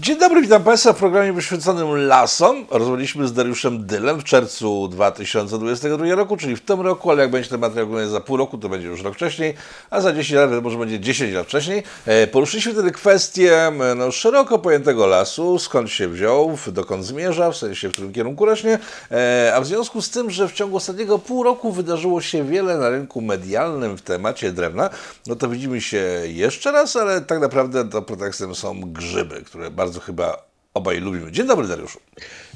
Dzień 0.00 0.18
dobry, 0.18 0.42
witam 0.42 0.64
Państwa 0.64 0.92
w 0.92 0.96
programie 0.96 1.32
poświęconym 1.32 2.06
lasom. 2.06 2.66
Rozmawialiśmy 2.70 3.28
z 3.28 3.32
Dariuszem 3.32 3.86
Dylem 3.86 4.20
w 4.20 4.24
czerwcu 4.24 4.88
2022 4.88 6.14
roku, 6.14 6.36
czyli 6.36 6.56
w 6.56 6.60
tym 6.60 6.80
roku, 6.80 7.10
ale 7.10 7.22
jak 7.22 7.30
będzie 7.30 7.50
ten 7.50 7.60
materiał 7.60 8.08
za 8.08 8.20
pół 8.20 8.36
roku, 8.36 8.58
to 8.58 8.68
będzie 8.68 8.86
już 8.86 9.02
rok 9.02 9.14
wcześniej, 9.14 9.54
a 9.90 10.00
za 10.00 10.12
10 10.12 10.36
lat 10.36 10.62
może 10.62 10.78
będzie 10.78 11.00
10 11.00 11.34
lat 11.34 11.46
wcześniej. 11.46 11.82
E, 12.06 12.26
poruszyliśmy 12.26 12.72
wtedy 12.72 12.90
kwestię 12.90 13.72
no, 13.96 14.10
szeroko 14.10 14.58
pojętego 14.58 15.06
lasu, 15.06 15.58
skąd 15.58 15.90
się 15.90 16.08
wziął, 16.08 16.58
dokąd 16.66 17.04
zmierza, 17.04 17.50
w 17.50 17.56
sensie 17.56 17.88
w 17.88 17.92
którym 17.92 18.12
kierunku 18.12 18.46
rośnie, 18.46 18.78
e, 19.10 19.52
a 19.54 19.60
w 19.60 19.66
związku 19.66 20.02
z 20.02 20.10
tym, 20.10 20.30
że 20.30 20.48
w 20.48 20.52
ciągu 20.52 20.76
ostatniego 20.76 21.18
pół 21.18 21.42
roku 21.42 21.72
wydarzyło 21.72 22.20
się 22.20 22.44
wiele 22.44 22.78
na 22.78 22.88
rynku 22.88 23.20
medialnym 23.20 23.96
w 23.96 24.02
temacie 24.02 24.52
drewna, 24.52 24.90
no 25.26 25.36
to 25.36 25.48
widzimy 25.48 25.80
się 25.80 26.04
jeszcze 26.26 26.72
raz, 26.72 26.96
ale 26.96 27.20
tak 27.20 27.40
naprawdę 27.40 27.88
to 27.88 28.02
pretekstem 28.02 28.54
są 28.54 28.92
grzyby, 28.92 29.42
które 29.42 29.70
bardzo 29.70 29.87
chyba 29.92 30.48
obaj 30.74 31.00
lubimy. 31.00 31.32
Dzień 31.32 31.46
dobry, 31.46 31.68
Dariuszu. 31.68 31.98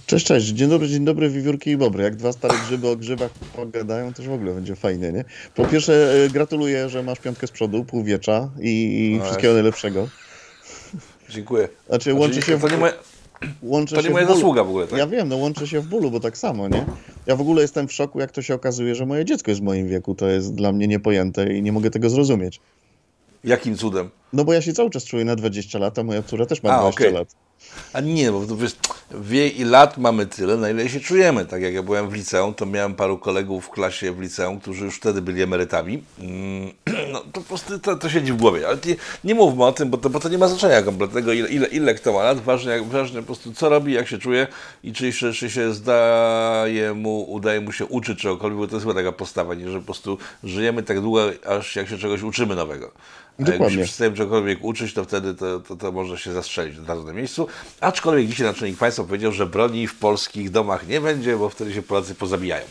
Cześć, 0.07 0.27
cześć. 0.27 0.47
Dzień 0.47 0.69
dobry, 0.69 0.89
dzień 0.89 1.05
dobry, 1.05 1.31
wiewiórki 1.31 1.71
i 1.71 1.77
bobry. 1.77 2.03
Jak 2.03 2.17
dwa 2.17 2.33
stare 2.33 2.55
grzyby 2.67 2.89
o 2.89 2.97
grzybach 2.97 3.31
pogadają, 3.57 4.15
to 4.15 4.23
już 4.23 4.31
w 4.31 4.35
ogóle 4.35 4.55
będzie 4.55 4.77
fajnie, 4.77 5.13
nie? 5.13 5.25
Po 5.55 5.65
pierwsze, 5.65 6.25
e, 6.25 6.29
gratuluję, 6.29 6.89
że 6.89 7.03
masz 7.03 7.19
piątkę 7.19 7.47
z 7.47 7.51
przodu, 7.51 7.85
półwiecza 7.85 8.51
i, 8.61 8.71
i 8.71 9.19
No 9.19 9.25
wszystkiego 9.25 9.55
najlepszego. 9.55 10.09
Dziękuję. 11.29 11.69
Znaczy, 11.89 12.15
łączy 12.15 12.35
Znaczy, 12.35 12.47
się 12.47 12.57
w, 12.57 12.61
to 12.61 12.69
nie 12.69 12.77
moja, 12.77 12.93
łączy 13.63 13.95
to 13.95 14.01
nie 14.01 14.07
się 14.07 14.13
moja 14.13 14.27
w 14.27 14.29
zasługa 14.29 14.65
w 14.65 14.69
ogóle, 14.69 14.87
tak? 14.87 14.99
Ja 14.99 15.07
wiem, 15.07 15.29
no 15.29 15.37
łączy 15.37 15.67
się 15.67 15.81
w 15.81 15.87
bólu, 15.87 16.11
bo 16.11 16.21
tak 16.21 16.39
samo, 16.39 16.69
nie? 16.69 16.87
Ja 17.27 17.37
w 17.37 17.41
ogóle 17.41 17.63
jestem 17.63 17.89
w 17.89 17.93
szoku, 17.93 18.21
jak 18.21 18.33
to 18.33 18.43
się 18.43 18.55
okazuje, 18.55 18.95
że 18.95 19.07
moje 19.07 19.25
dziecko 19.25 19.51
jest 19.51 19.61
w 19.61 19.65
moim 19.65 19.89
wieku. 19.89 20.15
To 20.15 20.29
jest 20.29 20.55
dla 20.55 20.73
mnie 20.73 20.89
niepojęte 20.89 21.55
i 21.55 21.63
nie 21.63 21.73
mogę 21.73 21.91
tego 21.91 22.11
zrozumieć. 22.11 22.61
Jakim 23.45 23.77
cudem? 23.77 24.11
No 24.33 24.45
bo 24.45 24.53
ja 24.53 24.63
się 24.63 24.73
cały 24.73 24.91
czas 24.91 25.05
czuję 25.05 25.25
na 25.25 25.37
20 25.37 25.79
lat, 25.79 25.99
a 25.99 26.03
moja 26.03 26.23
córa 26.23 26.47
też 26.47 26.63
ma 26.63 26.71
A, 26.71 26.81
20 26.81 27.01
okej. 27.01 27.13
lat. 27.13 27.29
A 27.93 28.01
nie, 28.01 28.33
bo 28.33 28.57
wiesz, 28.57 28.77
wie 29.21 29.49
i 29.49 29.65
lat 29.65 29.99
mamy 29.99 30.27
tyle, 30.27 30.57
na 30.57 30.71
ile 30.71 30.89
się 30.89 31.01
czujemy. 31.01 31.47
Tak 31.47 31.63
jak 31.63 31.75
ja 31.75 31.83
byłem 31.83 32.11
w 32.11 32.13
liceum, 32.13 32.55
to 32.55 32.67
miałem 32.67 32.95
paru 32.95 33.19
kolegów 33.19 33.67
w 33.67 33.71
klasie 33.71 34.13
w 34.13 34.21
liceum, 34.21 34.61
którzy 34.61 34.85
już 34.85 34.97
wtedy 34.97 35.23
byli 35.23 35.43
emerytami. 35.43 36.03
Mm, 36.19 36.73
No 37.13 37.21
to 37.21 37.41
po 37.41 37.41
prostu 37.41 37.79
to, 37.79 37.97
to 37.97 38.09
siedzi 38.09 38.33
w 38.33 38.37
głowie. 38.37 38.69
Ale 38.69 38.79
nie, 38.87 38.97
nie 39.25 39.35
mówmy 39.35 39.65
o 39.65 39.73
tym, 39.73 39.91
bo 39.91 39.99
to, 39.99 40.11
bo 40.11 40.21
to 40.21 40.29
nie 40.29 40.39
ma 40.39 40.49
znaczenia 40.49 40.83
kompletnego, 40.83 41.33
ile, 41.33 41.49
ile, 41.49 41.67
ile 41.67 41.95
kto 41.95 42.13
ma 42.13 42.23
lat. 42.23 42.41
Ważne, 42.41 42.73
jak, 42.73 42.85
ważne 42.85 43.21
po 43.21 43.27
prostu 43.27 43.53
co 43.53 43.69
robi, 43.69 43.93
jak 43.93 44.09
się 44.09 44.19
czuje 44.19 44.47
i 44.85 44.93
czy, 44.93 45.13
czy, 45.13 45.33
czy 45.33 45.51
się 45.51 45.75
zdaje 45.75 46.95
mu, 46.95 47.33
udaje 47.33 47.61
mu 47.61 47.73
się 47.73 47.87
uczyć 47.87 48.19
czegokolwiek, 48.19 48.59
bo 48.59 48.67
to 48.67 48.77
jest 48.77 48.87
chyba 48.87 48.95
taka 48.95 49.13
postawa, 49.13 49.55
nie, 49.55 49.71
że 49.71 49.79
po 49.79 49.85
prostu 49.85 50.19
żyjemy 50.45 50.83
tak 50.83 51.01
długo, 51.01 51.31
aż 51.47 51.77
jak 51.77 51.89
się 51.89 51.99
czegoś 51.99 52.23
uczymy 52.23 52.57
nowego. 52.57 52.93
A 53.39 53.43
jak 53.43 53.51
Dokładnie. 53.51 53.79
się 53.79 53.85
przestajemy 53.85 54.17
czegokolwiek 54.17 54.65
uczyć, 54.65 54.95
to 54.95 55.05
wtedy 55.05 55.35
to, 55.35 55.61
to, 55.61 55.77
to 55.77 55.93
można 55.93 56.17
się 56.17 56.33
zastrzelić 56.33 56.77
na 57.07 57.13
miejscu. 57.13 57.47
Aczkolwiek 57.81 58.29
dzisiaj 58.29 58.47
naczelnik 58.47 58.79
państwa 58.79 59.05
powiedział, 59.05 59.33
że 59.33 59.47
broni 59.47 59.87
w 59.87 59.95
polskich 59.95 60.51
domach 60.51 60.89
nie 60.89 61.01
będzie, 61.01 61.37
bo 61.37 61.49
wtedy 61.49 61.75
się 61.75 61.83
Polacy 61.83 62.15
pozabijają. 62.15 62.65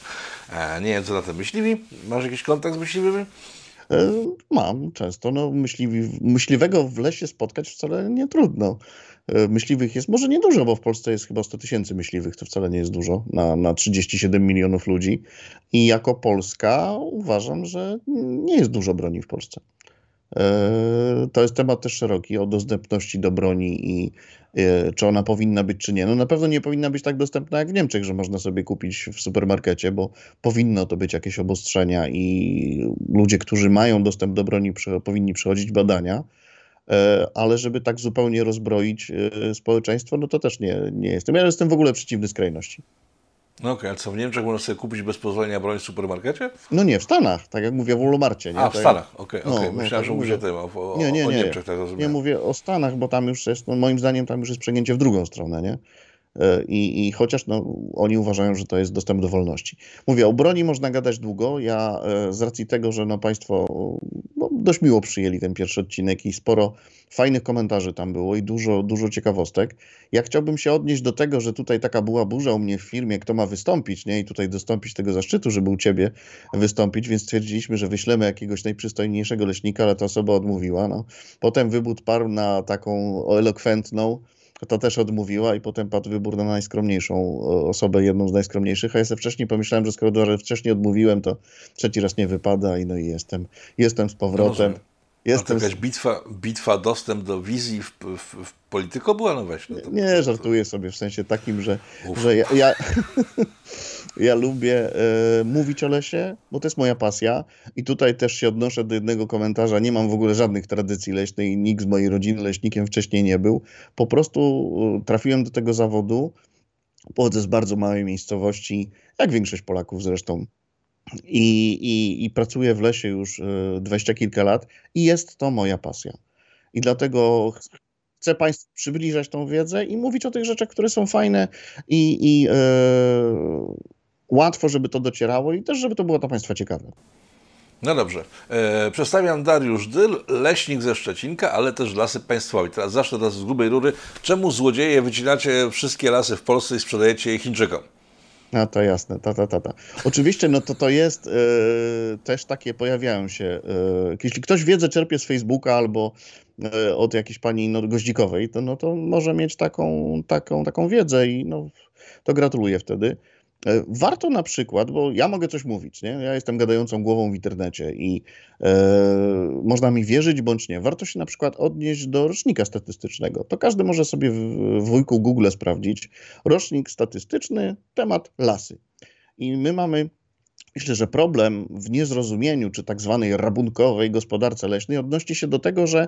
E, 0.53 0.81
nie 0.81 0.89
wiem, 0.89 1.03
co 1.03 1.13
na 1.13 1.21
tym 1.21 1.35
myśliwi. 1.35 1.85
Masz 2.07 2.23
jakiś 2.23 2.43
kontakt 2.43 2.75
z 2.75 2.79
myśliwymi? 2.79 3.25
E, 3.91 4.11
Mam 4.51 4.91
często. 4.91 5.31
No, 5.31 5.51
myśliwi, 5.51 6.09
myśliwego 6.21 6.83
w 6.83 6.97
lesie 6.97 7.27
spotkać 7.27 7.69
wcale 7.69 8.09
nie 8.09 8.27
trudno. 8.27 8.77
E, 9.27 9.47
Myśliwych 9.47 9.95
jest 9.95 10.09
może 10.09 10.27
niedużo, 10.27 10.65
bo 10.65 10.75
w 10.75 10.79
Polsce 10.79 11.11
jest 11.11 11.27
chyba 11.27 11.43
100 11.43 11.57
tysięcy 11.57 11.95
myśliwych, 11.95 12.35
to 12.35 12.45
wcale 12.45 12.69
nie 12.69 12.77
jest 12.77 12.91
dużo 12.91 13.23
na, 13.33 13.55
na 13.55 13.73
37 13.73 14.47
milionów 14.47 14.87
ludzi. 14.87 15.23
I 15.73 15.85
jako 15.85 16.15
Polska 16.15 16.93
uważam, 16.99 17.65
że 17.65 17.97
nie 18.17 18.57
jest 18.57 18.71
dużo 18.71 18.93
broni 18.93 19.21
w 19.21 19.27
Polsce. 19.27 19.61
E, 20.35 21.27
To 21.33 21.41
jest 21.41 21.55
temat 21.55 21.81
też 21.81 21.93
szeroki 21.93 22.37
o 22.37 22.45
dostępności 22.45 23.19
do 23.19 23.31
broni 23.31 23.89
i 23.91 24.11
e, 24.57 24.93
czy 24.93 25.07
ona 25.07 25.23
powinna 25.23 25.63
być, 25.63 25.77
czy 25.77 25.93
nie. 25.93 26.05
No 26.05 26.15
na 26.15 26.25
pewno 26.25 26.47
nie 26.47 26.61
powinna 26.61 26.89
być 26.89 27.03
tak 27.03 27.17
dostępna 27.17 27.59
jak 27.59 27.69
w 27.69 27.73
Niemczech, 27.73 28.03
że 28.03 28.13
można 28.13 28.37
sobie 28.39 28.63
kupić 28.63 29.09
w 29.13 29.21
supermarkecie, 29.21 29.91
bo 29.91 30.09
powinno 30.41 30.85
to 30.85 30.97
być 30.97 31.13
jakieś 31.13 31.39
obostrzenia 31.39 32.07
i 32.07 32.93
ludzie, 33.09 33.37
którzy 33.37 33.69
mają 33.69 34.03
dostęp 34.03 34.33
do 34.33 34.43
broni, 34.43 34.73
powinni 35.03 35.33
przechodzić 35.33 35.71
badania. 35.71 36.23
E, 36.91 37.27
Ale 37.35 37.57
żeby 37.57 37.81
tak 37.81 37.99
zupełnie 37.99 38.43
rozbroić 38.43 39.11
społeczeństwo, 39.53 40.17
no 40.17 40.27
to 40.27 40.39
też 40.39 40.59
nie, 40.59 40.81
nie 40.93 41.09
jestem. 41.11 41.35
Ja 41.35 41.45
jestem 41.45 41.69
w 41.69 41.73
ogóle 41.73 41.93
przeciwny 41.93 42.27
skrajności. 42.27 42.83
No 43.63 43.71
okej, 43.71 43.89
a 43.89 43.95
co 43.95 44.11
w 44.11 44.17
Niemczech 44.17 44.45
można 44.45 44.59
sobie 44.59 44.75
kupić 44.75 45.01
bez 45.01 45.17
pozwolenia 45.17 45.59
broń 45.59 45.79
w 45.79 45.81
supermarkecie? 45.81 46.49
No 46.71 46.83
nie, 46.83 46.99
w 46.99 47.03
Stanach, 47.03 47.47
tak 47.47 47.63
jak 47.63 47.73
mówię, 47.73 47.95
w 47.95 47.99
Walmarcie. 47.99 48.53
Nie? 48.53 48.59
A, 48.59 48.69
w 48.69 48.73
Tak- 48.73 48.81
Stanach, 48.81 49.11
okej, 49.17 49.41
No, 49.45 49.55
okej. 49.55 49.65
no, 49.65 49.71
Myślałem, 49.71 50.03
tak 50.03 50.05
że 50.11 50.17
mówię 50.17 50.35
o 50.35 50.37
tym, 50.37 50.55
o, 50.55 50.93
o, 50.93 50.95
Nie, 50.97 51.11
nie, 51.11 51.27
o 51.27 51.31
nie. 51.31 51.37
Niemczech, 51.37 51.63
tak 51.65 51.75
Nie 51.77 51.81
rozumiem. 51.83 52.11
mówię 52.11 52.41
o 52.41 52.53
Stanach, 52.53 52.95
bo 52.95 53.07
tam 53.07 53.27
już 53.27 53.47
jest, 53.47 53.67
no 53.67 53.75
moim 53.75 53.99
zdaniem, 53.99 54.25
tam 54.25 54.39
już 54.39 54.49
jest 54.49 54.61
przegięcie 54.61 54.93
w 54.93 54.97
drugą 54.97 55.25
stronę, 55.25 55.61
nie? 55.61 55.77
E, 56.39 56.63
I, 56.63 57.07
I 57.07 57.11
chociaż 57.11 57.47
no, 57.47 57.75
oni 57.93 58.17
uważają, 58.17 58.55
że 58.55 58.65
to 58.65 58.77
jest 58.77 58.93
dostęp 58.93 59.21
do 59.21 59.29
wolności. 59.29 59.77
Mówię, 60.07 60.27
o 60.27 60.33
broni 60.33 60.63
można 60.63 60.91
gadać 60.91 61.19
długo. 61.19 61.59
Ja 61.59 61.99
e, 62.03 62.33
z 62.33 62.41
racji 62.41 62.67
tego, 62.67 62.91
że 62.91 63.05
no, 63.05 63.17
Państwo 63.17 63.65
no, 64.37 64.49
dość 64.51 64.81
miło 64.81 65.01
przyjęli 65.01 65.39
ten 65.39 65.53
pierwszy 65.53 65.81
odcinek 65.81 66.25
i 66.25 66.33
sporo 66.33 66.73
fajnych 67.09 67.43
komentarzy 67.43 67.93
tam 67.93 68.13
było 68.13 68.35
i 68.35 68.43
dużo, 68.43 68.83
dużo 68.83 69.09
ciekawostek. 69.09 69.75
Ja 70.11 70.21
chciałbym 70.21 70.57
się 70.57 70.73
odnieść 70.73 71.01
do 71.01 71.11
tego, 71.11 71.41
że 71.41 71.53
tutaj 71.53 71.79
taka 71.79 72.01
była 72.01 72.25
burza 72.25 72.53
u 72.53 72.59
mnie 72.59 72.77
w 72.77 72.81
firmie, 72.81 73.19
kto 73.19 73.33
ma 73.33 73.45
wystąpić, 73.45 74.05
nie? 74.05 74.19
I 74.19 74.25
tutaj 74.25 74.49
dostąpić 74.49 74.93
tego 74.93 75.13
zaszczytu, 75.13 75.51
żeby 75.51 75.69
u 75.69 75.77
Ciebie 75.77 76.11
wystąpić, 76.53 77.07
więc 77.07 77.21
stwierdziliśmy, 77.21 77.77
że 77.77 77.87
wyślemy 77.87 78.25
jakiegoś 78.25 78.63
najprzystojniejszego 78.63 79.45
leśnika, 79.45 79.83
ale 79.83 79.95
ta 79.95 80.05
osoba 80.05 80.33
odmówiła. 80.33 80.87
No. 80.87 81.05
Potem 81.39 81.69
wybór 81.69 81.95
parł 82.05 82.27
na 82.27 82.63
taką 82.63 83.23
elokwentną, 83.29 84.19
to 84.65 84.77
też 84.77 84.97
odmówiła 84.97 85.55
i 85.55 85.61
potem 85.61 85.89
padł 85.89 86.09
wybór 86.09 86.37
na 86.37 86.43
najskromniejszą 86.43 87.15
e, 87.15 87.45
osobę, 87.47 88.03
jedną 88.03 88.27
z 88.27 88.31
najskromniejszych, 88.31 88.95
a 88.95 88.99
ja 88.99 89.05
sobie 89.05 89.19
wcześniej 89.19 89.47
pomyślałem, 89.47 89.85
że 89.85 89.91
skoro 89.91 90.37
wcześniej 90.37 90.71
odmówiłem, 90.71 91.21
to 91.21 91.37
trzeci 91.75 92.01
raz 92.01 92.17
nie 92.17 92.27
wypada 92.27 92.77
i 92.77 92.85
no 92.85 92.97
i 92.97 93.05
jestem, 93.05 93.47
jestem 93.77 94.09
z 94.09 94.15
powrotem. 94.15 94.47
rozumiem. 94.49 94.90
Jestem 95.25 95.59
z... 95.59 95.61
jakaś 95.63 95.77
bitwa, 95.77 96.23
bitwa, 96.31 96.77
dostęp 96.77 97.23
do 97.23 97.41
wizji 97.41 97.81
w, 97.83 97.91
w, 98.17 98.45
w 98.45 98.53
polityko 98.69 99.15
była? 99.15 99.33
No 99.33 99.45
weź. 99.45 99.69
No 99.69 99.81
to, 99.81 99.89
Nie, 99.89 100.23
żartuję 100.23 100.65
sobie 100.65 100.91
w 100.91 100.95
sensie 100.95 101.23
takim, 101.23 101.61
że, 101.61 101.79
Uf. 102.07 102.19
że 102.19 102.35
ja, 102.35 102.45
ja, 102.53 102.73
ja 104.27 104.35
lubię 104.35 104.95
e, 104.95 105.43
mówić 105.43 105.83
o 105.83 105.87
lesie, 105.87 106.35
bo 106.51 106.59
to 106.59 106.65
jest 106.67 106.77
moja 106.77 106.95
pasja. 106.95 107.43
I 107.75 107.83
tutaj 107.83 108.17
też 108.17 108.33
się 108.33 108.47
odnoszę 108.47 108.83
do 108.83 108.95
jednego 108.95 109.27
komentarza. 109.27 109.79
Nie 109.79 109.91
mam 109.91 110.09
w 110.09 110.13
ogóle 110.13 110.35
żadnych 110.35 110.67
tradycji 110.67 111.13
leśnej, 111.13 111.51
i 111.51 111.57
nikt 111.57 111.83
z 111.83 111.87
mojej 111.87 112.09
rodziny 112.09 112.41
leśnikiem 112.41 112.87
wcześniej 112.87 113.23
nie 113.23 113.39
był. 113.39 113.61
Po 113.95 114.07
prostu 114.07 114.71
e, 115.01 115.05
trafiłem 115.05 115.43
do 115.43 115.51
tego 115.51 115.73
zawodu. 115.73 116.33
Pochodzę 117.15 117.41
z 117.41 117.45
bardzo 117.45 117.75
małej 117.75 118.05
miejscowości, 118.05 118.91
jak 119.19 119.31
większość 119.31 119.61
Polaków 119.61 120.03
zresztą. 120.03 120.45
I, 121.23 121.71
i, 121.71 122.25
i 122.25 122.29
pracuję 122.29 122.75
w 122.75 122.81
lesie 122.81 123.07
już 123.07 123.39
e, 123.39 123.43
dwadzieścia 123.81 124.13
kilka 124.13 124.43
lat 124.43 124.67
i 124.95 125.03
jest 125.03 125.37
to 125.37 125.51
moja 125.51 125.77
pasja. 125.77 126.13
I 126.73 126.81
dlatego 126.81 127.51
ch- 127.51 127.79
chcę 128.19 128.35
Państwu 128.35 128.69
przybliżać 128.73 129.29
tą 129.29 129.47
wiedzę 129.47 129.85
i 129.85 129.97
mówić 129.97 130.25
o 130.25 130.31
tych 130.31 130.45
rzeczach, 130.45 130.69
które 130.69 130.89
są 130.89 131.07
fajne 131.07 131.47
i, 131.87 132.17
i 132.21 132.47
e, 132.47 132.53
łatwo, 134.29 134.69
żeby 134.69 134.89
to 134.89 134.99
docierało 134.99 135.53
i 135.53 135.63
też, 135.63 135.77
żeby 135.77 135.95
to 135.95 136.03
było 136.03 136.19
dla 136.19 136.29
Państwa 136.29 136.53
ciekawe. 136.53 136.91
No 137.81 137.95
dobrze. 137.95 138.23
E, 138.49 138.91
przedstawiam 138.91 139.43
Dariusz 139.43 139.87
Dyl, 139.87 140.15
leśnik 140.27 140.81
ze 140.81 140.95
Szczecinka, 140.95 141.51
ale 141.51 141.73
też 141.73 141.95
lasy 141.95 142.19
państwowe. 142.19 142.69
Teraz 142.69 142.91
zacznę 142.91 143.17
teraz 143.17 143.33
z 143.33 143.43
grubej 143.43 143.69
rury. 143.69 143.93
Czemu 144.21 144.51
złodzieje 144.51 145.01
wycinacie 145.01 145.69
wszystkie 145.71 146.11
lasy 146.11 146.35
w 146.35 146.41
Polsce 146.41 146.75
i 146.75 146.79
sprzedajecie 146.79 147.31
je 147.31 147.39
Chińczykom? 147.39 147.81
A 148.51 148.65
to 148.65 148.81
jasne, 148.81 149.19
ta, 149.19 149.33
ta, 149.33 149.47
ta, 149.47 149.61
ta. 149.61 149.73
Oczywiście, 150.05 150.47
no 150.47 150.61
to 150.61 150.75
to 150.75 150.89
jest, 150.89 151.27
e, 151.27 151.31
też 152.23 152.45
takie 152.45 152.73
pojawiają 152.73 153.27
się, 153.27 153.45
e, 153.45 154.17
jeśli 154.23 154.41
ktoś 154.41 154.63
wiedzę 154.63 154.89
czerpie 154.89 155.19
z 155.19 155.25
Facebooka 155.25 155.75
albo 155.75 156.11
e, 156.63 156.95
od 156.95 157.13
jakiejś 157.13 157.39
pani 157.39 157.69
no, 157.69 157.87
goździkowej, 157.87 158.49
to, 158.49 158.61
no, 158.61 158.77
to 158.77 158.95
może 158.95 159.33
mieć 159.33 159.55
taką, 159.55 160.13
taką, 160.27 160.63
taką 160.63 160.87
wiedzę 160.87 161.27
i 161.27 161.45
no, 161.45 161.69
to 162.23 162.33
gratuluję 162.33 162.79
wtedy. 162.79 163.17
E, 163.65 163.83
Warto 163.87 164.29
na 164.29 164.43
przykład, 164.43 164.91
bo 164.91 165.11
ja 165.11 165.27
mogę 165.27 165.47
coś 165.47 165.65
mówić, 165.65 166.01
nie? 166.01 166.09
Ja 166.09 166.35
jestem 166.35 166.57
gadającą 166.57 167.03
głową 167.03 167.31
w 167.31 167.35
internecie 167.35 167.91
i 167.91 168.23
e, 168.61 168.73
można 169.63 169.91
mi 169.91 170.05
wierzyć 170.05 170.41
bądź 170.41 170.69
nie. 170.69 170.81
Warto 170.81 171.05
się 171.05 171.19
na 171.19 171.25
przykład 171.25 171.55
odnieść 171.55 172.07
do 172.07 172.27
rocznika 172.27 172.65
statystycznego. 172.65 173.43
To 173.43 173.57
każdy 173.57 173.83
może 173.83 174.05
sobie 174.05 174.31
w, 174.31 174.45
wujku 174.81 175.19
Google 175.19 175.49
sprawdzić. 175.49 176.09
Rocznik 176.45 176.89
statystyczny, 176.89 177.75
temat 177.93 178.31
lasy. 178.37 178.77
I 179.37 179.57
my 179.57 179.73
mamy, 179.73 180.09
myślę, 180.75 180.95
że 180.95 181.07
problem 181.07 181.67
w 181.69 181.89
niezrozumieniu, 181.89 182.69
czy 182.69 182.83
tak 182.83 183.01
zwanej 183.01 183.37
rabunkowej 183.37 184.11
gospodarce 184.11 184.67
leśnej 184.67 184.97
odnosi 184.97 185.35
się 185.35 185.47
do 185.47 185.59
tego, 185.59 185.87
że, 185.87 186.07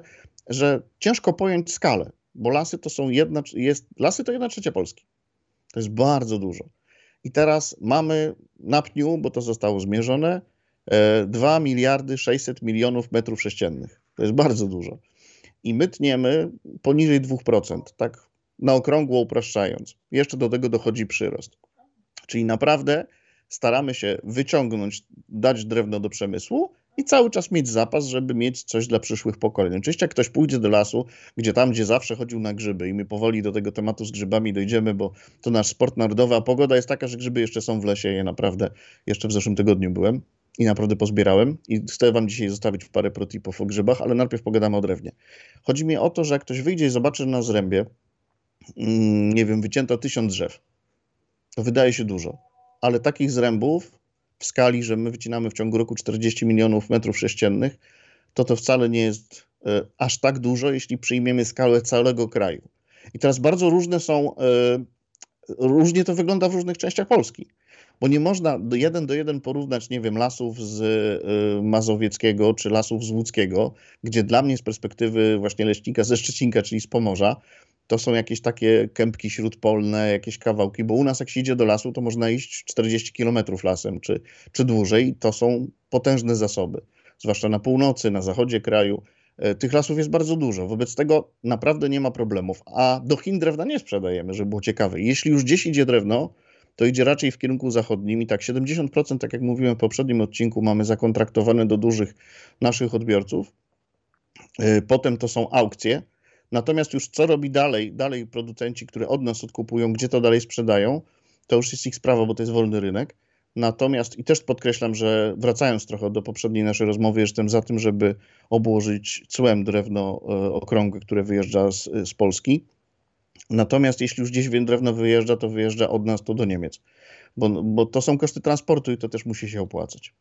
że 0.49 0.81
ciężko 0.99 1.33
pojąć 1.33 1.73
skalę, 1.73 2.11
bo 2.35 2.49
lasy 2.49 2.77
to 2.77 2.89
są 2.89 3.09
jedna, 3.09 3.43
jest, 3.53 3.87
lasy 3.99 4.23
to 4.23 4.31
jedna 4.31 4.49
trzecia 4.49 4.71
Polski. 4.71 5.05
To 5.73 5.79
jest 5.79 5.89
bardzo 5.89 6.39
dużo. 6.39 6.63
I 7.23 7.31
teraz 7.31 7.75
mamy 7.81 8.35
na 8.59 8.81
pniu, 8.81 9.17
bo 9.17 9.29
to 9.29 9.41
zostało 9.41 9.79
zmierzone, 9.79 10.41
e, 10.91 11.25
2 11.25 11.59
miliardy 11.59 12.17
600 12.17 12.61
milionów 12.61 13.11
metrów 13.11 13.41
sześciennych. 13.41 14.01
To 14.15 14.23
jest 14.23 14.35
bardzo 14.35 14.67
dużo. 14.67 14.97
I 15.63 15.73
my 15.73 15.87
tniemy 15.87 16.51
poniżej 16.81 17.21
2%, 17.21 17.93
tak 17.97 18.29
na 18.59 18.73
okrągło 18.73 19.19
upraszczając. 19.19 19.95
Jeszcze 20.11 20.37
do 20.37 20.49
tego 20.49 20.69
dochodzi 20.69 21.05
przyrost. 21.05 21.57
Czyli 22.27 22.45
naprawdę 22.45 23.05
staramy 23.49 23.93
się 23.93 24.17
wyciągnąć, 24.23 25.03
dać 25.29 25.65
drewno 25.65 25.99
do 25.99 26.09
przemysłu 26.09 26.73
i 26.97 27.03
cały 27.03 27.29
czas 27.29 27.51
mieć 27.51 27.67
zapas, 27.67 28.05
żeby 28.05 28.35
mieć 28.35 28.63
coś 28.63 28.87
dla 28.87 28.99
przyszłych 28.99 29.37
pokoleń. 29.37 29.77
Oczywiście 29.77 30.03
jak 30.03 30.11
ktoś 30.11 30.29
pójdzie 30.29 30.59
do 30.59 30.69
lasu, 30.69 31.05
gdzie 31.37 31.53
tam, 31.53 31.71
gdzie 31.71 31.85
zawsze 31.85 32.15
chodził 32.15 32.39
na 32.39 32.53
grzyby 32.53 32.89
i 32.89 32.93
my 32.93 33.05
powoli 33.05 33.41
do 33.41 33.51
tego 33.51 33.71
tematu 33.71 34.05
z 34.05 34.11
grzybami 34.11 34.53
dojdziemy, 34.53 34.93
bo 34.93 35.11
to 35.41 35.51
nasz 35.51 35.67
sport 35.67 35.97
narodowy, 35.97 36.35
a 36.35 36.41
pogoda 36.41 36.75
jest 36.75 36.87
taka, 36.87 37.07
że 37.07 37.17
grzyby 37.17 37.41
jeszcze 37.41 37.61
są 37.61 37.79
w 37.79 37.85
lesie. 37.85 38.13
Ja 38.13 38.23
naprawdę 38.23 38.69
jeszcze 39.07 39.27
w 39.27 39.31
zeszłym 39.31 39.55
tygodniu 39.55 39.91
byłem 39.91 40.21
i 40.59 40.65
naprawdę 40.65 40.95
pozbierałem 40.95 41.57
i 41.67 41.81
chcę 41.91 42.11
wam 42.11 42.29
dzisiaj 42.29 42.49
zostawić 42.49 42.85
parę 42.85 43.11
protipów 43.11 43.61
o 43.61 43.65
grzybach, 43.65 44.01
ale 44.01 44.15
najpierw 44.15 44.43
pogadamy 44.43 44.77
o 44.77 44.81
drewnie. 44.81 45.11
Chodzi 45.63 45.85
mi 45.85 45.97
o 45.97 46.09
to, 46.09 46.23
że 46.23 46.35
jak 46.35 46.41
ktoś 46.41 46.61
wyjdzie 46.61 46.85
i 46.85 46.89
zobaczy 46.89 47.25
na 47.25 47.41
zrębie, 47.41 47.85
mm, 48.77 49.33
nie 49.33 49.45
wiem, 49.45 49.61
wycięto 49.61 49.97
tysiąc 49.97 50.33
drzew, 50.33 50.59
to 51.55 51.63
wydaje 51.63 51.93
się 51.93 52.05
dużo, 52.05 52.37
ale 52.81 52.99
takich 52.99 53.31
zrębów 53.31 53.91
w 54.43 54.45
skali, 54.45 54.83
że 54.83 54.97
my 54.97 55.11
wycinamy 55.11 55.49
w 55.49 55.53
ciągu 55.53 55.77
roku 55.77 55.95
40 55.95 56.45
milionów 56.45 56.89
metrów 56.89 57.17
sześciennych, 57.17 57.77
to 58.33 58.43
to 58.43 58.55
wcale 58.55 58.89
nie 58.89 59.01
jest 59.01 59.47
e, 59.65 59.85
aż 59.97 60.19
tak 60.19 60.39
dużo, 60.39 60.71
jeśli 60.71 60.97
przyjmiemy 60.97 61.45
skalę 61.45 61.81
całego 61.81 62.29
kraju. 62.29 62.61
I 63.13 63.19
teraz 63.19 63.39
bardzo 63.39 63.69
różne 63.69 63.99
są, 63.99 64.35
e, 64.35 64.43
różnie 65.57 66.03
to 66.03 66.15
wygląda 66.15 66.49
w 66.49 66.53
różnych 66.53 66.77
częściach 66.77 67.07
Polski. 67.07 67.47
Bo 68.01 68.07
nie 68.07 68.19
można 68.19 68.59
jeden 68.73 69.05
do 69.05 69.13
jeden 69.13 69.41
porównać, 69.41 69.89
nie 69.89 70.01
wiem, 70.01 70.17
lasów 70.17 70.61
z 70.61 70.81
e, 70.81 71.63
Mazowieckiego 71.63 72.53
czy 72.53 72.69
lasów 72.69 73.03
z 73.03 73.11
Łódzkiego, 73.11 73.73
gdzie 74.03 74.23
dla 74.23 74.41
mnie 74.41 74.57
z 74.57 74.61
perspektywy 74.61 75.37
właśnie 75.37 75.65
leśnika 75.65 76.03
ze 76.03 76.17
Szczecinka, 76.17 76.61
czyli 76.61 76.81
z 76.81 76.87
Pomorza, 76.87 77.35
to 77.87 77.97
są 77.97 78.13
jakieś 78.13 78.41
takie 78.41 78.89
kępki 78.93 79.29
śródpolne, 79.29 80.11
jakieś 80.11 80.37
kawałki, 80.37 80.83
bo 80.83 80.93
u 80.93 81.03
nas 81.03 81.19
jak 81.19 81.29
się 81.29 81.39
idzie 81.39 81.55
do 81.55 81.65
lasu, 81.65 81.91
to 81.91 82.01
można 82.01 82.29
iść 82.29 82.63
40 82.65 83.13
kilometrów 83.13 83.63
lasem 83.63 83.99
czy, 83.99 84.21
czy 84.51 84.65
dłużej 84.65 85.15
to 85.19 85.33
są 85.33 85.67
potężne 85.89 86.35
zasoby, 86.35 86.81
zwłaszcza 87.17 87.49
na 87.49 87.59
północy, 87.59 88.11
na 88.11 88.21
zachodzie 88.21 88.61
kraju. 88.61 89.03
E, 89.37 89.55
tych 89.55 89.73
lasów 89.73 89.97
jest 89.97 90.09
bardzo 90.09 90.35
dużo, 90.35 90.67
wobec 90.67 90.95
tego 90.95 91.31
naprawdę 91.43 91.89
nie 91.89 91.99
ma 91.99 92.11
problemów. 92.11 92.61
A 92.65 93.01
do 93.05 93.17
Chin 93.17 93.39
drewna 93.39 93.65
nie 93.65 93.79
sprzedajemy, 93.79 94.33
żeby 94.33 94.49
było 94.49 94.61
ciekawe. 94.61 95.01
Jeśli 95.01 95.31
już 95.31 95.43
gdzieś 95.43 95.65
idzie 95.65 95.85
drewno, 95.85 96.33
to 96.75 96.85
idzie 96.85 97.03
raczej 97.03 97.31
w 97.31 97.37
kierunku 97.37 97.71
zachodnim 97.71 98.21
i 98.21 98.27
tak 98.27 98.41
70%, 98.41 99.17
tak 99.17 99.33
jak 99.33 99.41
mówiłem 99.41 99.75
w 99.75 99.79
poprzednim 99.79 100.21
odcinku, 100.21 100.61
mamy 100.61 100.85
zakontraktowane 100.85 101.65
do 101.65 101.77
dużych 101.77 102.13
naszych 102.61 102.95
odbiorców. 102.95 103.51
E, 104.59 104.81
potem 104.81 105.17
to 105.17 105.27
są 105.27 105.49
aukcje, 105.49 106.01
Natomiast 106.53 106.93
już 106.93 107.07
co 107.07 107.25
robi 107.25 107.51
dalej, 107.51 107.93
dalej 107.93 108.27
producenci, 108.27 108.87
które 108.87 109.07
od 109.07 109.21
nas 109.21 109.43
odkupują, 109.43 109.93
gdzie 109.93 110.09
to 110.09 110.21
dalej 110.21 110.41
sprzedają, 110.41 111.01
to 111.47 111.55
już 111.55 111.71
jest 111.71 111.85
ich 111.85 111.95
sprawa, 111.95 112.25
bo 112.25 112.33
to 112.33 112.43
jest 112.43 112.53
wolny 112.53 112.79
rynek. 112.79 113.15
Natomiast 113.55 114.19
i 114.19 114.23
też 114.23 114.41
podkreślam, 114.41 114.95
że 114.95 115.35
wracając 115.37 115.85
trochę 115.85 116.09
do 116.09 116.21
poprzedniej 116.21 116.63
naszej 116.63 116.87
rozmowy, 116.87 117.21
jestem 117.21 117.49
za 117.49 117.61
tym, 117.61 117.79
żeby 117.79 118.15
obłożyć 118.49 119.23
cłem 119.27 119.63
drewno 119.63 120.21
e, 120.21 120.53
okrągłe, 120.53 120.99
które 120.99 121.23
wyjeżdża 121.23 121.71
z, 121.71 121.83
z 121.83 122.13
Polski. 122.13 122.65
Natomiast 123.49 124.01
jeśli 124.01 124.21
już 124.21 124.31
gdzieś 124.31 124.49
drewno 124.49 124.93
wyjeżdża, 124.93 125.37
to 125.37 125.49
wyjeżdża 125.49 125.89
od 125.89 126.05
nas 126.05 126.23
to 126.23 126.33
do 126.33 126.45
Niemiec, 126.45 126.81
bo, 127.37 127.63
bo 127.63 127.85
to 127.85 128.01
są 128.01 128.17
koszty 128.17 128.41
transportu 128.41 128.91
i 128.91 128.97
to 128.97 129.09
też 129.09 129.25
musi 129.25 129.49
się 129.49 129.61
opłacać. 129.61 130.13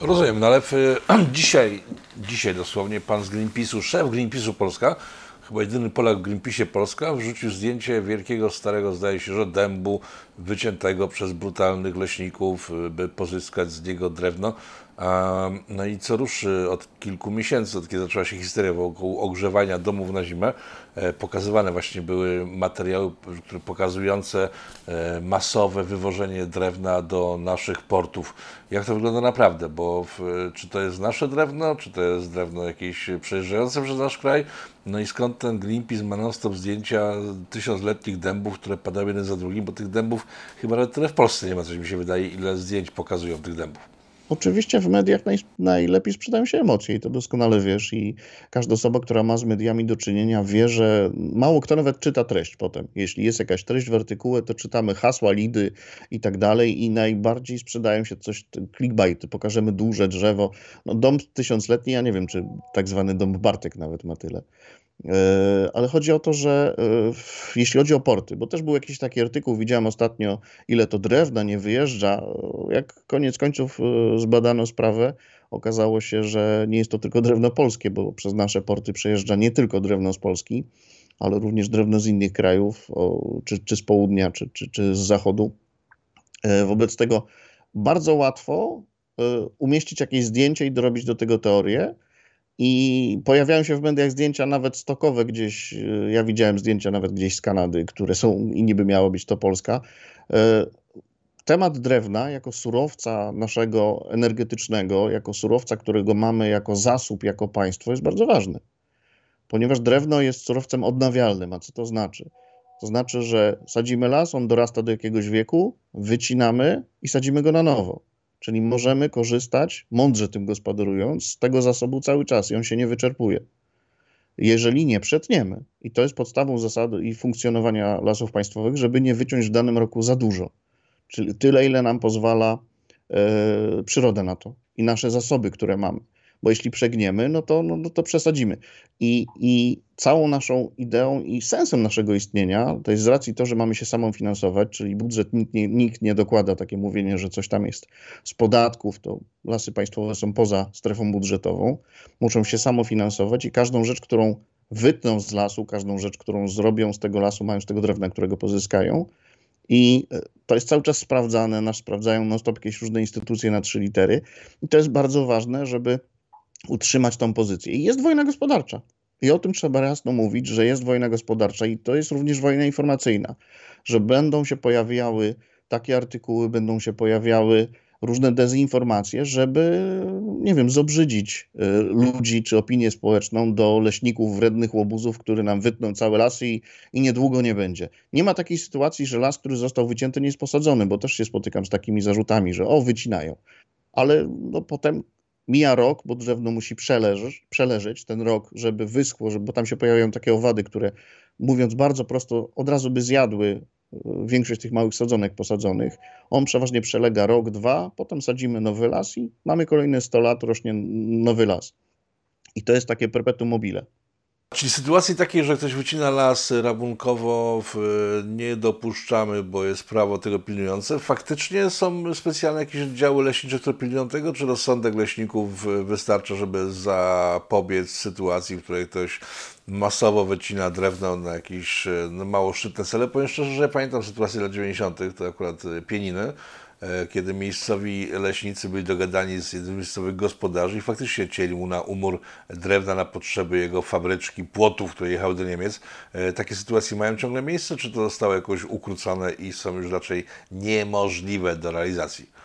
Rozumiem, 0.00 0.40
no 0.40 0.46
ale 0.46 0.60
w, 0.60 0.72
dzisiaj, 1.32 1.82
dzisiaj 2.16 2.54
dosłownie 2.54 3.00
pan 3.00 3.24
z 3.24 3.30
Greenpeace'u, 3.30 3.82
szef 3.82 4.06
Greenpeace'u 4.06 4.52
Polska, 4.54 4.96
chyba 5.48 5.60
jedyny 5.60 5.90
Polak 5.90 6.18
w 6.18 6.22
Greenpeace'ie 6.22 6.66
Polska, 6.66 7.14
wrzucił 7.14 7.50
zdjęcie 7.50 8.02
wielkiego, 8.02 8.50
starego, 8.50 8.94
zdaje 8.94 9.20
się, 9.20 9.34
że 9.34 9.46
dębu 9.46 10.00
wyciętego 10.38 11.08
przez 11.08 11.32
brutalnych 11.32 11.96
leśników, 11.96 12.70
by 12.90 13.08
pozyskać 13.08 13.72
z 13.72 13.82
niego 13.82 14.10
drewno. 14.10 14.54
No 15.68 15.84
i 15.84 15.98
co 15.98 16.16
ruszy 16.16 16.66
od 16.70 16.88
kilku 17.00 17.30
miesięcy, 17.30 17.78
od 17.78 17.88
kiedy 17.88 18.02
zaczęła 18.02 18.24
się 18.24 18.36
historia 18.36 18.72
wokół 18.72 19.20
ogrzewania 19.20 19.78
domów 19.78 20.10
na 20.10 20.24
zimę, 20.24 20.52
e, 20.94 21.12
pokazywane 21.12 21.72
właśnie 21.72 22.02
były 22.02 22.46
materiały 22.46 23.10
pokazujące 23.64 24.48
e, 24.88 25.20
masowe 25.20 25.84
wywożenie 25.84 26.46
drewna 26.46 27.02
do 27.02 27.38
naszych 27.40 27.82
portów. 27.82 28.34
Jak 28.70 28.84
to 28.84 28.94
wygląda 28.94 29.20
naprawdę? 29.20 29.68
Bo 29.68 30.04
w, 30.04 30.20
czy 30.54 30.68
to 30.68 30.80
jest 30.80 31.00
nasze 31.00 31.28
drewno, 31.28 31.76
czy 31.76 31.90
to 31.90 32.02
jest 32.02 32.32
drewno 32.32 32.64
jakieś 32.64 33.10
przejeżdżające 33.20 33.82
przez 33.82 33.98
nasz 33.98 34.18
kraj? 34.18 34.44
No 34.86 35.00
i 35.00 35.06
skąd 35.06 35.38
ten 35.38 35.58
Greenpeace 35.58 36.04
ma 36.04 36.16
non-stop 36.16 36.54
zdjęcia 36.54 37.12
tysiącletnich 37.50 38.18
dębów, 38.18 38.54
które 38.54 38.76
padają 38.76 39.06
jeden 39.06 39.24
za 39.24 39.36
drugim, 39.36 39.64
bo 39.64 39.72
tych 39.72 39.88
dębów 39.88 40.26
chyba 40.60 40.76
nawet 40.76 40.92
tyle 40.92 41.08
w 41.08 41.12
Polsce 41.12 41.46
nie 41.46 41.54
ma, 41.54 41.62
coś 41.62 41.76
mi 41.76 41.86
się 41.86 41.96
wydaje, 41.96 42.28
ile 42.28 42.56
zdjęć 42.56 42.90
pokazują 42.90 43.38
tych 43.38 43.54
dębów. 43.54 43.95
Oczywiście 44.28 44.80
w 44.80 44.88
mediach 44.88 45.26
naj, 45.26 45.38
najlepiej 45.58 46.14
sprzedają 46.14 46.46
się 46.46 46.58
emocje 46.58 46.94
i 46.94 47.00
to 47.00 47.10
doskonale 47.10 47.60
wiesz 47.60 47.92
i 47.92 48.14
każda 48.50 48.74
osoba, 48.74 49.00
która 49.00 49.22
ma 49.22 49.36
z 49.36 49.44
mediami 49.44 49.84
do 49.84 49.96
czynienia 49.96 50.44
wie, 50.44 50.68
że 50.68 51.10
mało 51.14 51.60
kto 51.60 51.76
nawet 51.76 52.00
czyta 52.00 52.24
treść 52.24 52.56
potem. 52.56 52.88
Jeśli 52.94 53.24
jest 53.24 53.38
jakaś 53.38 53.64
treść 53.64 53.90
w 53.90 53.94
artykule, 53.94 54.42
to 54.42 54.54
czytamy 54.54 54.94
hasła, 54.94 55.32
lidy 55.32 55.70
i 56.10 56.20
tak 56.20 56.38
dalej 56.38 56.82
i 56.82 56.90
najbardziej 56.90 57.58
sprzedają 57.58 58.04
się 58.04 58.16
coś, 58.16 58.44
clickbaity, 58.76 59.28
pokażemy 59.28 59.72
duże 59.72 60.08
drzewo. 60.08 60.50
No 60.86 60.94
dom 60.94 61.18
tysiącletni, 61.34 61.92
ja 61.92 62.00
nie 62.00 62.12
wiem, 62.12 62.26
czy 62.26 62.44
tak 62.74 62.88
zwany 62.88 63.14
dom 63.14 63.32
Bartek 63.32 63.76
nawet 63.76 64.04
ma 64.04 64.16
tyle. 64.16 64.42
E, 65.04 65.70
ale 65.74 65.88
chodzi 65.88 66.12
o 66.12 66.18
to, 66.18 66.32
że 66.32 66.76
e, 66.78 67.12
jeśli 67.56 67.78
chodzi 67.78 67.94
o 67.94 68.00
porty, 68.00 68.36
bo 68.36 68.46
też 68.46 68.62
był 68.62 68.74
jakiś 68.74 68.98
taki 68.98 69.20
artykuł, 69.20 69.56
widziałem 69.56 69.86
ostatnio, 69.86 70.38
ile 70.68 70.86
to 70.86 70.98
drewna 70.98 71.42
nie 71.42 71.58
wyjeżdża. 71.58 72.22
Jak 72.70 73.06
koniec 73.06 73.38
końców 73.38 73.78
e, 73.80 74.18
zbadano 74.18 74.66
sprawę, 74.66 75.14
okazało 75.50 76.00
się, 76.00 76.24
że 76.24 76.66
nie 76.68 76.78
jest 76.78 76.90
to 76.90 76.98
tylko 76.98 77.20
drewno 77.20 77.50
polskie, 77.50 77.90
bo 77.90 78.12
przez 78.12 78.34
nasze 78.34 78.62
porty 78.62 78.92
przejeżdża 78.92 79.36
nie 79.36 79.50
tylko 79.50 79.80
drewno 79.80 80.12
z 80.12 80.18
Polski, 80.18 80.64
ale 81.20 81.38
również 81.38 81.68
drewno 81.68 82.00
z 82.00 82.06
innych 82.06 82.32
krajów, 82.32 82.88
czy, 83.44 83.58
czy 83.58 83.76
z 83.76 83.82
południa, 83.82 84.30
czy, 84.30 84.50
czy, 84.52 84.70
czy 84.70 84.94
z 84.94 84.98
zachodu. 84.98 85.52
Wobec 86.66 86.96
tego 86.96 87.26
bardzo 87.74 88.14
łatwo 88.14 88.82
umieścić 89.58 90.00
jakieś 90.00 90.24
zdjęcie 90.24 90.66
i 90.66 90.72
dorobić 90.72 91.04
do 91.04 91.14
tego 91.14 91.38
teorię 91.38 91.94
i 92.58 93.20
pojawiają 93.24 93.62
się 93.62 93.76
w 93.76 93.82
mediach 93.82 94.10
zdjęcia 94.10 94.46
nawet 94.46 94.76
stokowe 94.76 95.24
gdzieś. 95.24 95.72
Y, 95.72 96.10
ja 96.12 96.24
widziałem 96.24 96.58
zdjęcia 96.58 96.90
nawet 96.90 97.12
gdzieś 97.12 97.34
z 97.34 97.40
Kanady, 97.40 97.84
które 97.84 98.14
są 98.14 98.50
i 98.54 98.62
niby 98.62 98.84
miało 98.84 99.10
być 99.10 99.24
to 99.24 99.36
Polska. 99.36 99.80
Y, 100.30 100.34
temat 101.44 101.78
drewna 101.78 102.30
jako 102.30 102.52
surowca 102.52 103.32
naszego 103.32 104.06
energetycznego, 104.10 105.10
jako 105.10 105.34
surowca, 105.34 105.76
którego 105.76 106.14
mamy 106.14 106.48
jako 106.48 106.76
zasób, 106.76 107.24
jako 107.24 107.48
państwo, 107.48 107.90
jest 107.90 108.02
bardzo 108.02 108.26
ważny. 108.26 108.60
Ponieważ 109.48 109.80
drewno 109.80 110.20
jest 110.20 110.40
surowcem 110.40 110.84
odnawialnym. 110.84 111.52
A 111.52 111.58
co 111.58 111.72
to 111.72 111.86
znaczy? 111.86 112.30
To 112.80 112.86
znaczy, 112.86 113.22
że 113.22 113.58
sadzimy 113.66 114.08
las, 114.08 114.34
on 114.34 114.48
dorasta 114.48 114.82
do 114.82 114.90
jakiegoś 114.90 115.28
wieku, 115.28 115.76
wycinamy 115.94 116.82
i 117.02 117.08
sadzimy 117.08 117.42
go 117.42 117.52
na 117.52 117.62
nowo. 117.62 118.00
Czyli 118.38 118.60
możemy 118.60 119.10
korzystać, 119.10 119.86
mądrze 119.90 120.28
tym 120.28 120.46
gospodarując, 120.46 121.26
z 121.26 121.38
tego 121.38 121.62
zasobu 121.62 122.00
cały 122.00 122.24
czas 122.24 122.50
i 122.50 122.56
on 122.56 122.64
się 122.64 122.76
nie 122.76 122.86
wyczerpuje. 122.86 123.40
Jeżeli 124.38 124.86
nie 124.86 125.00
przetniemy, 125.00 125.64
i 125.82 125.90
to 125.90 126.02
jest 126.02 126.14
podstawą 126.14 126.58
zasady 126.58 127.04
i 127.04 127.14
funkcjonowania 127.14 128.00
lasów 128.00 128.32
państwowych, 128.32 128.76
żeby 128.76 129.00
nie 129.00 129.14
wyciąć 129.14 129.46
w 129.46 129.50
danym 129.50 129.78
roku 129.78 130.02
za 130.02 130.16
dużo, 130.16 130.50
czyli 131.08 131.34
tyle, 131.34 131.66
ile 131.66 131.82
nam 131.82 131.98
pozwala 131.98 132.58
e, 133.10 133.82
przyroda 133.82 134.22
na 134.22 134.36
to 134.36 134.54
i 134.76 134.82
nasze 134.82 135.10
zasoby, 135.10 135.50
które 135.50 135.76
mamy 135.76 136.00
bo 136.42 136.50
jeśli 136.50 136.70
przegniemy, 136.70 137.28
no 137.28 137.42
to, 137.42 137.62
no, 137.62 137.76
no 137.76 137.90
to 137.90 138.02
przesadzimy. 138.02 138.56
I, 139.00 139.26
I 139.40 139.80
całą 139.96 140.28
naszą 140.28 140.70
ideą 140.78 141.22
i 141.22 141.42
sensem 141.42 141.82
naszego 141.82 142.14
istnienia, 142.14 142.76
to 142.84 142.90
jest 142.90 143.02
z 143.02 143.06
racji 143.06 143.34
to, 143.34 143.46
że 143.46 143.54
mamy 143.54 143.74
się 143.74 143.86
samą 143.86 144.12
finansować, 144.12 144.68
czyli 144.70 144.96
budżet 144.96 145.32
nikt 145.32 145.54
nie, 145.54 145.68
nikt 145.68 146.02
nie 146.02 146.14
dokłada 146.14 146.56
takie 146.56 146.76
mówienie, 146.76 147.18
że 147.18 147.28
coś 147.28 147.48
tam 147.48 147.66
jest 147.66 147.86
z 148.24 148.34
podatków, 148.34 148.98
to 148.98 149.20
lasy 149.44 149.72
państwowe 149.72 150.14
są 150.14 150.32
poza 150.32 150.70
strefą 150.72 151.12
budżetową, 151.12 151.78
muszą 152.20 152.44
się 152.44 152.58
samofinansować 152.58 153.44
i 153.44 153.50
każdą 153.50 153.84
rzecz, 153.84 154.00
którą 154.00 154.36
wytną 154.70 155.20
z 155.20 155.32
lasu, 155.32 155.64
każdą 155.64 155.98
rzecz, 155.98 156.18
którą 156.18 156.48
zrobią 156.48 156.92
z 156.92 156.98
tego 156.98 157.20
lasu, 157.20 157.44
mają 157.44 157.60
z 157.60 157.66
tego 157.66 157.80
drewna, 157.80 158.10
którego 158.10 158.36
pozyskają, 158.36 159.06
i 159.68 160.06
e, 160.12 160.20
to 160.46 160.54
jest 160.54 160.68
cały 160.68 160.82
czas 160.82 160.98
sprawdzane, 160.98 161.60
nas 161.60 161.76
sprawdzają 161.76 162.24
non-stop 162.24 162.56
jakieś 162.56 162.82
różne 162.82 163.00
instytucje 163.00 163.50
na 163.50 163.60
trzy 163.60 163.80
litery. 163.80 164.20
I 164.62 164.68
to 164.68 164.76
jest 164.76 164.88
bardzo 164.88 165.26
ważne, 165.26 165.66
żeby 165.66 166.00
utrzymać 166.68 167.16
tą 167.16 167.34
pozycję. 167.34 167.72
I 167.72 167.82
jest 167.82 168.02
wojna 168.02 168.24
gospodarcza. 168.24 168.80
I 169.22 169.30
o 169.30 169.38
tym 169.38 169.52
trzeba 169.52 169.80
jasno 169.84 170.12
mówić, 170.12 170.46
że 170.46 170.66
jest 170.66 170.84
wojna 170.84 171.08
gospodarcza 171.08 171.66
i 171.66 171.78
to 171.78 171.96
jest 171.96 172.10
również 172.10 172.40
wojna 172.40 172.64
informacyjna, 172.64 173.34
że 173.84 174.00
będą 174.00 174.44
się 174.44 174.56
pojawiały 174.56 175.34
takie 175.68 175.96
artykuły, 175.96 176.48
będą 176.48 176.80
się 176.80 176.92
pojawiały 176.92 177.68
różne 178.02 178.32
dezinformacje, 178.32 179.24
żeby, 179.24 179.80
nie 180.40 180.54
wiem, 180.54 180.70
zobrzydzić 180.70 181.50
y, 181.54 181.82
ludzi 181.82 182.42
czy 182.42 182.58
opinię 182.58 182.90
społeczną 182.90 183.54
do 183.54 183.80
leśników, 183.80 184.36
wrednych 184.36 184.74
łobuzów, 184.74 185.18
które 185.18 185.42
nam 185.42 185.60
wytną 185.60 185.94
całe 185.94 186.18
lasy 186.18 186.46
i, 186.46 186.62
i 186.92 187.00
niedługo 187.00 187.42
nie 187.42 187.54
będzie. 187.54 187.88
Nie 188.12 188.24
ma 188.24 188.34
takiej 188.34 188.58
sytuacji, 188.58 189.06
że 189.06 189.18
las, 189.18 189.38
który 189.38 189.56
został 189.56 189.88
wycięty, 189.88 190.20
nie 190.20 190.26
jest 190.26 190.38
posadzony, 190.38 190.86
bo 190.86 190.98
też 190.98 191.12
się 191.12 191.24
spotykam 191.24 191.64
z 191.64 191.68
takimi 191.68 192.00
zarzutami, 192.00 192.54
że 192.54 192.66
o, 192.66 192.82
wycinają. 192.82 193.36
Ale 193.92 194.28
no, 194.50 194.62
potem 194.62 195.02
mija 195.48 195.74
rok, 195.74 196.02
bo 196.04 196.14
drewno 196.14 196.50
musi 196.50 196.76
przeleżeć, 196.76 197.46
przeleżeć 197.50 198.04
ten 198.04 198.20
rok, 198.20 198.50
żeby 198.54 198.86
wyschło, 198.86 199.30
żeby, 199.30 199.44
bo 199.44 199.52
tam 199.52 199.66
się 199.66 199.76
pojawiają 199.76 200.10
takie 200.10 200.34
owady, 200.34 200.64
które 200.64 200.92
mówiąc 201.38 201.74
bardzo 201.74 202.04
prosto, 202.04 202.50
od 202.54 202.68
razu 202.68 202.90
by 202.90 203.02
zjadły 203.02 203.66
większość 204.26 204.60
tych 204.60 204.72
małych 204.72 204.94
sadzonek 204.94 205.34
posadzonych. 205.34 205.96
On 206.30 206.44
przeważnie 206.44 206.80
przelega 206.80 207.26
rok, 207.26 207.50
dwa, 207.50 207.90
potem 207.96 208.22
sadzimy 208.22 208.60
nowy 208.60 208.88
las 208.88 209.18
i 209.18 209.32
mamy 209.44 209.66
kolejne 209.66 210.00
100 210.00 210.20
lat, 210.20 210.42
rośnie 210.42 210.72
nowy 211.24 211.46
las. 211.46 211.74
I 212.54 212.62
to 212.62 212.72
jest 212.72 212.88
takie 212.88 213.08
perpetuum 213.08 213.50
mobile. 213.50 213.86
Czyli 214.54 214.70
sytuacji 214.70 215.16
takiej, 215.16 215.44
że 215.44 215.56
ktoś 215.56 215.74
wycina 215.74 216.10
las 216.10 216.50
rabunkowo, 216.50 217.62
nie 218.24 218.56
dopuszczamy, 218.56 219.42
bo 219.42 219.64
jest 219.64 219.84
prawo 219.84 220.18
tego 220.18 220.38
pilnujące. 220.38 220.98
Faktycznie 220.98 221.70
są 221.70 222.14
specjalne 222.14 222.60
jakieś 222.60 222.82
oddziały 222.82 223.24
leśnicze, 223.24 223.58
które 223.58 223.78
pilnują 223.78 224.08
tego, 224.08 224.32
czy 224.32 224.46
rozsądek 224.46 224.94
leśników 224.94 225.66
wystarcza, 225.86 226.34
żeby 226.34 226.72
zapobiec 226.72 227.90
sytuacji, 227.90 228.56
w 228.56 228.62
której 228.62 228.88
ktoś 228.88 229.20
masowo 229.66 230.24
wycina 230.24 230.70
drewno 230.70 231.16
na 231.16 231.34
jakieś 231.34 231.88
no, 232.10 232.24
mało 232.24 232.52
szczytne 232.52 232.84
cele. 232.84 233.08
Powiem 233.08 233.28
szczerze, 233.28 233.54
że 233.54 233.68
pamiętam 233.68 234.02
sytuację 234.02 234.40
lat 234.40 234.52
90., 234.52 235.00
to 235.16 235.26
akurat 235.26 235.62
pieniny, 235.86 236.32
kiedy 237.10 237.34
miejscowi 237.34 238.06
leśnicy 238.12 238.68
byli 238.68 238.84
dogadani 238.84 239.40
z 239.42 239.52
jednym 239.52 239.74
z 239.74 239.76
miejscowych 239.76 240.16
gospodarzy 240.16 240.78
i 240.78 240.80
faktycznie 240.80 241.28
cieli 241.28 241.54
mu 241.54 241.66
na 241.66 241.80
umór 241.80 242.20
drewna 242.50 242.94
na 242.94 243.04
potrzeby 243.04 243.58
jego 243.58 243.82
fabryczki, 243.82 244.44
płotów, 244.44 244.94
które 244.94 245.10
jechały 245.10 245.34
do 245.34 245.44
Niemiec. 245.44 245.80
E, 246.12 246.32
takie 246.32 246.54
sytuacje 246.54 246.96
mają 246.96 247.16
ciągle 247.16 247.42
miejsce, 247.42 247.76
czy 247.76 247.92
to 247.92 248.04
zostało 248.04 248.34
jakoś 248.34 248.64
ukrócone 248.64 249.32
i 249.32 249.52
są 249.52 249.76
już 249.76 249.92
raczej 249.92 250.24
niemożliwe 250.50 251.56
do 251.56 251.70
realizacji? 251.70 252.35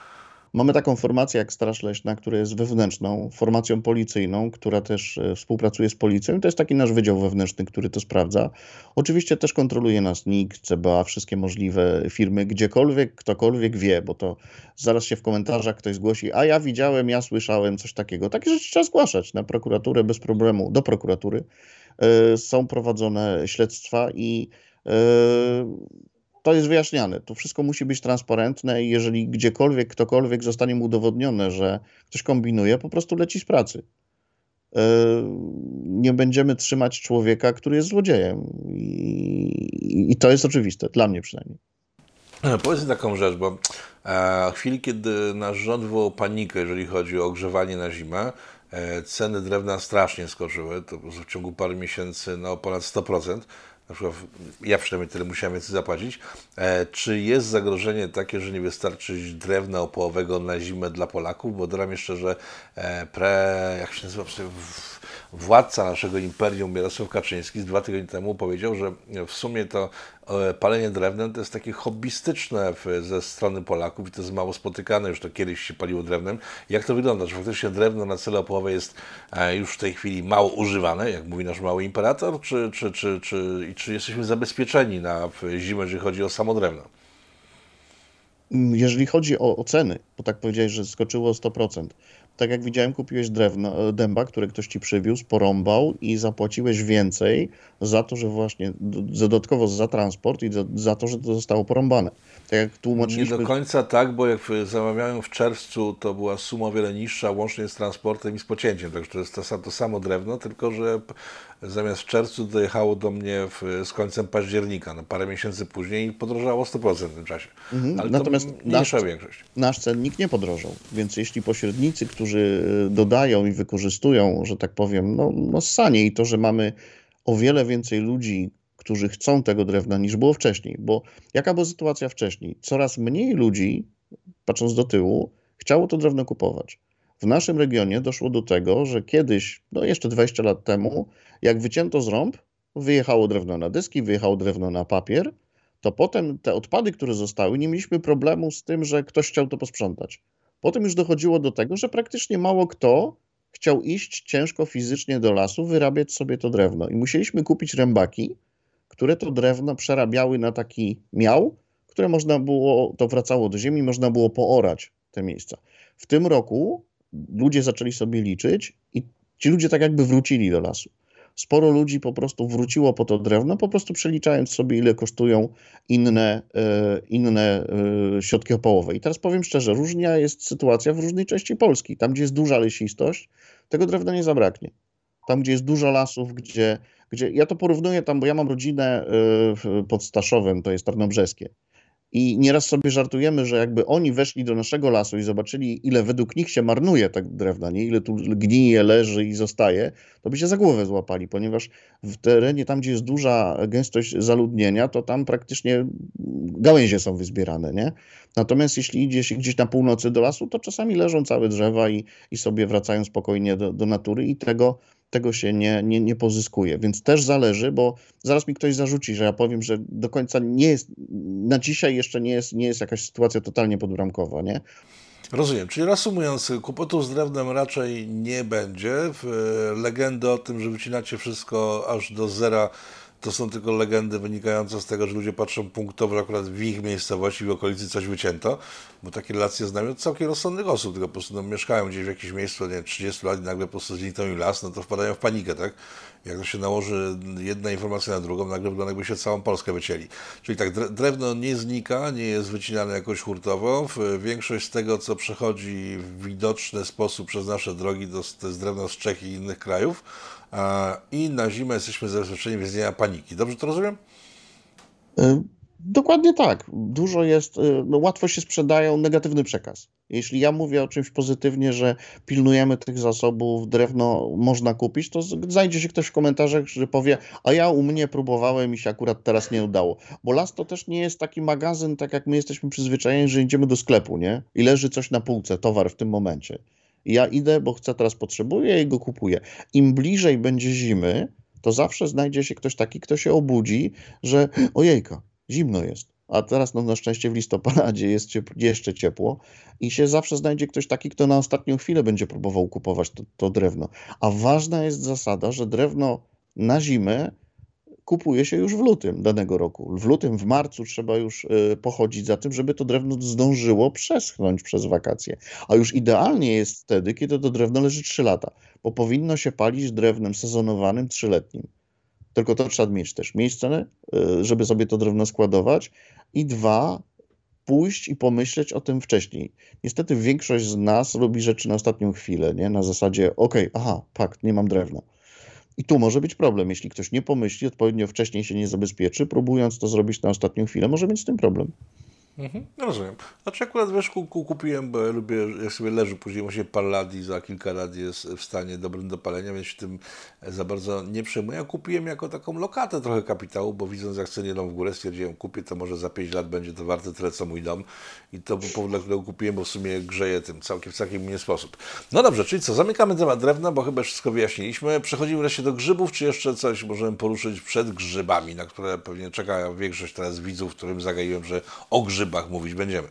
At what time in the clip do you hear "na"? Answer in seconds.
19.34-19.44, 47.78-47.92, 52.38-52.50, 53.92-53.96, 60.40-60.60, 78.06-78.18, 85.00-85.30, 143.58-143.70, 144.72-144.86, 160.38-160.52, 209.58-209.66, 221.48-221.60, 248.14-248.20, 261.30-261.50, 285.12-285.22, 296.82-296.96, 301.28-301.38, 306.56-306.82, 331.70-331.76, 332.70-332.84, 340.22-340.30, 368.56-368.66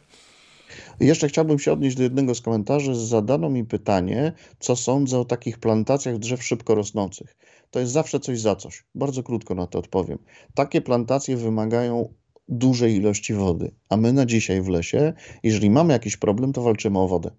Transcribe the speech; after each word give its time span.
Jeszcze 1.00 1.28
chciałbym 1.28 1.58
się 1.58 1.72
odnieść 1.72 1.96
do 1.96 2.02
jednego 2.02 2.34
z 2.34 2.40
komentarzy. 2.40 2.94
Zadano 2.94 3.50
mi 3.50 3.64
pytanie, 3.64 4.32
co 4.58 4.76
sądzę 4.76 5.18
o 5.18 5.24
takich 5.24 5.58
plantacjach 5.58 6.18
drzew 6.18 6.44
szybko 6.44 6.74
rosnących. 6.74 7.36
To 7.70 7.80
jest 7.80 7.92
zawsze 7.92 8.20
coś 8.20 8.40
za 8.40 8.56
coś. 8.56 8.84
Bardzo 8.94 9.22
krótko 9.22 9.54
na 9.54 9.66
to 9.66 9.78
odpowiem. 9.78 10.18
Takie 10.54 10.80
plantacje 10.80 11.36
wymagają 11.36 12.14
dużej 12.48 12.94
ilości 12.94 13.34
wody, 13.34 13.74
a 13.88 13.96
my 13.96 14.12
na 14.12 14.26
dzisiaj 14.26 14.62
w 14.62 14.68
lesie, 14.68 15.12
jeżeli 15.42 15.70
mamy 15.70 15.92
jakiś 15.92 16.16
problem, 16.16 16.52
to 16.52 16.62
walczymy 16.62 16.98
o 16.98 17.08
wodę 17.08 17.30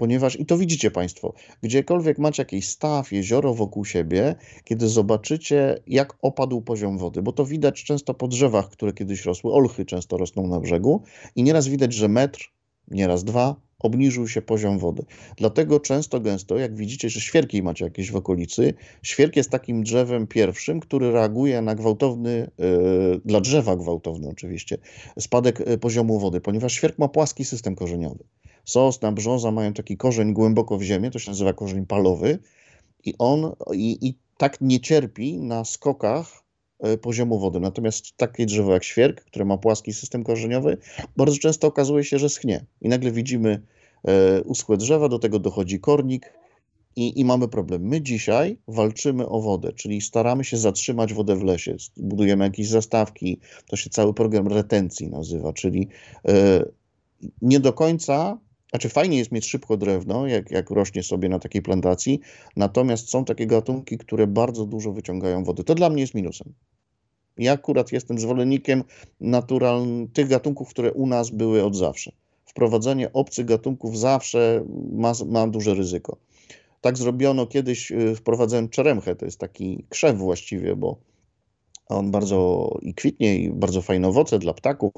ponieważ 0.00 0.40
i 0.40 0.46
to 0.46 0.58
widzicie 0.58 0.90
Państwo, 0.90 1.34
gdziekolwiek 1.62 2.18
macie 2.18 2.40
jakiś 2.40 2.68
staw, 2.68 3.12
jezioro 3.12 3.54
wokół 3.54 3.84
siebie, 3.84 4.34
kiedy 4.64 4.88
zobaczycie, 4.88 5.78
jak 5.86 6.14
opadł 6.22 6.62
poziom 6.62 6.98
wody, 6.98 7.22
bo 7.22 7.32
to 7.32 7.44
widać 7.44 7.84
często 7.84 8.14
po 8.14 8.28
drzewach, 8.28 8.68
które 8.68 8.92
kiedyś 8.92 9.24
rosły, 9.24 9.52
olchy 9.52 9.84
często 9.84 10.16
rosną 10.16 10.46
na 10.46 10.60
brzegu 10.60 11.02
i 11.36 11.42
nieraz 11.42 11.68
widać, 11.68 11.94
że 11.94 12.08
metr, 12.08 12.52
nieraz 12.88 13.24
dwa, 13.24 13.56
obniżył 13.78 14.28
się 14.28 14.42
poziom 14.42 14.78
wody. 14.78 15.04
Dlatego 15.36 15.80
często, 15.80 16.20
gęsto, 16.20 16.58
jak 16.58 16.74
widzicie, 16.74 17.10
że 17.10 17.20
świerki 17.20 17.62
macie 17.62 17.84
jakieś 17.84 18.10
w 18.10 18.16
okolicy, 18.16 18.74
świerk 19.02 19.36
jest 19.36 19.50
takim 19.50 19.82
drzewem 19.82 20.26
pierwszym, 20.26 20.80
który 20.80 21.12
reaguje 21.12 21.62
na 21.62 21.74
gwałtowny, 21.74 22.50
yy, 22.58 23.20
dla 23.24 23.40
drzewa 23.40 23.76
gwałtowny 23.76 24.28
oczywiście, 24.28 24.78
spadek 25.18 25.60
e, 25.60 25.78
poziomu 25.78 26.18
wody, 26.18 26.40
ponieważ 26.40 26.72
świerk 26.72 26.98
ma 26.98 27.08
płaski 27.08 27.44
system 27.44 27.74
korzeniowy. 27.74 28.24
Sosna, 28.70 29.12
brzoza 29.12 29.50
mają 29.50 29.72
taki 29.72 29.96
korzeń 29.96 30.32
głęboko 30.32 30.78
w 30.78 30.82
ziemię, 30.82 31.10
to 31.10 31.18
się 31.18 31.30
nazywa 31.30 31.52
korzeń 31.52 31.86
palowy 31.86 32.38
i 33.04 33.14
on 33.18 33.52
i, 33.72 34.08
i 34.08 34.14
tak 34.36 34.60
nie 34.60 34.80
cierpi 34.80 35.38
na 35.38 35.64
skokach 35.64 36.44
e, 36.78 36.98
poziomu 36.98 37.38
wody. 37.38 37.60
Natomiast 37.60 38.16
takie 38.16 38.46
drzewo 38.46 38.72
jak 38.72 38.84
świerk, 38.84 39.24
które 39.24 39.44
ma 39.44 39.58
płaski 39.58 39.92
system 39.92 40.24
korzeniowy, 40.24 40.78
bardzo 41.16 41.38
często 41.38 41.66
okazuje 41.66 42.04
się, 42.04 42.18
że 42.18 42.28
schnie. 42.28 42.64
I 42.80 42.88
nagle 42.88 43.10
widzimy 43.10 43.62
e, 44.04 44.42
uschłe 44.42 44.76
drzewa, 44.76 45.08
do 45.08 45.18
tego 45.18 45.38
dochodzi 45.38 45.80
kornik 45.80 46.32
i, 46.96 47.20
i 47.20 47.24
mamy 47.24 47.48
problem. 47.48 47.82
My 47.82 48.02
dzisiaj 48.02 48.58
walczymy 48.68 49.28
o 49.28 49.40
wodę, 49.40 49.72
czyli 49.72 50.00
staramy 50.00 50.44
się 50.44 50.56
zatrzymać 50.56 51.14
wodę 51.14 51.36
w 51.36 51.42
lesie. 51.42 51.76
Budujemy 51.96 52.44
jakieś 52.44 52.68
zastawki, 52.68 53.40
to 53.66 53.76
się 53.76 53.90
cały 53.90 54.14
program 54.14 54.48
retencji 54.48 55.08
nazywa, 55.08 55.52
czyli 55.52 55.88
e, 56.28 56.64
nie 57.42 57.60
do 57.60 57.72
końca 57.72 58.38
znaczy 58.70 58.88
fajnie 58.88 59.18
jest 59.18 59.32
mieć 59.32 59.46
szybko 59.46 59.76
drewno, 59.76 60.26
jak, 60.26 60.50
jak 60.50 60.70
rośnie 60.70 61.02
sobie 61.02 61.28
na 61.28 61.38
takiej 61.38 61.62
plantacji, 61.62 62.20
natomiast 62.56 63.10
są 63.10 63.24
takie 63.24 63.46
gatunki, 63.46 63.98
które 63.98 64.26
bardzo 64.26 64.66
dużo 64.66 64.92
wyciągają 64.92 65.44
wody. 65.44 65.64
To 65.64 65.74
dla 65.74 65.90
mnie 65.90 66.00
jest 66.00 66.14
minusem. 66.14 66.52
Ja 67.38 67.52
akurat 67.52 67.92
jestem 67.92 68.18
zwolennikiem 68.18 68.84
naturalnych, 69.20 70.12
tych 70.12 70.28
gatunków, 70.28 70.70
które 70.70 70.92
u 70.92 71.06
nas 71.06 71.30
były 71.30 71.64
od 71.64 71.76
zawsze. 71.76 72.12
Wprowadzenie 72.44 73.12
obcych 73.12 73.46
gatunków 73.46 73.98
zawsze 73.98 74.64
ma, 74.92 75.12
ma 75.26 75.46
duże 75.46 75.74
ryzyko. 75.74 76.16
Tak 76.80 76.98
zrobiono 76.98 77.46
kiedyś, 77.46 77.92
y, 77.92 78.14
wprowadzałem 78.16 78.68
czeremchę, 78.68 79.16
to 79.16 79.24
jest 79.24 79.38
taki 79.38 79.84
krzew 79.88 80.18
właściwie, 80.18 80.76
bo 80.76 80.96
on 81.90 82.10
bardzo 82.10 82.70
i 82.82 82.94
kwitnie, 82.94 83.38
i 83.38 83.50
bardzo 83.50 83.82
fajne 83.82 84.08
owoce 84.08 84.38
dla 84.38 84.54
ptaków. 84.54 84.92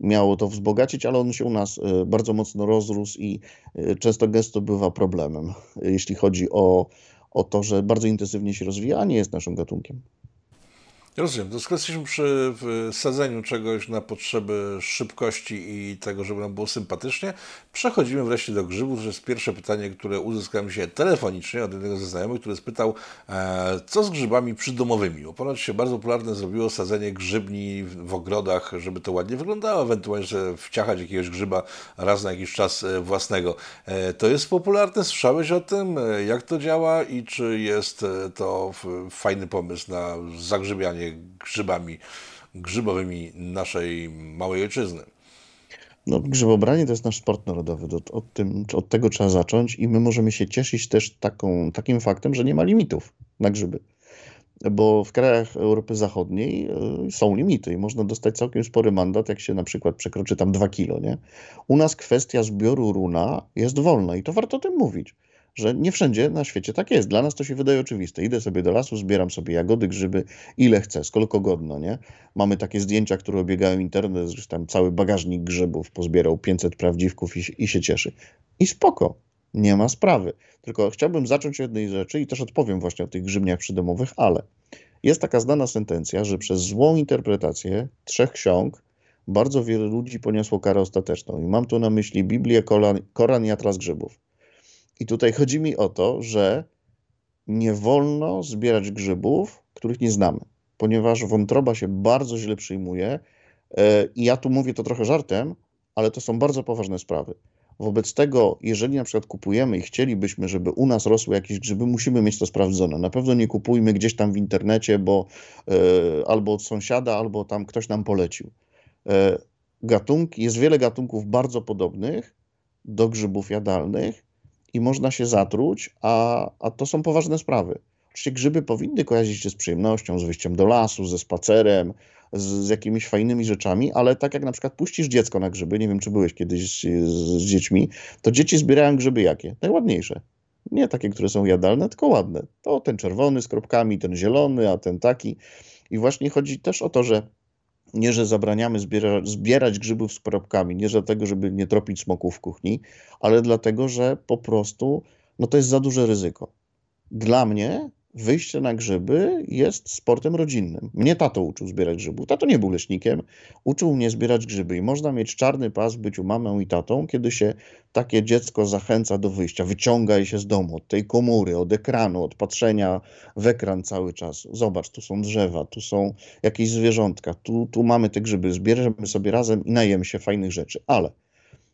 Miało 0.00 0.36
to 0.36 0.48
wzbogacić, 0.48 1.06
ale 1.06 1.18
on 1.18 1.32
się 1.32 1.44
u 1.44 1.50
nas 1.50 1.78
e, 1.78 2.06
bardzo 2.06 2.32
mocno 2.32 2.66
rozrósł 2.66 3.18
i 3.18 3.40
e, 3.74 3.94
często 3.94 4.28
gęsto 4.28 4.60
bywa 4.60 4.90
problemem, 4.90 5.52
jeśli 5.82 6.14
chodzi 6.14 6.50
o, 6.50 6.86
o 7.30 7.44
to, 7.44 7.62
że 7.62 7.82
bardzo 7.82 8.06
intensywnie 8.06 8.54
się 8.54 8.64
rozwija, 8.64 8.98
a 8.98 9.04
nie 9.04 9.16
jest 9.16 9.32
naszym 9.32 9.54
gatunkiem. 9.54 10.00
Rozumiem. 11.16 11.50
To 11.50 11.60
skoro 11.60 11.80
przy 12.04 12.54
sadzeniu 12.92 13.42
czegoś 13.42 13.88
na 13.88 14.00
potrzeby 14.00 14.78
szybkości 14.80 15.54
i 15.54 15.96
tego, 15.96 16.24
żeby 16.24 16.40
nam 16.40 16.54
było 16.54 16.66
sympatycznie, 16.66 17.32
przechodzimy 17.72 18.24
wreszcie 18.24 18.52
do 18.52 18.64
grzybów. 18.64 19.00
To 19.00 19.06
jest 19.06 19.24
pierwsze 19.24 19.52
pytanie, 19.52 19.90
które 19.90 20.20
uzyskałem 20.20 20.70
się 20.70 20.86
telefonicznie 20.86 21.64
od 21.64 21.72
jednego 21.72 21.96
ze 21.96 22.06
znajomych, 22.06 22.40
który 22.40 22.56
spytał, 22.56 22.94
e, 23.28 23.80
co 23.86 24.04
z 24.04 24.10
grzybami 24.10 24.54
przydomowymi? 24.54 25.24
Bo 25.38 25.56
się 25.56 25.74
bardzo 25.74 25.96
popularne 25.96 26.34
zrobiło 26.34 26.70
sadzenie 26.70 27.12
grzybni 27.12 27.84
w 27.84 28.14
ogrodach, 28.14 28.72
żeby 28.78 29.00
to 29.00 29.12
ładnie 29.12 29.36
wyglądało, 29.36 29.82
ewentualnie 29.82 30.26
wciachać 30.56 31.00
jakiegoś 31.00 31.30
grzyba 31.30 31.62
raz 31.96 32.24
na 32.24 32.32
jakiś 32.32 32.52
czas 32.52 32.84
e, 32.84 33.00
własnego. 33.00 33.56
E, 33.86 34.14
to 34.14 34.26
jest 34.26 34.50
popularne? 34.50 35.04
Słyszałeś 35.04 35.50
o 35.50 35.60
tym? 35.60 35.96
Jak 36.26 36.42
to 36.42 36.58
działa 36.58 37.02
i 37.02 37.24
czy 37.24 37.58
jest 37.58 38.04
to 38.34 38.72
fajny 39.10 39.46
pomysł 39.46 39.90
na 39.90 40.16
zagrzybianie 40.38 41.01
grzybami 41.44 41.98
grzybowymi 42.54 43.32
naszej 43.34 44.08
małej 44.08 44.62
ojczyzny. 44.62 45.02
No, 46.06 46.20
grzybobranie 46.20 46.86
to 46.86 46.92
jest 46.92 47.04
nasz 47.04 47.16
sport 47.16 47.46
narodowy. 47.46 47.96
Od, 47.96 48.10
od, 48.10 48.32
tym, 48.32 48.64
od 48.72 48.88
tego 48.88 49.08
trzeba 49.08 49.30
zacząć 49.30 49.74
i 49.74 49.88
my 49.88 50.00
możemy 50.00 50.32
się 50.32 50.48
cieszyć 50.48 50.88
też 50.88 51.10
taką, 51.10 51.72
takim 51.72 52.00
faktem, 52.00 52.34
że 52.34 52.44
nie 52.44 52.54
ma 52.54 52.62
limitów 52.62 53.12
na 53.40 53.50
grzyby. 53.50 53.78
Bo 54.70 55.04
w 55.04 55.12
krajach 55.12 55.56
Europy 55.56 55.94
Zachodniej 55.94 56.68
y, 57.06 57.10
są 57.10 57.36
limity 57.36 57.72
i 57.72 57.76
można 57.76 58.04
dostać 58.04 58.36
całkiem 58.36 58.64
spory 58.64 58.92
mandat, 58.92 59.28
jak 59.28 59.40
się 59.40 59.54
na 59.54 59.64
przykład 59.64 59.96
przekroczy 59.96 60.36
tam 60.36 60.52
2 60.52 60.68
kilo. 60.68 61.00
Nie? 61.00 61.18
U 61.68 61.76
nas 61.76 61.96
kwestia 61.96 62.42
zbioru 62.42 62.92
runa 62.92 63.42
jest 63.56 63.78
wolna 63.78 64.16
i 64.16 64.22
to 64.22 64.32
warto 64.32 64.56
o 64.56 64.60
tym 64.60 64.76
mówić 64.76 65.14
że 65.54 65.74
nie 65.74 65.92
wszędzie 65.92 66.30
na 66.30 66.44
świecie 66.44 66.72
tak 66.72 66.90
jest. 66.90 67.08
Dla 67.08 67.22
nas 67.22 67.34
to 67.34 67.44
się 67.44 67.54
wydaje 67.54 67.80
oczywiste. 67.80 68.24
Idę 68.24 68.40
sobie 68.40 68.62
do 68.62 68.72
lasu, 68.72 68.96
zbieram 68.96 69.30
sobie 69.30 69.54
jagody, 69.54 69.88
grzyby, 69.88 70.24
ile 70.56 70.80
chcę, 70.80 71.04
skolko 71.04 71.40
godno, 71.40 71.78
nie? 71.78 71.98
Mamy 72.34 72.56
takie 72.56 72.80
zdjęcia, 72.80 73.16
które 73.16 73.40
obiegają 73.40 73.78
internet, 73.78 74.28
że 74.28 74.46
tam 74.46 74.66
cały 74.66 74.92
bagażnik 74.92 75.42
grzybów 75.42 75.90
pozbierał 75.90 76.38
500 76.38 76.76
prawdziwków 76.76 77.36
i, 77.36 77.64
i 77.64 77.68
się 77.68 77.80
cieszy. 77.80 78.12
I 78.58 78.66
spoko, 78.66 79.14
nie 79.54 79.76
ma 79.76 79.88
sprawy. 79.88 80.32
Tylko 80.62 80.90
chciałbym 80.90 81.26
zacząć 81.26 81.60
od 81.60 81.64
jednej 81.64 81.88
rzeczy 81.88 82.20
i 82.20 82.26
też 82.26 82.40
odpowiem 82.40 82.80
właśnie 82.80 83.04
o 83.04 83.08
tych 83.08 83.22
grzybniach 83.22 83.58
przydomowych, 83.58 84.12
ale 84.16 84.42
jest 85.02 85.20
taka 85.20 85.40
znana 85.40 85.66
sentencja, 85.66 86.24
że 86.24 86.38
przez 86.38 86.60
złą 86.60 86.96
interpretację 86.96 87.88
trzech 88.04 88.32
ksiąg 88.32 88.82
bardzo 89.28 89.64
wiele 89.64 89.84
ludzi 89.84 90.20
poniosło 90.20 90.60
karę 90.60 90.80
ostateczną. 90.80 91.38
I 91.38 91.44
mam 91.44 91.66
tu 91.66 91.78
na 91.78 91.90
myśli 91.90 92.24
Biblię, 92.24 92.62
Koran, 92.62 92.98
Koran 93.12 93.44
i 93.44 93.50
Atlas 93.50 93.78
Grzybów. 93.78 94.18
I 95.00 95.06
tutaj 95.06 95.32
chodzi 95.32 95.60
mi 95.60 95.76
o 95.76 95.88
to, 95.88 96.22
że 96.22 96.64
nie 97.46 97.74
wolno 97.74 98.42
zbierać 98.42 98.90
grzybów, 98.90 99.62
których 99.74 100.00
nie 100.00 100.10
znamy, 100.10 100.40
ponieważ 100.76 101.24
wątroba 101.24 101.74
się 101.74 101.88
bardzo 101.88 102.38
źle 102.38 102.56
przyjmuje. 102.56 103.18
E, 103.76 104.08
I 104.14 104.24
ja 104.24 104.36
tu 104.36 104.50
mówię 104.50 104.74
to 104.74 104.82
trochę 104.82 105.04
żartem, 105.04 105.54
ale 105.94 106.10
to 106.10 106.20
są 106.20 106.38
bardzo 106.38 106.62
poważne 106.62 106.98
sprawy. 106.98 107.34
Wobec 107.80 108.14
tego, 108.14 108.58
jeżeli 108.60 108.96
na 108.96 109.04
przykład 109.04 109.26
kupujemy 109.26 109.78
i 109.78 109.80
chcielibyśmy, 109.80 110.48
żeby 110.48 110.70
u 110.70 110.86
nas 110.86 111.06
rosły 111.06 111.34
jakieś 111.34 111.58
grzyby, 111.58 111.86
musimy 111.86 112.22
mieć 112.22 112.38
to 112.38 112.46
sprawdzone. 112.46 112.98
Na 112.98 113.10
pewno 113.10 113.34
nie 113.34 113.46
kupujmy 113.46 113.92
gdzieś 113.92 114.16
tam 114.16 114.32
w 114.32 114.36
internecie, 114.36 114.98
bo 114.98 115.26
y, 116.20 116.26
albo 116.26 116.52
od 116.54 116.62
sąsiada, 116.62 117.16
albo 117.16 117.44
tam 117.44 117.66
ktoś 117.66 117.88
nam 117.88 118.04
polecił. 118.04 118.50
Y, 119.06 119.10
gatunki, 119.82 120.42
jest 120.42 120.58
wiele 120.58 120.78
gatunków 120.78 121.26
bardzo 121.26 121.62
podobnych 121.62 122.34
do 122.84 123.08
grzybów 123.08 123.50
jadalnych 123.50 124.24
i 124.74 124.80
można 124.80 125.10
się 125.10 125.26
zatruć, 125.26 125.90
a, 126.02 126.50
a 126.60 126.70
to 126.70 126.86
są 126.86 127.02
poważne 127.02 127.38
sprawy. 127.38 127.78
Oczywiście 128.08 128.32
grzyby 128.32 128.62
powinny 128.62 129.04
kojarzyć 129.04 129.40
się 129.40 129.50
z 129.50 129.54
przyjemnością, 129.54 130.18
z 130.18 130.24
wyjściem 130.24 130.56
do 130.56 130.66
lasu, 130.66 131.04
ze 131.04 131.18
spacerem, 131.18 131.94
z, 132.32 132.42
z, 132.42 132.68
jakimiś 132.68 133.08
fajnymi 133.08 133.44
rzeczami, 133.44 133.92
ale 133.92 134.16
tak 134.16 134.34
jak 134.34 134.42
na 134.42 134.52
przykład 134.52 134.72
puścisz 134.72 135.06
dziecko 135.06 135.40
na 135.40 135.50
grzyby, 135.50 135.78
nie 135.78 135.88
wiem 135.88 135.98
czy 135.98 136.10
byłeś 136.10 136.34
kiedyś 136.34 136.80
z, 136.80 137.08
z 137.42 137.42
dziećmi, 137.42 137.88
to 138.22 138.30
dzieci 138.30 138.58
zbierają 138.58 138.96
grzyby 138.96 139.22
jakie? 139.22 139.56
Najładniejsze. 139.62 140.20
Nie 140.70 140.88
takie, 140.88 141.10
które 141.10 141.28
są 141.28 141.44
jadalne, 141.44 141.88
tylko 141.88 142.06
ładne. 142.06 142.46
To 142.62 142.80
ten 142.80 142.96
czerwony 142.96 143.42
z 143.42 143.48
kropkami, 143.48 143.98
ten 143.98 144.16
zielony, 144.16 144.70
a 144.70 144.78
ten 144.78 144.98
taki. 144.98 145.36
I 145.90 145.98
właśnie 145.98 146.30
chodzi 146.30 146.60
też 146.60 146.82
o 146.82 146.90
to, 146.90 147.02
że 147.02 147.22
nie, 147.94 148.12
że 148.12 148.26
zabraniamy 148.26 148.78
zbiera, 148.78 149.20
zbierać 149.24 149.78
grzybów 149.78 150.12
z 150.12 150.20
kropkami, 150.20 150.76
nie 150.76 150.88
dlatego, 150.88 151.26
żeby 151.26 151.50
nie 151.50 151.66
tropić 151.66 152.00
smoków 152.00 152.36
w 152.36 152.40
kuchni, 152.40 152.80
ale 153.20 153.42
dlatego, 153.42 153.88
że 153.88 154.16
po 154.26 154.38
prostu 154.38 155.02
no 155.38 155.46
to 155.46 155.56
jest 155.56 155.68
za 155.68 155.80
duże 155.80 156.06
ryzyko. 156.06 156.52
Dla 157.10 157.46
mnie 157.46 157.90
wyjście 158.14 158.60
na 158.60 158.74
grzyby 158.74 159.44
jest 159.48 159.90
sportem 159.90 160.34
rodzinnym. 160.34 160.90
Mnie 160.94 161.16
tato 161.16 161.42
uczył 161.42 161.68
zbierać 161.68 161.96
grzybów. 161.96 162.26
Tato 162.26 162.46
nie 162.46 162.58
był 162.58 162.70
leśnikiem, 162.70 163.22
uczył 163.64 163.96
mnie 163.96 164.10
zbierać 164.10 164.46
grzyby 164.46 164.76
i 164.76 164.82
można 164.82 165.12
mieć 165.12 165.36
czarny 165.36 165.70
pas 165.70 165.94
w 165.94 165.98
byciu 165.98 166.24
mamą 166.24 166.60
i 166.60 166.66
tatą, 166.66 167.06
kiedy 167.06 167.30
się 167.30 167.54
takie 167.92 168.22
dziecko 168.22 168.66
zachęca 168.66 169.18
do 169.18 169.30
wyjścia, 169.30 169.64
wyciąga 169.64 170.24
się 170.24 170.38
z 170.38 170.46
domu, 170.46 170.76
od 170.76 170.88
tej 170.88 171.06
komury, 171.06 171.58
od 171.58 171.72
ekranu, 171.72 172.24
od 172.24 172.34
patrzenia 172.34 173.00
w 173.36 173.46
ekran 173.46 173.82
cały 173.82 174.12
czas. 174.12 174.48
Zobacz, 174.52 174.88
tu 174.88 175.00
są 175.00 175.22
drzewa, 175.22 175.64
tu 175.64 175.80
są 175.80 176.14
jakieś 176.42 176.70
zwierzątka, 176.70 177.34
tu, 177.34 177.68
tu 177.70 177.82
mamy 177.82 178.10
te 178.10 178.20
grzyby, 178.20 178.52
zbierzemy 178.52 179.06
sobie 179.06 179.30
razem 179.30 179.64
i 179.64 179.72
najemy 179.72 180.04
się 180.04 180.18
fajnych 180.18 180.52
rzeczy. 180.52 180.82
Ale 180.86 181.12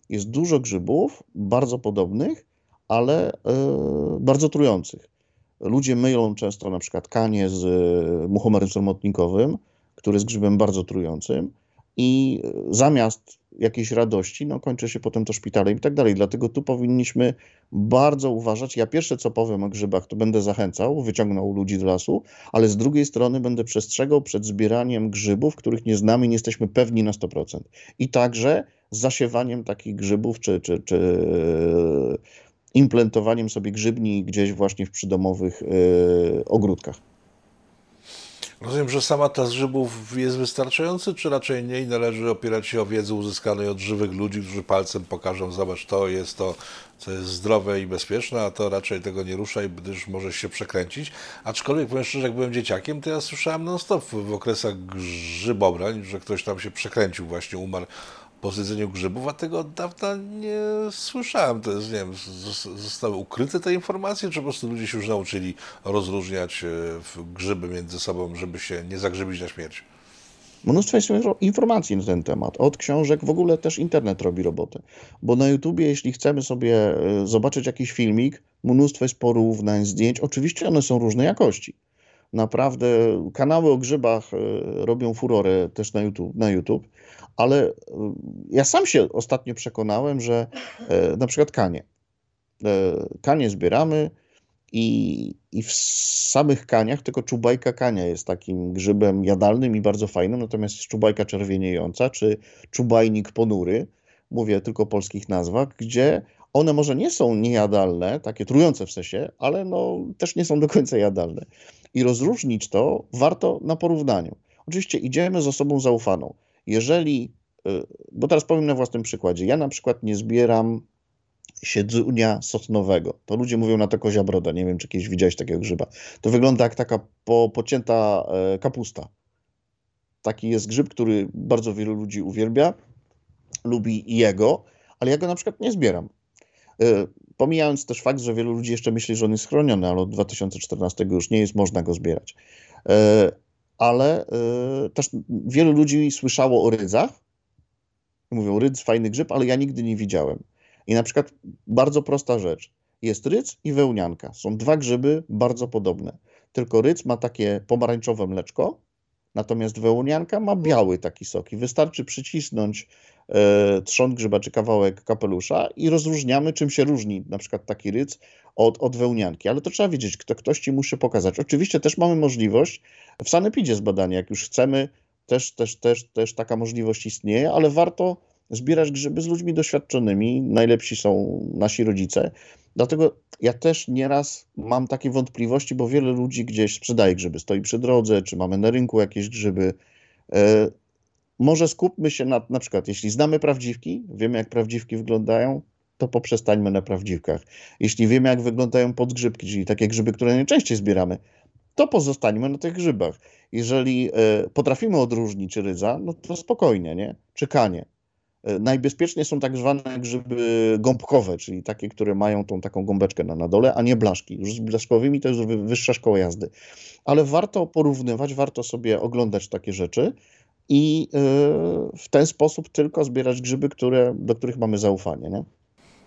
jest 0.08 0.30
dużo 0.30 0.60
grzybów, 0.60 1.22
bardzo 1.34 1.78
podobnych, 1.78 2.46
ale 2.88 3.32
yy, 3.44 4.20
bardzo 4.20 4.48
trujących. 4.48 5.17
Ludzie 5.60 5.96
mylą 5.96 6.34
często 6.34 6.70
na 6.70 6.78
przykład 6.78 7.08
kanie 7.08 7.48
z 7.48 7.64
e, 7.64 8.28
muchomorem 8.28 8.68
sromotnikowym, 8.68 9.58
który 9.94 10.16
jest 10.16 10.26
grzybem 10.26 10.58
bardzo 10.58 10.84
trującym 10.84 11.52
i 11.96 12.40
e, 12.44 12.74
zamiast 12.74 13.38
jakiejś 13.58 13.90
radości, 13.90 14.46
no 14.46 14.60
kończy 14.60 14.88
się 14.88 15.00
potem 15.00 15.24
to 15.24 15.32
szpitalem 15.32 15.76
i 15.76 15.80
tak 15.80 15.94
dalej. 15.94 16.14
Dlatego 16.14 16.48
tu 16.48 16.62
powinniśmy 16.62 17.34
bardzo 17.72 18.30
uważać. 18.30 18.76
Ja 18.76 18.86
pierwsze 18.86 19.16
co 19.16 19.30
powiem 19.30 19.64
o 19.64 19.68
grzybach, 19.68 20.06
to 20.06 20.16
będę 20.16 20.42
zachęcał, 20.42 21.02
wyciągnął 21.02 21.54
ludzi 21.54 21.78
do 21.78 21.86
lasu, 21.86 22.22
ale 22.52 22.68
z 22.68 22.76
drugiej 22.76 23.06
strony 23.06 23.40
będę 23.40 23.64
przestrzegał 23.64 24.22
przed 24.22 24.44
zbieraniem 24.44 25.10
grzybów, 25.10 25.56
których 25.56 25.86
nie 25.86 25.96
znamy 25.96 26.28
nie 26.28 26.34
jesteśmy 26.34 26.68
pewni 26.68 27.02
na 27.02 27.10
100%. 27.10 27.60
I 27.98 28.08
także 28.08 28.64
zasiewaniem 28.90 29.64
takich 29.64 29.94
grzybów, 29.96 30.40
czy, 30.40 30.60
czy, 30.60 30.80
czy 30.80 30.98
implantowaniem 32.78 33.50
sobie 33.50 33.72
grzybni 33.72 34.24
gdzieś 34.24 34.52
właśnie 34.52 34.86
w 34.86 34.90
przydomowych 34.90 35.62
yy, 35.62 36.44
ogródkach. 36.46 36.96
Rozumiem, 38.60 38.88
że 38.88 39.02
sama 39.02 39.28
ta 39.28 39.46
z 39.46 39.50
grzybów 39.50 40.18
jest 40.18 40.38
wystarczający, 40.38 41.14
czy 41.14 41.30
raczej 41.30 41.64
nie 41.64 41.80
i 41.80 41.86
należy 41.86 42.30
opierać 42.30 42.66
się 42.66 42.80
o 42.80 42.86
wiedzę 42.86 43.14
uzyskanej 43.14 43.68
od 43.68 43.78
żywych 43.78 44.12
ludzi, 44.12 44.42
którzy 44.42 44.62
palcem 44.62 45.04
pokażą, 45.04 45.52
zobacz, 45.52 45.86
to 45.86 46.08
jest 46.08 46.38
to, 46.38 46.54
co 46.98 47.10
jest 47.10 47.26
zdrowe 47.26 47.80
i 47.80 47.86
bezpieczne, 47.86 48.42
a 48.42 48.50
to 48.50 48.68
raczej 48.68 49.00
tego 49.00 49.22
nie 49.22 49.36
ruszaj, 49.36 49.70
gdyż 49.70 50.08
możesz 50.08 50.36
się 50.36 50.48
przekręcić. 50.48 51.12
Aczkolwiek 51.44 51.88
powiem 51.88 52.04
szczerze, 52.04 52.26
jak 52.26 52.34
byłem 52.34 52.52
dzieciakiem, 52.52 53.00
to 53.00 53.10
ja 53.10 53.20
słyszałem 53.20 53.64
non-stop 53.64 54.04
w 54.04 54.32
okresach 54.32 54.86
grzybobrań, 54.86 56.04
że 56.04 56.20
ktoś 56.20 56.44
tam 56.44 56.60
się 56.60 56.70
przekręcił, 56.70 57.26
właśnie 57.26 57.58
umarł 57.58 57.86
pozyceniu 58.40 58.88
grzybów, 58.88 59.28
a 59.28 59.32
tego 59.32 59.58
od 59.58 59.74
dawna 59.74 60.16
nie 60.16 60.60
słyszałem. 60.90 61.60
To 61.60 61.72
jest, 61.72 61.92
nie 61.92 61.98
wiem, 61.98 62.14
zostały 62.76 63.16
ukryte 63.16 63.60
te 63.60 63.74
informacje, 63.74 64.30
czy 64.30 64.38
po 64.38 64.42
prostu 64.42 64.68
ludzie 64.68 64.86
się 64.86 64.98
już 64.98 65.08
nauczyli 65.08 65.54
rozróżniać 65.84 66.64
e, 66.64 66.68
grzyby 67.34 67.68
między 67.68 68.00
sobą, 68.00 68.34
żeby 68.34 68.58
się 68.58 68.84
nie 68.90 68.98
zagrzybić 68.98 69.40
na 69.40 69.48
śmierć? 69.48 69.84
Mnóstwo 70.64 70.96
jest 70.96 71.08
informacji 71.40 71.96
na 71.96 72.04
ten 72.04 72.22
temat. 72.22 72.56
Od 72.58 72.76
książek 72.76 73.24
w 73.24 73.30
ogóle 73.30 73.58
też 73.58 73.78
internet 73.78 74.22
robi 74.22 74.42
robotę. 74.42 74.82
Bo 75.22 75.36
na 75.36 75.48
YouTubie, 75.48 75.86
jeśli 75.86 76.12
chcemy 76.12 76.42
sobie 76.42 76.76
e, 76.76 77.26
zobaczyć 77.26 77.66
jakiś 77.66 77.92
filmik, 77.92 78.42
mnóstwo 78.64 79.04
jest 79.04 79.18
porównań, 79.18 79.84
zdjęć. 79.84 80.20
Oczywiście 80.20 80.68
one 80.68 80.82
są 80.82 80.98
różnej 80.98 81.26
jakości. 81.26 81.74
Naprawdę 82.32 82.86
kanały 83.34 83.70
o 83.72 83.78
grzybach 83.78 84.34
e, 84.34 84.38
robią 84.86 85.14
furorę 85.14 85.68
też 85.68 85.92
na 85.92 86.02
YouTube. 86.02 86.34
Na 86.34 86.50
YouTube 86.50 86.88
ale 87.38 87.68
y, 87.68 87.72
ja 88.50 88.64
sam 88.64 88.86
się 88.86 89.08
ostatnio 89.12 89.54
przekonałem, 89.54 90.20
że 90.20 90.46
e, 90.88 91.16
na 91.16 91.26
przykład 91.26 91.50
kanie. 91.50 91.84
E, 92.64 92.68
kanie 93.22 93.50
zbieramy 93.50 94.10
i, 94.72 95.34
i 95.52 95.62
w 95.62 95.72
samych 95.72 96.66
kaniach 96.66 97.02
tylko 97.02 97.22
czubajka 97.22 97.72
kania 97.72 98.06
jest 98.06 98.26
takim 98.26 98.72
grzybem 98.72 99.24
jadalnym 99.24 99.76
i 99.76 99.80
bardzo 99.80 100.06
fajnym, 100.06 100.40
natomiast 100.40 100.74
jest 100.74 100.88
czubajka 100.88 101.24
czerwieniejąca 101.24 102.10
czy 102.10 102.36
czubajnik 102.70 103.32
ponury, 103.32 103.86
mówię 104.30 104.60
tylko 104.60 104.82
o 104.82 104.86
polskich 104.86 105.28
nazwach, 105.28 105.68
gdzie 105.76 106.22
one 106.58 106.72
może 106.72 106.96
nie 106.96 107.10
są 107.10 107.34
niejadalne, 107.34 108.20
takie 108.20 108.44
trujące 108.44 108.86
w 108.86 108.92
sensie, 108.92 109.32
ale 109.38 109.64
no, 109.64 109.98
też 110.18 110.36
nie 110.36 110.44
są 110.44 110.60
do 110.60 110.68
końca 110.68 110.98
jadalne. 110.98 111.44
I 111.94 112.02
rozróżnić 112.02 112.68
to 112.68 113.04
warto 113.12 113.60
na 113.62 113.76
porównaniu. 113.76 114.36
Oczywiście 114.66 114.98
idziemy 114.98 115.42
z 115.42 115.46
osobą 115.46 115.80
zaufaną 115.80 116.34
jeżeli, 116.68 117.32
y, 117.68 117.86
bo 118.12 118.28
teraz 118.28 118.44
powiem 118.44 118.66
na 118.66 118.74
własnym 118.74 119.02
przykładzie, 119.02 119.46
ja 119.46 119.56
na 119.56 119.68
przykład 119.68 120.02
nie 120.02 120.16
zbieram 120.16 120.80
siedzunia 121.62 122.42
sosnowego. 122.42 123.18
To 123.26 123.36
ludzie 123.36 123.56
mówią 123.56 123.76
na 123.76 123.86
to 123.86 123.98
kozia 123.98 124.24
broda. 124.24 124.52
Nie 124.52 124.64
wiem, 124.64 124.78
czy 124.78 124.88
kiedyś 124.88 125.08
widziałeś 125.08 125.36
takiego 125.36 125.60
grzyba. 125.60 125.86
To 126.20 126.30
wygląda 126.30 126.64
jak 126.64 126.74
taka 126.74 127.00
po, 127.24 127.50
pocięta 127.54 128.26
e, 128.28 128.58
kapusta. 128.58 129.08
Taki 130.22 130.48
jest 130.48 130.68
grzyb, 130.68 130.88
który 130.88 131.28
bardzo 131.34 131.74
wielu 131.74 131.94
ludzi 131.94 132.22
uwielbia, 132.22 132.74
lubi 133.64 134.16
jego, 134.16 134.64
ale 135.00 135.10
ja 135.10 135.18
go 135.18 135.26
na 135.26 135.34
przykład 135.34 135.60
nie 135.60 135.72
zbieram. 135.72 136.08
E, 136.82 137.06
pomijając 137.36 137.86
też 137.86 138.02
fakt, 138.02 138.20
że 138.20 138.34
wielu 138.34 138.52
ludzi 138.52 138.72
jeszcze 138.72 138.92
myśli, 138.92 139.16
że 139.16 139.24
on 139.24 139.32
jest 139.32 139.48
chroniony, 139.48 139.88
ale 139.88 140.00
od 140.00 140.10
2014 140.10 141.04
już 141.10 141.30
nie 141.30 141.38
jest 141.38 141.54
można 141.54 141.82
go 141.82 141.94
zbierać. 141.94 142.34
E, 142.88 143.32
ale 143.78 144.26
y, 144.86 144.90
też 144.90 145.10
wielu 145.28 145.72
ludzi 145.72 146.10
słyszało 146.10 146.64
o 146.64 146.70
rydzach. 146.70 147.10
Mówią, 148.30 148.58
rydz, 148.58 148.82
fajny 148.82 149.10
grzyb, 149.10 149.32
ale 149.32 149.46
ja 149.46 149.56
nigdy 149.56 149.82
nie 149.82 149.96
widziałem. 149.96 150.42
I 150.86 150.94
na 150.94 151.02
przykład 151.02 151.32
bardzo 151.66 152.02
prosta 152.02 152.38
rzecz. 152.38 152.72
Jest 153.02 153.26
rydz 153.26 153.56
i 153.64 153.72
wełnianka. 153.72 154.32
Są 154.32 154.56
dwa 154.56 154.76
grzyby 154.76 155.22
bardzo 155.28 155.68
podobne. 155.68 156.18
Tylko 156.52 156.82
rydz 156.82 157.04
ma 157.04 157.16
takie 157.16 157.60
pomarańczowe 157.66 158.26
mleczko 158.26 158.80
Natomiast 159.38 159.80
wełnianka 159.80 160.40
ma 160.40 160.56
biały 160.56 160.98
taki 160.98 161.24
sok 161.24 161.52
i 161.52 161.56
wystarczy 161.56 162.04
przycisnąć 162.04 162.82
e, 162.82 163.17
trzon 163.84 164.14
grzyba 164.14 164.40
czy 164.40 164.50
kawałek 164.50 165.04
kapelusza 165.04 165.68
i 165.76 165.90
rozróżniamy, 165.90 166.52
czym 166.52 166.70
się 166.70 166.84
różni 166.84 167.24
na 167.28 167.38
przykład 167.38 167.66
taki 167.66 167.90
ryc 167.90 168.18
od, 168.56 168.78
od 168.78 168.96
wełnianki. 168.96 169.48
Ale 169.48 169.60
to 169.60 169.70
trzeba 169.70 169.88
wiedzieć, 169.88 170.16
kto, 170.16 170.34
ktoś 170.34 170.60
ci 170.60 170.72
musi 170.72 170.98
pokazać. 170.98 171.38
Oczywiście 171.38 171.80
też 171.80 171.98
mamy 171.98 172.16
możliwość 172.16 172.82
w 173.24 173.28
sanepidzie 173.28 173.74
zbadania, 173.74 174.16
jak 174.16 174.30
już 174.30 174.44
chcemy, 174.44 174.88
też, 175.26 175.52
też, 175.52 175.76
też, 175.76 176.04
też 176.04 176.34
taka 176.34 176.56
możliwość 176.56 177.06
istnieje, 177.06 177.52
ale 177.52 177.70
warto 177.70 178.16
zbierać 178.50 178.90
grzyby 178.90 179.20
z 179.20 179.26
ludźmi 179.26 179.54
doświadczonymi. 179.54 180.40
Najlepsi 180.40 180.96
są 180.96 181.40
nasi 181.54 181.84
rodzice. 181.84 182.30
Dlatego 182.76 183.16
ja 183.40 183.52
też 183.52 183.88
nieraz 183.88 184.46
mam 184.56 184.88
takie 184.88 185.10
wątpliwości, 185.10 185.74
bo 185.74 185.88
wiele 185.88 186.12
ludzi 186.12 186.44
gdzieś 186.44 186.74
sprzedaje 186.74 187.14
grzyby, 187.14 187.38
stoi 187.38 187.60
przy 187.60 187.78
drodze, 187.78 188.22
czy 188.22 188.36
mamy 188.36 188.58
na 188.58 188.70
rynku 188.70 189.00
jakieś 189.00 189.28
grzyby. 189.28 189.74
Może 191.38 191.68
skupmy 191.68 192.10
się 192.10 192.24
na, 192.24 192.42
na 192.50 192.58
przykład, 192.58 192.88
jeśli 192.88 193.10
znamy 193.10 193.38
prawdziwki, 193.38 194.04
wiemy 194.14 194.38
jak 194.38 194.48
prawdziwki 194.48 194.96
wyglądają, 194.96 195.62
to 195.98 196.08
poprzestańmy 196.08 196.70
na 196.70 196.82
prawdziwkach. 196.82 197.42
Jeśli 197.80 198.06
wiemy 198.06 198.28
jak 198.28 198.40
wyglądają 198.40 198.92
podgrzybki, 198.94 199.46
czyli 199.46 199.64
takie 199.64 199.88
grzyby, 199.88 200.12
które 200.12 200.34
najczęściej 200.34 200.76
zbieramy, 200.76 201.18
to 201.74 201.88
pozostańmy 201.88 202.48
na 202.48 202.58
tych 202.58 202.72
grzybach. 202.72 203.20
Jeżeli 203.52 204.10
e, 204.12 204.50
potrafimy 204.50 204.98
odróżnić 204.98 205.56
rydza, 205.56 205.98
no 206.02 206.12
to 206.12 206.36
spokojnie, 206.36 206.94
nie? 206.94 207.14
Czekanie. 207.34 207.84
E, 208.42 208.58
najbezpieczniej 208.58 209.24
są 209.24 209.40
tak 209.40 209.56
zwane 209.56 209.82
grzyby 209.98 210.76
gąbkowe, 210.80 211.38
czyli 211.38 211.62
takie, 211.62 211.88
które 211.88 212.14
mają 212.14 212.44
tą 212.44 212.60
taką 212.60 212.84
gąbeczkę 212.84 213.24
na, 213.24 213.34
na 213.34 213.48
dole, 213.48 213.74
a 213.74 213.82
nie 213.82 213.96
blaszki. 213.96 214.38
Już 214.38 214.54
z 214.54 214.60
blaszkowymi 214.60 215.20
to 215.20 215.28
jest 215.28 215.40
wyższa 215.40 215.92
szkoła 215.94 216.18
jazdy. 216.18 216.50
Ale 217.04 217.24
warto 217.24 217.66
porównywać, 217.66 218.34
warto 218.34 218.62
sobie 218.62 219.00
oglądać 219.00 219.48
takie 219.48 219.72
rzeczy 219.72 220.12
i 220.68 221.08
e, 221.14 221.18
w 221.98 222.08
ten 222.10 222.26
sposób 222.26 222.68
tylko 222.68 223.04
zbierać 223.04 223.42
grzyby, 223.42 223.68
które, 223.68 224.14
do 224.18 224.34
których 224.34 224.56
mamy 224.56 224.78
zaufanie. 224.78 225.30
Nie? 225.30 225.44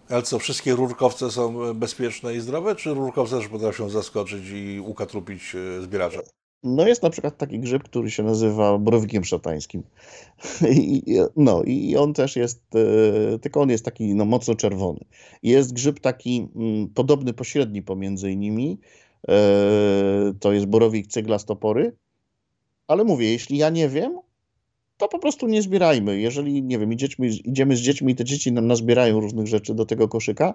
Ale 0.10 0.21
co, 0.21 0.39
wszystkie 0.39 0.76
rurkowce 0.76 1.32
są 1.32 1.74
bezpieczne 1.74 2.36
i 2.36 2.39
zdrowe, 2.39 2.76
czy 2.76 2.93
rurkowce 2.93 3.38
też 3.38 3.47
potrafią 3.47 3.89
zaskoczyć 3.89 4.43
i 4.50 4.80
ukatrupić 4.80 5.56
e, 5.56 5.82
zbieracza? 5.82 6.19
No 6.63 6.88
jest 6.88 7.04
na 7.04 7.10
przykład 7.10 7.38
taki 7.38 7.60
grzyb, 7.60 7.84
który 7.84 8.12
się 8.12 8.24
nazywa 8.24 8.78
borowikiem 8.78 9.24
szatańskim. 9.24 9.84
I, 10.71 11.04
no 11.36 11.63
i 11.63 11.97
on 11.97 12.13
też 12.13 12.36
jest, 12.36 12.62
e, 12.76 13.39
tylko 13.39 13.62
on 13.62 13.69
jest 13.69 13.86
taki 13.86 14.15
no, 14.15 14.26
mocno 14.26 14.56
czerwony. 14.56 15.00
Jest 15.43 15.74
grzyb 15.74 16.00
taki 16.00 16.47
mm, 16.56 16.88
podobny 16.88 17.34
pośredni 17.34 17.82
pomiędzy 17.82 18.36
nimi. 18.36 18.80
E, 19.28 19.34
to 20.39 20.54
jest 20.54 20.65
borowik 20.65 21.08
cyglastopory. 21.08 21.95
Ale 22.88 23.04
mówię, 23.04 23.32
jeśli 23.32 23.58
ja 23.58 23.69
nie 23.69 23.89
wiem, 23.89 24.19
to 25.02 25.08
po 25.08 25.20
prostu 25.20 25.48
nie 25.48 25.62
zbierajmy. 25.62 26.20
Jeżeli, 26.20 26.64
nie 26.64 26.80
wiem, 26.80 26.94
idziemy, 26.94 27.28
idziemy 27.28 27.76
z 27.76 27.80
dziećmi 27.80 28.14
i 28.14 28.16
te 28.16 28.24
dzieci 28.24 28.52
nam 28.52 28.68
nazbierają 28.68 29.20
różnych 29.20 29.48
rzeczy 29.48 29.74
do 29.74 29.86
tego 29.86 30.08
koszyka, 30.08 30.54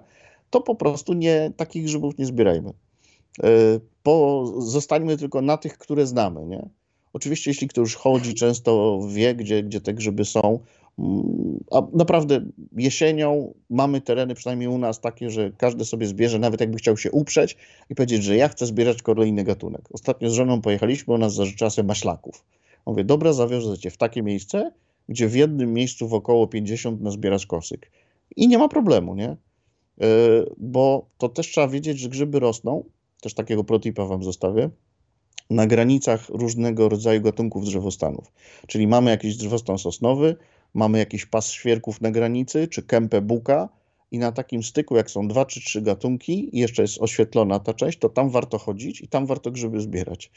to 0.49 0.61
po 0.61 0.75
prostu 0.75 1.13
nie, 1.13 1.51
takich 1.57 1.83
grzybów 1.83 2.17
nie 2.17 2.25
zbierajmy. 2.25 2.73
Po, 4.03 4.45
e, 4.57 4.61
zostańmy 4.61 5.17
tylko 5.17 5.41
na 5.41 5.57
tych, 5.57 5.77
które 5.77 6.07
znamy. 6.07 6.45
Nie? 6.45 6.69
Oczywiście, 7.13 7.51
jeśli 7.51 7.67
ktoś 7.67 7.95
chodzi, 7.95 8.33
często 8.33 8.99
wie, 9.09 9.35
gdzie, 9.35 9.63
gdzie 9.63 9.81
te 9.81 9.93
grzyby 9.93 10.25
są. 10.25 10.59
Mm, 10.99 11.63
a 11.71 11.81
naprawdę 11.93 12.41
jesienią 12.77 13.53
mamy 13.69 14.01
tereny, 14.01 14.35
przynajmniej 14.35 14.69
u 14.69 14.77
nas, 14.77 14.99
takie, 14.99 15.29
że 15.29 15.51
każdy 15.57 15.85
sobie 15.85 16.07
zbierze, 16.07 16.39
nawet 16.39 16.61
jakby 16.61 16.77
chciał 16.77 16.97
się 16.97 17.11
uprzeć 17.11 17.57
i 17.89 17.95
powiedzieć, 17.95 18.23
że 18.23 18.35
ja 18.35 18.47
chcę 18.47 18.65
zbierać 18.65 19.01
kolejny 19.01 19.43
gatunek. 19.43 19.81
Ostatnio 19.91 20.29
z 20.29 20.33
żoną 20.33 20.61
pojechaliśmy, 20.61 21.13
ona 21.13 21.29
zażyczyła 21.29 21.69
sobie 21.69 21.87
maślaków. 21.87 22.43
Mówię, 22.87 23.03
dobra, 23.03 23.33
zawiozę 23.33 23.77
cię 23.77 23.91
w 23.91 23.97
takie 23.97 24.23
miejsce, 24.23 24.71
gdzie 25.09 25.27
w 25.27 25.35
jednym 25.35 25.73
miejscu 25.73 26.07
w 26.07 26.13
około 26.13 26.47
50 26.47 27.01
nazbierasz 27.01 27.45
kosyk. 27.45 27.91
I 28.35 28.47
nie 28.47 28.57
ma 28.57 28.67
problemu, 28.67 29.15
nie? 29.15 29.29
E, 29.29 29.37
bo 30.57 31.09
to 31.17 31.29
też 31.29 31.47
trzeba 31.47 31.67
wiedzieć, 31.67 31.99
że 31.99 32.09
grzyby 32.09 32.39
rosną, 32.39 32.83
też 33.21 33.33
takiego 33.33 33.63
protipa 33.63 34.05
wam 34.05 34.23
zostawię, 34.23 34.69
na 35.49 35.67
granicach 35.67 36.29
różnego 36.29 36.89
rodzaju 36.89 37.21
gatunków 37.21 37.65
drzewostanów. 37.65 38.31
Czyli 38.67 38.87
mamy 38.87 39.11
jakiś 39.11 39.37
drzewostan 39.37 39.77
sosnowy, 39.77 40.35
mamy 40.73 40.97
jakiś 40.97 41.25
pas 41.25 41.49
świerków 41.51 42.01
na 42.01 42.11
granicy, 42.11 42.67
czy 42.67 42.83
kępę 42.83 43.21
buka, 43.21 43.69
i 44.11 44.19
na 44.19 44.31
takim 44.31 44.63
styku, 44.63 44.95
jak 44.95 45.11
są 45.11 45.27
dwa 45.27 45.45
czy 45.45 45.61
trzy 45.61 45.81
gatunki 45.81 46.55
i 46.57 46.59
jeszcze 46.59 46.81
jest 46.81 47.01
oświetlona 47.01 47.59
ta 47.59 47.73
część, 47.73 47.99
to 47.99 48.09
tam 48.09 48.29
warto 48.29 48.57
chodzić 48.57 49.01
i 49.01 49.07
tam 49.07 49.25
warto 49.25 49.51
grzyby 49.51 49.81
zbierać. 49.81 50.31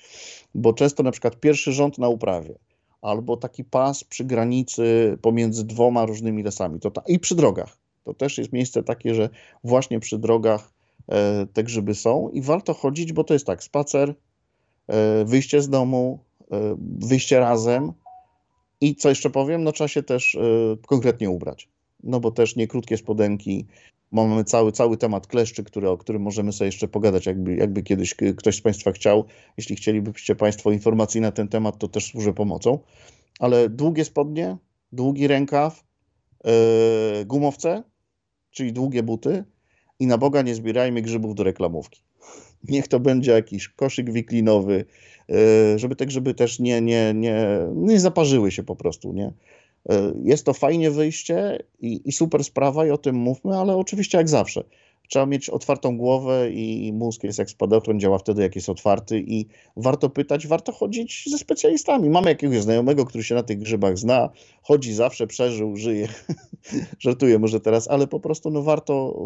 Bo 0.54 0.72
często 0.72 1.02
na 1.02 1.10
przykład 1.10 1.40
pierwszy 1.40 1.72
rząd 1.72 1.98
na 1.98 2.08
uprawie, 2.08 2.54
albo 3.02 3.36
taki 3.36 3.64
pas 3.64 4.04
przy 4.04 4.24
granicy 4.24 5.18
pomiędzy 5.22 5.64
dwoma 5.64 6.06
różnymi 6.06 6.42
lasami, 6.42 6.80
to 6.80 6.90
ta, 6.90 7.02
i 7.06 7.18
przy 7.18 7.34
drogach. 7.34 7.76
To 8.04 8.14
też 8.14 8.38
jest 8.38 8.52
miejsce 8.52 8.82
takie, 8.82 9.14
że 9.14 9.28
właśnie 9.64 10.00
przy 10.00 10.18
drogach 10.18 10.72
e, 11.08 11.46
te 11.52 11.64
grzyby 11.64 11.94
są 11.94 12.28
i 12.28 12.42
warto 12.42 12.74
chodzić, 12.74 13.12
bo 13.12 13.24
to 13.24 13.34
jest 13.34 13.46
tak, 13.46 13.62
spacer, 13.62 14.14
e, 14.88 15.24
wyjście 15.24 15.62
z 15.62 15.68
domu, 15.68 16.24
e, 16.52 16.76
wyjście 16.98 17.40
razem 17.40 17.92
i 18.80 18.96
co 18.96 19.08
jeszcze 19.08 19.30
powiem, 19.30 19.64
no 19.64 19.72
trzeba 19.72 19.88
się 19.88 20.02
też 20.02 20.34
e, 20.34 20.40
konkretnie 20.86 21.30
ubrać 21.30 21.68
no 22.02 22.20
bo 22.20 22.30
też 22.30 22.56
nie 22.56 22.66
krótkie 22.66 22.96
spodenki. 22.96 23.66
Mamy 24.12 24.44
cały, 24.44 24.72
cały 24.72 24.96
temat 24.96 25.26
kleszczy, 25.26 25.64
który, 25.64 25.88
o 25.88 25.98
którym 25.98 26.22
możemy 26.22 26.52
sobie 26.52 26.66
jeszcze 26.66 26.88
pogadać, 26.88 27.26
jakby, 27.26 27.56
jakby 27.56 27.82
kiedyś 27.82 28.14
ktoś 28.36 28.56
z 28.56 28.60
Państwa 28.60 28.92
chciał. 28.92 29.24
Jeśli 29.56 29.76
chcielibyście 29.76 30.36
Państwo 30.36 30.72
informacji 30.72 31.20
na 31.20 31.32
ten 31.32 31.48
temat, 31.48 31.78
to 31.78 31.88
też 31.88 32.06
służę 32.06 32.32
pomocą. 32.32 32.78
Ale 33.38 33.68
długie 33.68 34.04
spodnie, 34.04 34.56
długi 34.92 35.26
rękaw, 35.26 35.84
yy, 36.44 37.24
gumowce, 37.24 37.82
czyli 38.50 38.72
długie 38.72 39.02
buty 39.02 39.44
i 40.00 40.06
na 40.06 40.18
Boga 40.18 40.42
nie 40.42 40.54
zbierajmy 40.54 41.02
grzybów 41.02 41.34
do 41.34 41.44
reklamówki. 41.44 42.02
Niech 42.68 42.88
to 42.88 43.00
będzie 43.00 43.32
jakiś 43.32 43.68
koszyk 43.68 44.12
wiklinowy, 44.12 44.84
yy, 45.28 45.36
żeby 45.78 45.96
te 45.96 46.06
grzyby 46.06 46.34
też 46.34 46.58
nie, 46.58 46.80
nie, 46.80 47.14
nie, 47.14 47.58
nie 47.74 48.00
zaparzyły 48.00 48.50
się 48.50 48.62
po 48.62 48.76
prostu, 48.76 49.12
nie? 49.12 49.32
E, 49.88 50.12
jest 50.24 50.46
to 50.46 50.54
fajnie 50.54 50.90
wyjście 50.90 51.58
i, 51.80 52.00
i, 52.04 52.12
super 52.12 52.44
sprawa 52.44 52.86
i 52.86 52.90
o 52.90 52.98
tym 52.98 53.16
mówmy, 53.16 53.56
ale 53.56 53.76
oczywiście 53.76 54.18
jak 54.18 54.28
zawsze. 54.28 54.64
Trzeba 55.08 55.26
mieć 55.26 55.50
otwartą 55.50 55.96
głowę 55.96 56.50
i 56.50 56.92
mózg 56.92 57.24
jest 57.24 57.38
jak 57.38 57.50
spadochron, 57.50 58.00
działa 58.00 58.18
wtedy 58.18 58.42
jak 58.42 58.56
jest 58.56 58.68
otwarty 58.68 59.24
i 59.26 59.46
warto 59.76 60.10
pytać, 60.10 60.46
warto 60.46 60.72
chodzić 60.72 61.24
ze 61.30 61.38
specjalistami. 61.38 62.10
Mamy 62.10 62.30
jakiegoś 62.30 62.62
znajomego, 62.62 63.06
który 63.06 63.24
się 63.24 63.34
na 63.34 63.42
tych 63.42 63.58
grzybach 63.58 63.98
zna, 63.98 64.30
chodzi 64.62 64.94
zawsze, 64.94 65.26
przeżył, 65.26 65.76
żyje. 65.76 66.08
Żartuję 66.98 67.38
może 67.38 67.60
teraz, 67.60 67.88
ale 67.88 68.06
po 68.06 68.20
prostu 68.20 68.50
no 68.50 68.62
warto 68.62 69.18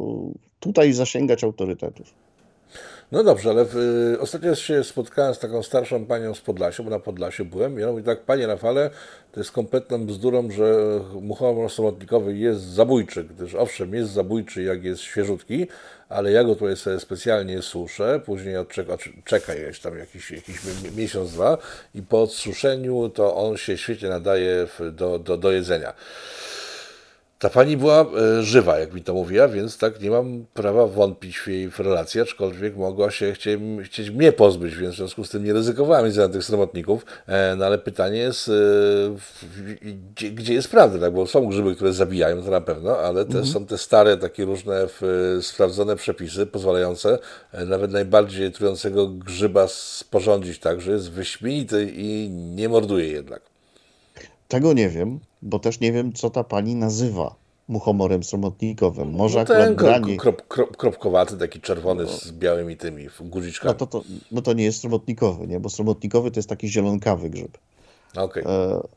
tutaj 0.60 0.92
zasięgać 0.92 1.44
autorytetów. 1.44 2.14
No 3.14 3.24
dobrze, 3.24 3.50
ale 3.50 3.64
w, 3.64 3.76
y, 3.76 4.20
ostatnio 4.20 4.54
się 4.54 4.84
spotkałem 4.84 5.34
z 5.34 5.38
taką 5.38 5.62
starszą 5.62 6.06
panią 6.06 6.34
z 6.34 6.40
Podlasia, 6.40 6.82
bo 6.82 6.90
na 6.90 6.98
Podlasiu 6.98 7.44
byłem 7.44 7.80
i 7.80 7.82
ona 7.82 7.92
mówi 7.92 8.04
tak, 8.04 8.20
panie 8.20 8.46
Rafale, 8.46 8.90
to 9.32 9.40
jest 9.40 9.52
kompletną 9.52 10.06
bzdurą, 10.06 10.50
że 10.50 10.74
muchomor 11.20 11.70
samotnikowy 11.70 12.36
jest 12.36 12.60
zabójczy, 12.60 13.24
gdyż 13.24 13.54
owszem, 13.54 13.94
jest 13.94 14.10
zabójczy 14.10 14.62
jak 14.62 14.84
jest 14.84 15.02
świeżutki, 15.02 15.66
ale 16.08 16.32
ja 16.32 16.44
go 16.44 16.54
tutaj 16.54 16.76
sobie 16.76 17.00
specjalnie 17.00 17.62
suszę, 17.62 18.20
później 18.24 18.56
odczeka, 18.56 18.96
czeka 19.24 19.52
tam 19.82 19.98
jakiś, 19.98 20.30
jakiś 20.30 20.56
miesiąc, 20.96 21.32
dwa 21.32 21.58
i 21.94 22.02
po 22.02 22.22
odsuszeniu 22.22 23.08
to 23.08 23.36
on 23.36 23.56
się 23.56 23.78
świetnie 23.78 24.08
nadaje 24.08 24.66
do, 24.92 25.18
do, 25.18 25.36
do 25.36 25.52
jedzenia. 25.52 25.94
Ta 27.44 27.50
pani 27.50 27.76
była 27.76 28.00
e, 28.00 28.42
żywa, 28.42 28.78
jak 28.78 28.94
mi 28.94 29.02
to 29.02 29.14
mówiła, 29.14 29.48
więc 29.48 29.78
tak 29.78 30.00
nie 30.00 30.10
mam 30.10 30.44
prawa 30.54 30.86
wątpić 30.86 31.38
w 31.38 31.46
jej 31.46 31.70
relacje, 31.78 32.22
aczkolwiek 32.22 32.76
mogła 32.76 33.10
się 33.10 33.32
chcieć, 33.32 33.60
chcieć 33.84 34.10
mnie 34.10 34.32
pozbyć, 34.32 34.76
więc 34.76 34.94
w 34.94 34.96
związku 34.96 35.24
z 35.24 35.30
tym 35.30 35.44
nie 35.44 35.52
ryzykowałem 35.52 36.04
między 36.04 36.28
tych 36.28 36.44
stromotników. 36.44 37.06
E, 37.26 37.56
no 37.56 37.66
ale 37.66 37.78
pytanie 37.78 38.18
jest, 38.18 38.48
e, 38.48 38.52
gdzie, 40.14 40.30
gdzie, 40.30 40.54
jest 40.54 40.68
prawda, 40.68 40.98
tak? 40.98 41.12
bo 41.12 41.26
są 41.26 41.46
grzyby, 41.46 41.74
które 41.74 41.92
zabijają, 41.92 42.42
to 42.42 42.50
na 42.50 42.60
pewno, 42.60 42.98
ale 42.98 43.24
też 43.24 43.34
mhm. 43.34 43.52
są 43.52 43.66
te 43.66 43.78
stare, 43.78 44.16
takie 44.16 44.44
różne 44.44 44.86
sprawdzone 45.40 45.96
przepisy 45.96 46.46
pozwalające 46.46 47.18
nawet 47.66 47.90
najbardziej 47.90 48.52
trującego 48.52 49.08
grzyba 49.08 49.68
sporządzić 49.68 50.58
tak, 50.58 50.80
że 50.80 50.92
jest 50.92 51.10
wyśmienity 51.10 51.92
i 51.96 52.30
nie 52.30 52.68
morduje 52.68 53.08
jednak. 53.08 53.53
Tego 54.48 54.72
nie 54.72 54.88
wiem, 54.88 55.20
bo 55.42 55.58
też 55.58 55.80
nie 55.80 55.92
wiem, 55.92 56.12
co 56.12 56.30
ta 56.30 56.44
pani 56.44 56.74
nazywa 56.74 57.34
muchomorem 57.68 58.24
sromotnikowym. 58.24 59.10
Może 59.10 59.44
no 59.48 59.54
akurat 59.54 60.02
krop, 60.18 60.46
krop, 60.46 60.76
kropkowaty, 60.76 61.36
taki 61.36 61.60
czerwony 61.60 62.04
no. 62.04 62.10
z 62.10 62.32
białymi 62.32 62.76
tymi 62.76 63.06
guziczkami. 63.20 63.74
No 63.80 63.86
to, 63.86 63.86
to, 63.86 64.06
no 64.32 64.42
to 64.42 64.52
nie 64.52 64.64
jest 64.64 64.80
sromotnikowy, 64.80 65.46
nie? 65.46 65.60
bo 65.60 65.70
sromotnikowy 65.70 66.30
to 66.30 66.38
jest 66.38 66.48
taki 66.48 66.68
zielonkawy 66.68 67.30
grzyb. 67.30 67.58
Okej. 68.16 68.44
Okay. 68.44 68.54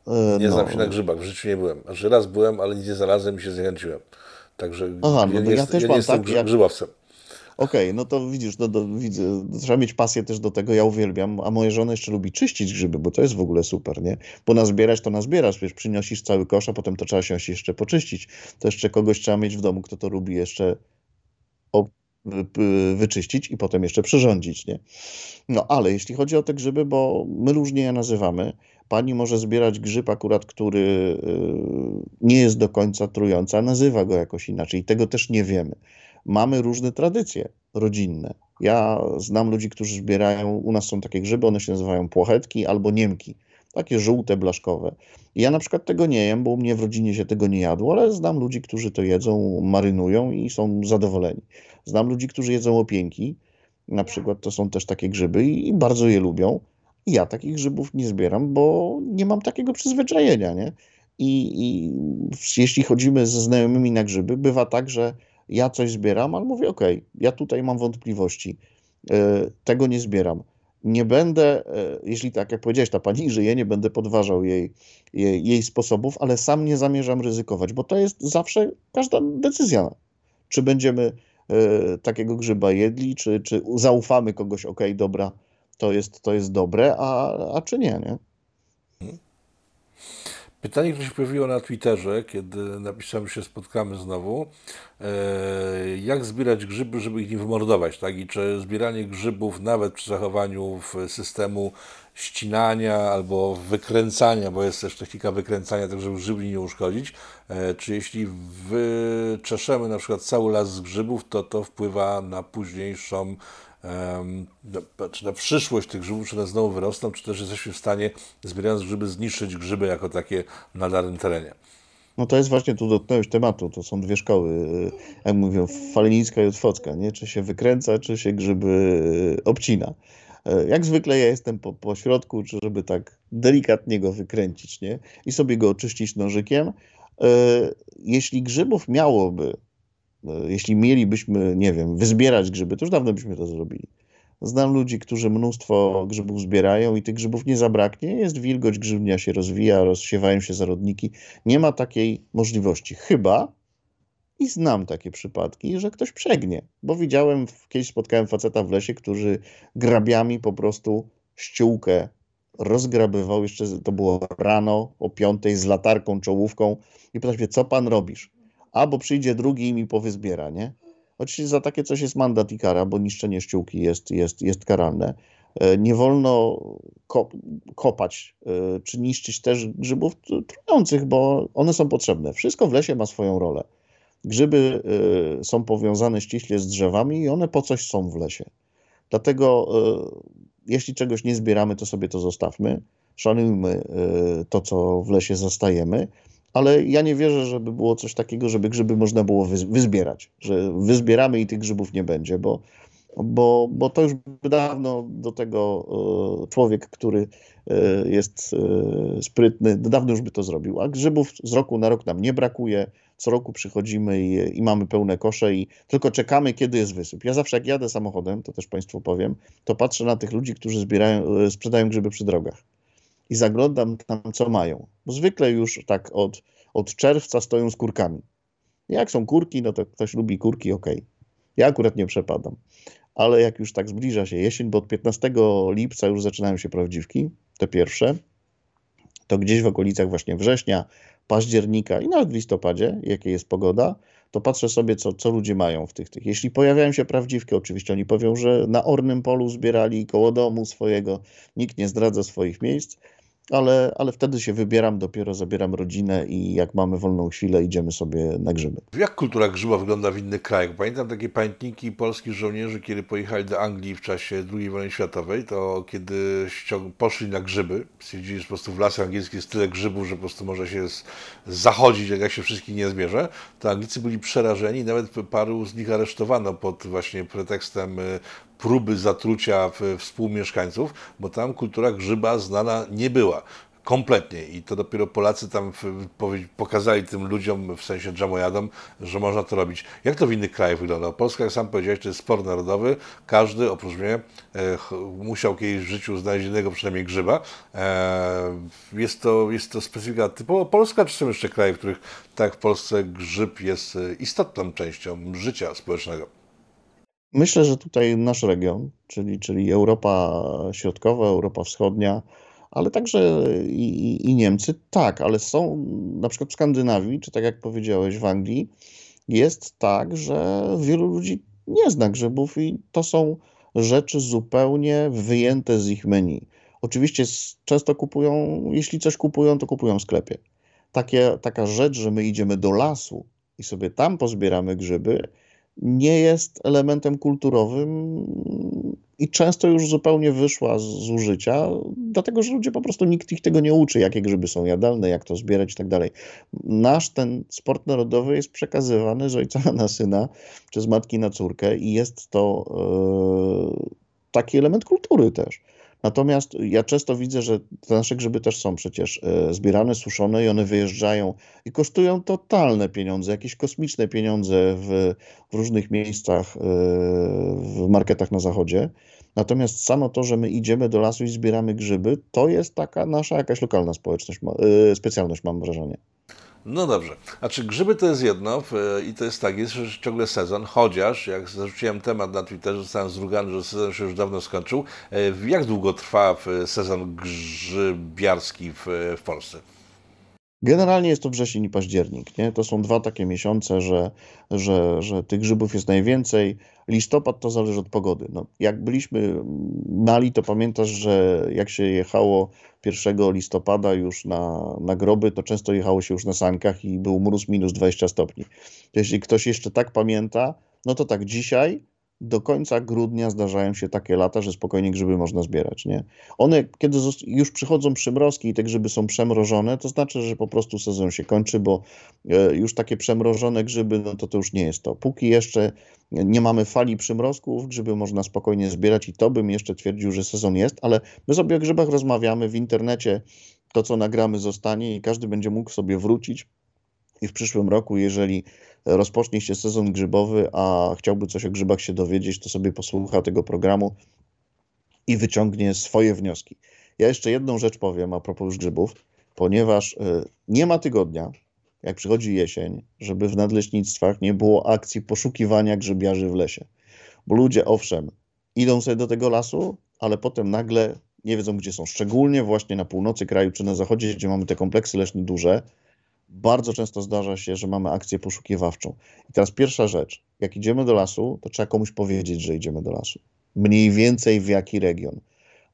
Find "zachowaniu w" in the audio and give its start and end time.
100.09-101.11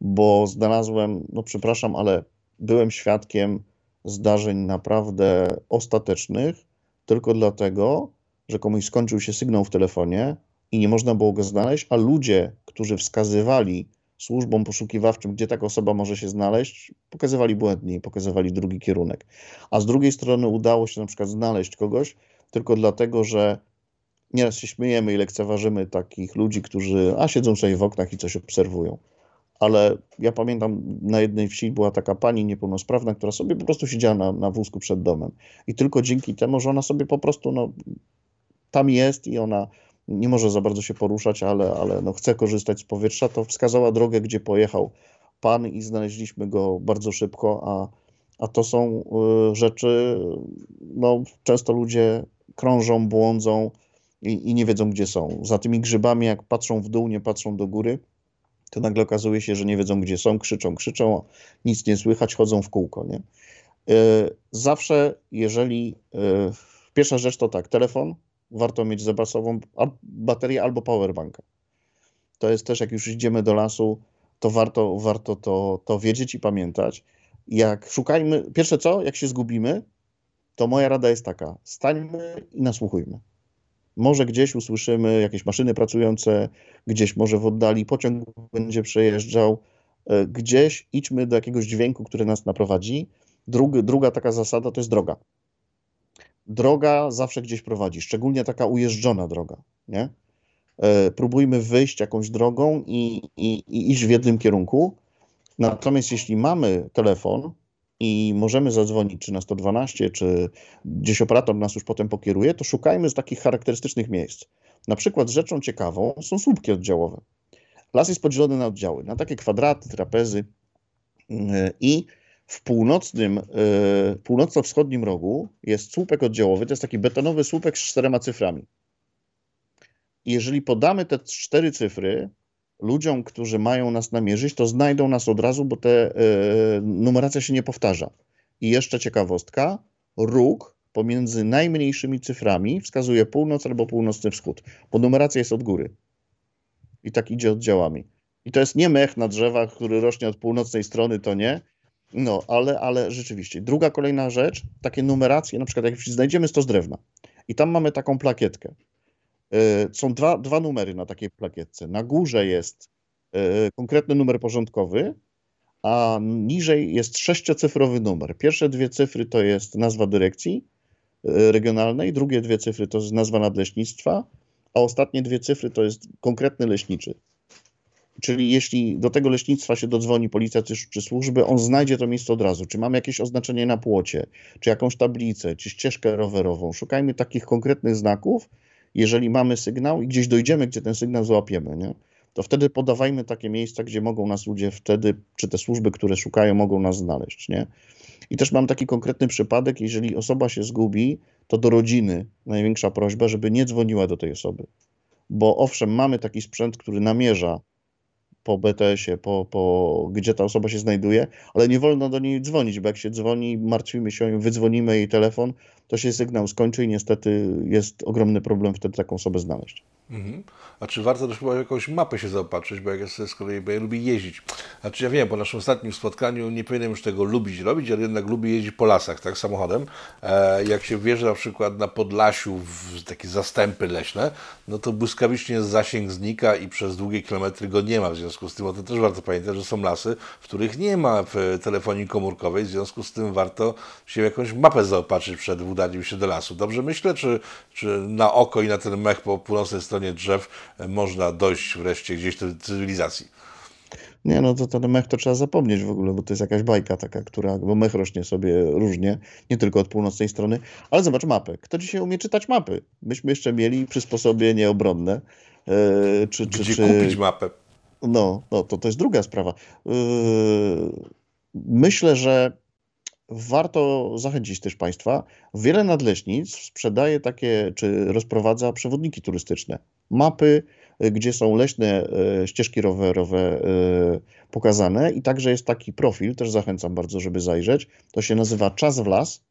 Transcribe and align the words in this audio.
Bo 0.02 0.48
znalazłem, 0.48 1.28
no 1.34 1.44
przepraszam, 1.44 1.96
ale 1.96 2.24
byłem 2.60 2.92
świadkiem 2.92 3.64
zdarzeń 4.06 4.58
naprawdę 4.58 5.48
ostatecznych, 5.70 6.66
tylko 7.06 7.34
dlatego, 7.34 8.12
że 8.50 8.60
komuś 8.60 8.86
skończył 8.86 9.20
się 9.20 9.34
sygnał 9.34 9.66
w 9.66 9.70
telefonie 9.70 10.36
i 10.72 10.80
nie 10.80 10.88
można 10.88 11.16
było 11.16 11.34
go 11.34 11.44
znaleźć, 11.44 11.88
a 11.90 11.96
ludzie, 11.96 12.52
którzy 12.66 12.98
wskazywali 12.98 13.88
służbom 14.26 14.64
poszukiwawczym, 14.64 15.34
gdzie 15.34 15.48
taka 15.48 15.66
osoba 15.66 15.94
może 15.94 16.18
się 16.18 16.30
znaleźć, 16.30 16.94
pokazywali 17.10 17.56
błędnie, 17.56 18.02
pokazywali 18.02 18.52
drugi 18.52 18.80
kierunek. 18.80 19.26
A 19.72 19.80
z 19.80 19.86
drugiej 19.86 20.12
strony 20.12 20.48
udało 20.48 20.88
się 20.88 21.02
na 21.02 21.08
przykład 21.08 21.30
znaleźć 21.30 21.76
kogoś 21.76 22.16
tylko 22.54 22.76
dlatego, 22.76 23.24
że 23.24 23.58
nieraz 24.34 24.56
się 24.58 24.68
śmiejemy 24.68 25.14
i 25.14 25.18
lekceważymy 25.18 25.86
takich 25.86 26.36
ludzi, 26.36 26.62
którzy 26.62 27.16
a 27.18 27.28
siedzą 27.28 27.56
sobie 27.56 27.78
w 27.78 27.84
oknach 27.84 28.14
i 28.14 28.18
coś 28.18 28.36
obserwują. 28.36 28.98
Ale 29.60 29.98
ja 30.20 30.32
pamiętam, 30.32 30.82
na 31.02 31.22
jednej 31.22 31.48
wsi 31.48 31.72
była 31.72 31.92
taka 31.92 32.16
pani 32.16 32.46
niepełnosprawna, 32.46 33.16
która 33.16 33.32
sobie 33.32 33.56
po 33.56 33.66
prostu 33.66 33.88
siedziała 33.88 34.16
na, 34.16 34.32
na 34.32 34.52
wózku 34.52 34.80
przed 34.80 35.02
domem. 35.02 35.32
I 35.68 35.76
tylko 35.76 36.02
dzięki 36.02 36.36
temu, 36.36 36.60
że 36.60 36.70
ona 36.70 36.82
sobie 36.82 37.06
po 37.06 37.18
prostu 37.18 37.52
no, 37.52 37.72
tam 38.72 38.90
jest 38.90 39.28
i 39.28 39.38
ona 39.38 39.68
nie 40.08 40.30
może 40.30 40.52
za 40.52 40.62
bardzo 40.62 40.82
się 40.82 40.94
poruszać, 40.94 41.44
ale, 41.44 41.74
ale 41.74 42.02
no 42.02 42.14
chce 42.14 42.36
korzystać 42.36 42.80
z 42.80 42.84
powietrza, 42.84 43.30
to 43.30 43.44
wskazała 43.46 43.92
drogę, 43.92 44.22
gdzie 44.22 44.40
pojechał 44.40 44.92
pan 45.42 45.68
i 45.68 45.82
znaleźliśmy 45.82 46.48
go 46.48 46.80
bardzo 46.80 47.12
szybko, 47.12 47.64
a, 47.66 47.88
a 48.44 48.48
to 48.48 48.64
są 48.64 49.04
y, 49.52 49.56
rzeczy, 49.56 50.20
no 50.82 51.24
często 51.44 51.74
ludzie 51.74 52.26
krążą, 52.56 53.08
błądzą 53.08 53.72
i, 54.22 54.50
i 54.50 54.54
nie 54.54 54.66
wiedzą, 54.66 54.90
gdzie 54.90 55.08
są. 55.08 55.40
Za 55.42 55.58
tymi 55.58 55.80
grzybami, 55.80 56.26
jak 56.26 56.44
patrzą 56.44 56.82
w 56.82 56.90
dół, 56.90 57.08
nie 57.08 57.20
patrzą 57.20 57.58
do 57.58 57.68
góry, 57.68 58.00
to 58.72 58.80
nagle 58.80 59.04
okazuje 59.04 59.42
się, 59.42 59.56
że 59.56 59.66
nie 59.66 59.78
wiedzą, 59.78 60.02
gdzie 60.02 60.18
są, 60.18 60.40
krzyczą, 60.40 60.76
krzyczą, 60.76 61.24
nic 61.66 61.88
nie 61.88 61.98
słychać, 61.98 62.36
chodzą 62.36 62.62
w 62.62 62.70
kółko. 62.70 63.06
Nie? 63.06 63.22
Y, 63.96 64.36
zawsze, 64.52 65.16
jeżeli 65.32 65.96
y, 66.16 66.18
pierwsza 66.94 67.18
rzecz 67.18 67.38
to 67.38 67.50
tak, 67.50 67.68
telefon, 67.68 68.16
warto 68.54 68.86
mieć 68.86 69.02
zapasową 69.02 69.60
baterię 70.04 70.64
albo 70.64 70.82
powerbanka. 70.82 71.44
To 72.40 72.50
jest 72.50 72.66
też, 72.66 72.80
jak 72.80 72.92
już 72.92 73.08
idziemy 73.08 73.44
do 73.44 73.54
lasu, 73.54 74.00
to 74.40 74.50
warto, 74.50 74.98
warto 75.00 75.36
to, 75.36 75.80
to 75.86 76.00
wiedzieć 76.00 76.36
i 76.36 76.40
pamiętać. 76.40 77.04
Jak 77.48 77.90
szukajmy, 77.90 78.52
pierwsze 78.54 78.78
co, 78.78 79.04
jak 79.04 79.16
się 79.16 79.28
zgubimy, 79.28 79.82
to 80.56 80.68
moja 80.68 80.90
rada 80.90 81.10
jest 81.10 81.26
taka: 81.26 81.58
stańmy 81.64 82.48
i 82.52 82.62
nasłuchujmy. 82.62 83.20
Może 83.98 84.26
gdzieś 84.26 84.56
usłyszymy 84.56 85.22
jakieś 85.22 85.46
maszyny 85.46 85.74
pracujące, 85.74 86.50
gdzieś 86.88 87.18
może 87.18 87.38
w 87.38 87.46
oddali 87.46 87.86
pociąg 87.86 88.30
będzie 88.54 88.82
przejeżdżał, 88.82 89.58
e, 90.06 90.26
gdzieś 90.28 90.88
idźmy 90.94 91.28
do 91.28 91.36
jakiegoś 91.36 91.66
dźwięku, 91.66 92.04
który 92.04 92.26
nas 92.26 92.46
naprowadzi. 92.46 93.08
Drugi, 93.48 93.84
druga 93.84 94.12
taka 94.12 94.32
zasada 94.32 94.72
to 94.72 94.82
jest 94.82 94.90
droga 94.90 95.16
droga 96.48 97.12
zawsze 97.12 97.42
gdzieś 97.42 97.62
prowadzi, 97.62 98.02
szczególnie 98.02 98.44
taka 98.44 98.66
ujeżdżona 98.66 99.28
droga, 99.28 99.58
nie? 99.88 100.10
E, 100.78 101.12
próbujmy 101.12 101.62
wyjść 101.62 102.00
jakąś 102.00 102.30
drogą 102.30 102.84
i, 102.88 103.22
i, 103.38 103.54
i 103.54 103.92
iść 103.92 104.06
w 104.06 104.10
jednym 104.10 104.38
kierunku. 104.38 104.98
Natomiast 105.60 106.12
jeśli 106.12 106.36
mamy 106.36 106.90
telefon 106.94 107.52
i 108.00 108.34
możemy 108.36 108.72
zadzwonić 108.72 109.22
czy 109.22 109.32
na 109.32 109.42
112, 109.42 110.10
czy 110.10 110.50
gdzieś 110.86 111.22
operator 111.22 111.56
nas 111.56 111.76
już 111.76 111.84
potem 111.84 112.10
pokieruje, 112.10 112.54
to 112.54 112.64
szukajmy 112.64 113.10
z 113.10 113.14
takich 113.14 113.40
charakterystycznych 113.40 114.10
miejsc. 114.10 114.46
Na 114.88 114.96
przykład 114.96 115.30
rzeczą 115.30 115.62
ciekawą 115.62 116.14
są 116.22 116.40
słupki 116.40 116.72
oddziałowe. 116.72 117.22
Las 117.94 118.10
jest 118.10 118.22
podzielony 118.22 118.58
na 118.58 118.68
oddziały, 118.68 119.04
na 119.04 119.16
takie 119.16 119.36
kwadraty, 119.36 119.90
trapezy 119.90 120.46
e, 121.30 121.72
i 121.80 122.06
w 122.46 122.62
północnym, 122.62 123.36
yy, 123.36 124.16
północno-wschodnim 124.16 125.04
rogu 125.04 125.50
jest 125.64 125.94
słupek 125.94 126.24
oddziałowy, 126.24 126.66
to 126.66 126.72
jest 126.72 126.82
taki 126.82 127.00
betonowy 127.00 127.44
słupek 127.44 127.78
z 127.78 127.82
czterema 127.82 128.20
cyframi. 128.20 128.66
I 130.26 130.32
jeżeli 130.32 130.62
podamy 130.62 131.06
te 131.06 131.20
cztery 131.20 131.72
cyfry 131.72 132.30
ludziom, 132.80 133.24
którzy 133.24 133.60
mają 133.60 133.92
nas 133.92 134.12
namierzyć, 134.12 134.56
to 134.56 134.68
znajdą 134.68 135.08
nas 135.08 135.30
od 135.30 135.40
razu, 135.40 135.66
bo 135.66 135.78
te 135.78 136.12
y, 136.12 136.82
numeracja 136.82 137.42
się 137.42 137.54
nie 137.54 137.64
powtarza. 137.64 138.10
I 138.62 138.70
jeszcze 138.70 139.00
ciekawostka, 139.00 139.84
róg 140.18 140.78
pomiędzy 140.94 141.44
najmniejszymi 141.44 142.20
cyframi 142.20 142.82
wskazuje 142.82 143.26
północ 143.26 143.66
albo 143.66 143.86
północny 143.86 144.32
wschód, 144.32 144.64
bo 144.92 145.00
numeracja 145.00 145.40
jest 145.40 145.52
od 145.52 145.64
góry. 145.64 145.96
I 147.04 147.12
tak 147.12 147.32
idzie 147.32 147.52
oddziałami. 147.52 148.04
I 148.46 148.52
to 148.52 148.60
jest 148.60 148.76
nie 148.76 148.90
mech 148.90 149.18
na 149.18 149.28
drzewach, 149.28 149.74
który 149.74 150.02
rośnie 150.02 150.28
od 150.28 150.36
północnej 150.36 150.84
strony, 150.84 151.20
to 151.20 151.34
nie. 151.34 151.62
No, 152.14 152.44
ale, 152.48 152.80
ale 152.80 153.12
rzeczywiście. 153.12 153.62
Druga 153.62 153.90
kolejna 153.90 154.30
rzecz, 154.30 154.62
takie 154.82 155.04
numeracje, 155.04 155.60
na 155.60 155.66
przykład 155.66 155.86
jak 155.86 155.98
znajdziemy 155.98 156.48
stos 156.48 156.66
drewna 156.66 156.98
i 157.48 157.56
tam 157.56 157.70
mamy 157.70 157.92
taką 157.92 158.18
plakietkę. 158.18 158.74
Y, 159.54 159.90
są 159.94 160.14
dwa, 160.14 160.38
dwa 160.38 160.60
numery 160.60 160.94
na 160.94 161.06
takiej 161.06 161.30
plakietce. 161.30 161.88
Na 161.88 162.04
górze 162.04 162.46
jest 162.46 162.90
y, 163.36 163.40
konkretny 163.76 164.16
numer 164.16 164.40
porządkowy, 164.40 165.14
a 165.84 166.20
niżej 166.22 166.94
jest 166.94 167.18
sześciocyfrowy 167.18 168.00
numer. 168.00 168.38
Pierwsze 168.38 168.70
dwie 168.70 168.90
cyfry 168.90 169.26
to 169.26 169.42
jest 169.42 169.76
nazwa 169.76 170.08
dyrekcji 170.08 170.66
y, 171.26 171.52
regionalnej, 171.52 172.14
drugie 172.14 172.42
dwie 172.42 172.58
cyfry 172.58 172.88
to 172.88 172.98
jest 172.98 173.12
nazwa 173.12 173.40
nadleśnictwa, 173.40 174.24
a 174.74 174.80
ostatnie 174.80 175.22
dwie 175.22 175.40
cyfry 175.40 175.70
to 175.70 175.84
jest 175.84 176.08
konkretny 176.22 176.68
leśniczy. 176.68 177.16
Czyli 178.22 178.52
jeśli 178.52 179.00
do 179.00 179.10
tego 179.10 179.30
leśnictwa 179.30 179.76
się 179.76 179.88
dodzwoni 179.88 180.30
policja 180.30 180.64
czy, 180.64 180.76
czy 180.90 181.02
służby, 181.02 181.46
on 181.46 181.60
znajdzie 181.60 181.98
to 181.98 182.08
miejsce 182.08 182.34
od 182.34 182.42
razu. 182.42 182.66
Czy 182.66 182.78
mamy 182.78 182.98
jakieś 182.98 183.22
oznaczenie 183.22 183.66
na 183.66 183.78
płocie, 183.78 184.26
czy 184.60 184.70
jakąś 184.70 184.96
tablicę, 184.96 185.56
czy 185.56 185.70
ścieżkę 185.70 186.16
rowerową. 186.16 186.74
Szukajmy 186.74 187.14
takich 187.14 187.46
konkretnych 187.46 187.96
znaków. 187.96 188.50
Jeżeli 188.96 189.30
mamy 189.30 189.58
sygnał 189.58 190.02
i 190.02 190.08
gdzieś 190.08 190.28
dojdziemy, 190.28 190.68
gdzie 190.68 190.82
ten 190.82 190.96
sygnał 190.96 191.26
złapiemy, 191.26 191.78
nie? 191.78 191.94
to 192.34 192.44
wtedy 192.44 192.70
podawajmy 192.70 193.24
takie 193.24 193.50
miejsca, 193.50 193.84
gdzie 193.84 194.02
mogą 194.02 194.28
nas 194.28 194.48
ludzie 194.48 194.72
wtedy, 194.72 195.16
czy 195.36 195.48
te 195.48 195.58
służby, 195.58 195.92
które 195.92 196.18
szukają, 196.18 196.56
mogą 196.56 196.80
nas 196.80 196.98
znaleźć. 196.98 197.50
Nie? 197.50 197.68
I 198.30 198.38
też 198.38 198.52
mam 198.52 198.68
taki 198.68 198.86
konkretny 198.86 199.28
przypadek, 199.28 199.82
jeżeli 199.82 200.16
osoba 200.16 200.50
się 200.50 200.64
zgubi, 200.64 201.20
to 201.48 201.58
do 201.58 201.70
rodziny 201.70 202.26
największa 202.46 202.92
prośba, 202.92 203.28
żeby 203.28 203.52
nie 203.52 203.66
dzwoniła 203.66 204.08
do 204.08 204.18
tej 204.18 204.32
osoby. 204.32 204.64
Bo 205.30 205.58
owszem, 205.58 205.96
mamy 205.96 206.20
taki 206.20 206.42
sprzęt, 206.42 206.78
który 206.78 207.00
namierza 207.00 207.60
po 208.44 208.58
BTS-ie, 208.58 209.18
po, 209.18 209.46
po, 209.46 210.10
gdzie 210.12 210.34
ta 210.34 210.44
osoba 210.44 210.70
się 210.70 210.80
znajduje, 210.80 211.28
ale 211.54 211.68
nie 211.68 211.80
wolno 211.80 212.10
do 212.10 212.20
niej 212.20 212.42
dzwonić, 212.42 212.80
bo 212.80 212.90
jak 212.90 212.98
się 212.98 213.10
dzwoni, 213.10 213.58
martwimy 213.58 214.12
się, 214.12 214.40
wydzwonimy 214.40 214.98
jej 214.98 215.08
telefon, 215.08 215.54
to 215.94 215.98
się 215.98 216.14
sygnał 216.14 216.48
skończy 216.48 216.84
i 216.84 216.88
niestety 216.88 217.50
jest 217.66 218.04
ogromny 218.06 218.42
problem 218.42 218.74
wtedy 218.74 218.98
taką 218.98 219.16
osobę 219.16 219.40
znaleźć. 219.40 219.84
Mhm. 220.10 220.44
A 220.80 220.88
czy 220.88 221.04
warto 221.04 221.28
też 221.28 221.40
chyba 221.40 221.56
jakąś 221.56 221.88
mapę 221.88 222.20
się 222.20 222.30
zaopatrzyć, 222.30 222.80
bo 222.80 222.92
jak 222.92 223.00
ja 223.00 223.28
z 223.28 223.36
kolei 223.36 223.62
bo 223.62 223.72
ja 223.72 223.80
lubię 223.80 224.00
jeździć. 224.00 224.42
Znaczy 224.82 225.04
ja 225.04 225.10
wiem, 225.10 225.28
po 225.28 225.38
naszym 225.38 225.60
ostatnim 225.60 225.94
spotkaniu 225.94 226.50
nie 226.50 226.64
powinienem 226.64 226.92
już 226.92 227.02
tego 227.02 227.24
lubić 227.24 227.60
robić, 227.60 227.92
ale 227.92 228.02
jednak 228.02 228.28
lubię 228.28 228.50
jeździć 228.50 228.72
po 228.72 228.86
lasach, 228.86 229.20
tak, 229.20 229.38
samochodem. 229.38 229.86
E, 230.22 230.64
jak 230.64 230.84
się 230.84 230.98
wjeżdża 230.98 231.28
na 231.28 231.34
przykład 231.34 231.78
na 231.78 231.88
Podlasiu 231.88 232.58
w 232.58 233.04
takie 233.04 233.28
zastępy 233.28 233.88
leśne, 233.88 234.32
no 234.68 234.80
to 234.80 234.94
błyskawicznie 234.94 235.62
zasięg 235.62 236.12
znika 236.12 236.56
i 236.56 236.68
przez 236.68 236.98
długie 236.98 237.22
kilometry 237.22 237.68
go 237.68 237.82
nie 237.82 238.00
ma. 238.00 238.10
W 238.10 238.16
związku 238.16 238.50
z 238.50 238.56
tym 238.56 238.66
o 238.66 238.74
tym 238.74 238.84
też 238.84 239.00
warto 239.00 239.22
pamiętać, 239.22 239.56
że 239.56 239.64
są 239.64 239.82
lasy, 239.82 240.16
w 240.42 240.44
których 240.44 240.78
nie 240.78 240.98
ma 240.98 241.24
telefonii 241.64 242.08
komórkowej, 242.08 242.64
w 242.64 242.68
związku 242.68 243.04
z 243.04 243.12
tym 243.12 243.34
warto 243.34 243.74
się 244.06 244.22
jakąś 244.22 244.54
mapę 244.54 244.86
zaopatrzyć 244.86 245.38
przed 245.38 245.62
udaniem 245.62 245.83
się 246.02 246.18
do 246.18 246.28
lasu. 246.28 246.56
Dobrze 246.56 246.82
myślę, 246.82 247.14
czy, 247.14 247.40
czy 247.74 247.88
na 248.08 248.34
oko 248.34 248.62
i 248.62 248.68
na 248.68 248.78
ten 248.78 248.98
mech 248.98 249.22
po 249.22 249.38
północnej 249.38 249.82
stronie 249.82 250.14
drzew 250.14 250.74
e, 250.80 250.88
można 250.88 251.32
dojść 251.32 251.78
wreszcie 251.78 252.16
gdzieś 252.16 252.38
do 252.38 252.46
cywilizacji. 252.60 253.28
Nie, 254.26 254.42
no 254.42 254.54
to 254.54 254.68
ten 254.68 254.92
mech 254.92 255.08
to 255.08 255.18
trzeba 255.18 255.36
zapomnieć 255.36 255.84
w 255.84 255.90
ogóle, 255.90 256.14
bo 256.14 256.24
to 256.24 256.34
jest 256.34 256.42
jakaś 256.42 256.64
bajka 256.64 256.98
taka, 256.98 257.22
która, 257.22 257.58
bo 257.58 257.76
mech 257.76 257.94
rośnie 257.94 258.24
sobie 258.24 258.62
różnie, 258.62 259.18
nie 259.50 259.58
tylko 259.58 259.80
od 259.80 259.88
północnej 259.88 260.30
strony, 260.30 260.60
ale 260.92 261.04
zobacz 261.04 261.24
mapę. 261.24 261.58
Kto 261.58 261.78
dzisiaj 261.78 262.02
umie 262.02 262.18
czytać 262.18 262.48
mapy? 262.48 262.82
Myśmy 263.02 263.32
jeszcze 263.32 263.54
mieli 263.54 263.88
przysposobienie 263.88 264.70
obronne. 264.70 265.22
Yy, 265.68 266.28
czy, 266.28 266.46
Gdzie 266.46 266.76
czy, 266.76 266.88
kupić 266.88 267.16
mapę? 267.16 267.50
No, 268.02 268.44
no 268.52 268.64
to, 268.64 268.78
to 268.78 268.88
jest 268.88 268.98
druga 268.98 269.24
sprawa. 269.24 269.54
Yy, 269.86 269.94
myślę, 271.54 272.16
że 272.16 272.58
warto 273.34 274.12
zachęcić 274.18 274.60
też 274.60 274.76
Państwa. 274.76 275.24
Wiele 275.54 275.84
nadleśnic 275.84 276.56
sprzedaje 276.56 277.20
takie, 277.20 277.72
czy 277.76 278.06
rozprowadza 278.06 278.74
przewodniki 278.74 279.22
turystyczne. 279.22 279.80
Mapy, 280.10 280.64
y, 281.04 281.12
gdzie 281.12 281.34
są 281.34 281.56
leśne 281.56 282.08
y, 282.44 282.48
ścieżki 282.48 282.82
rowerowe 282.82 283.62
y, 284.16 284.50
pokazane 284.52 285.12
i 285.12 285.22
także 285.22 285.50
jest 285.50 285.66
taki 285.66 285.94
profil, 285.94 286.36
też 286.36 286.52
zachęcam 286.52 286.96
bardzo, 286.96 287.20
żeby 287.20 287.40
zajrzeć. 287.40 287.88
To 288.12 288.22
się 288.22 288.36
nazywa 288.36 288.72
Czas 288.72 289.00
w 289.00 289.08
las. 289.08 289.44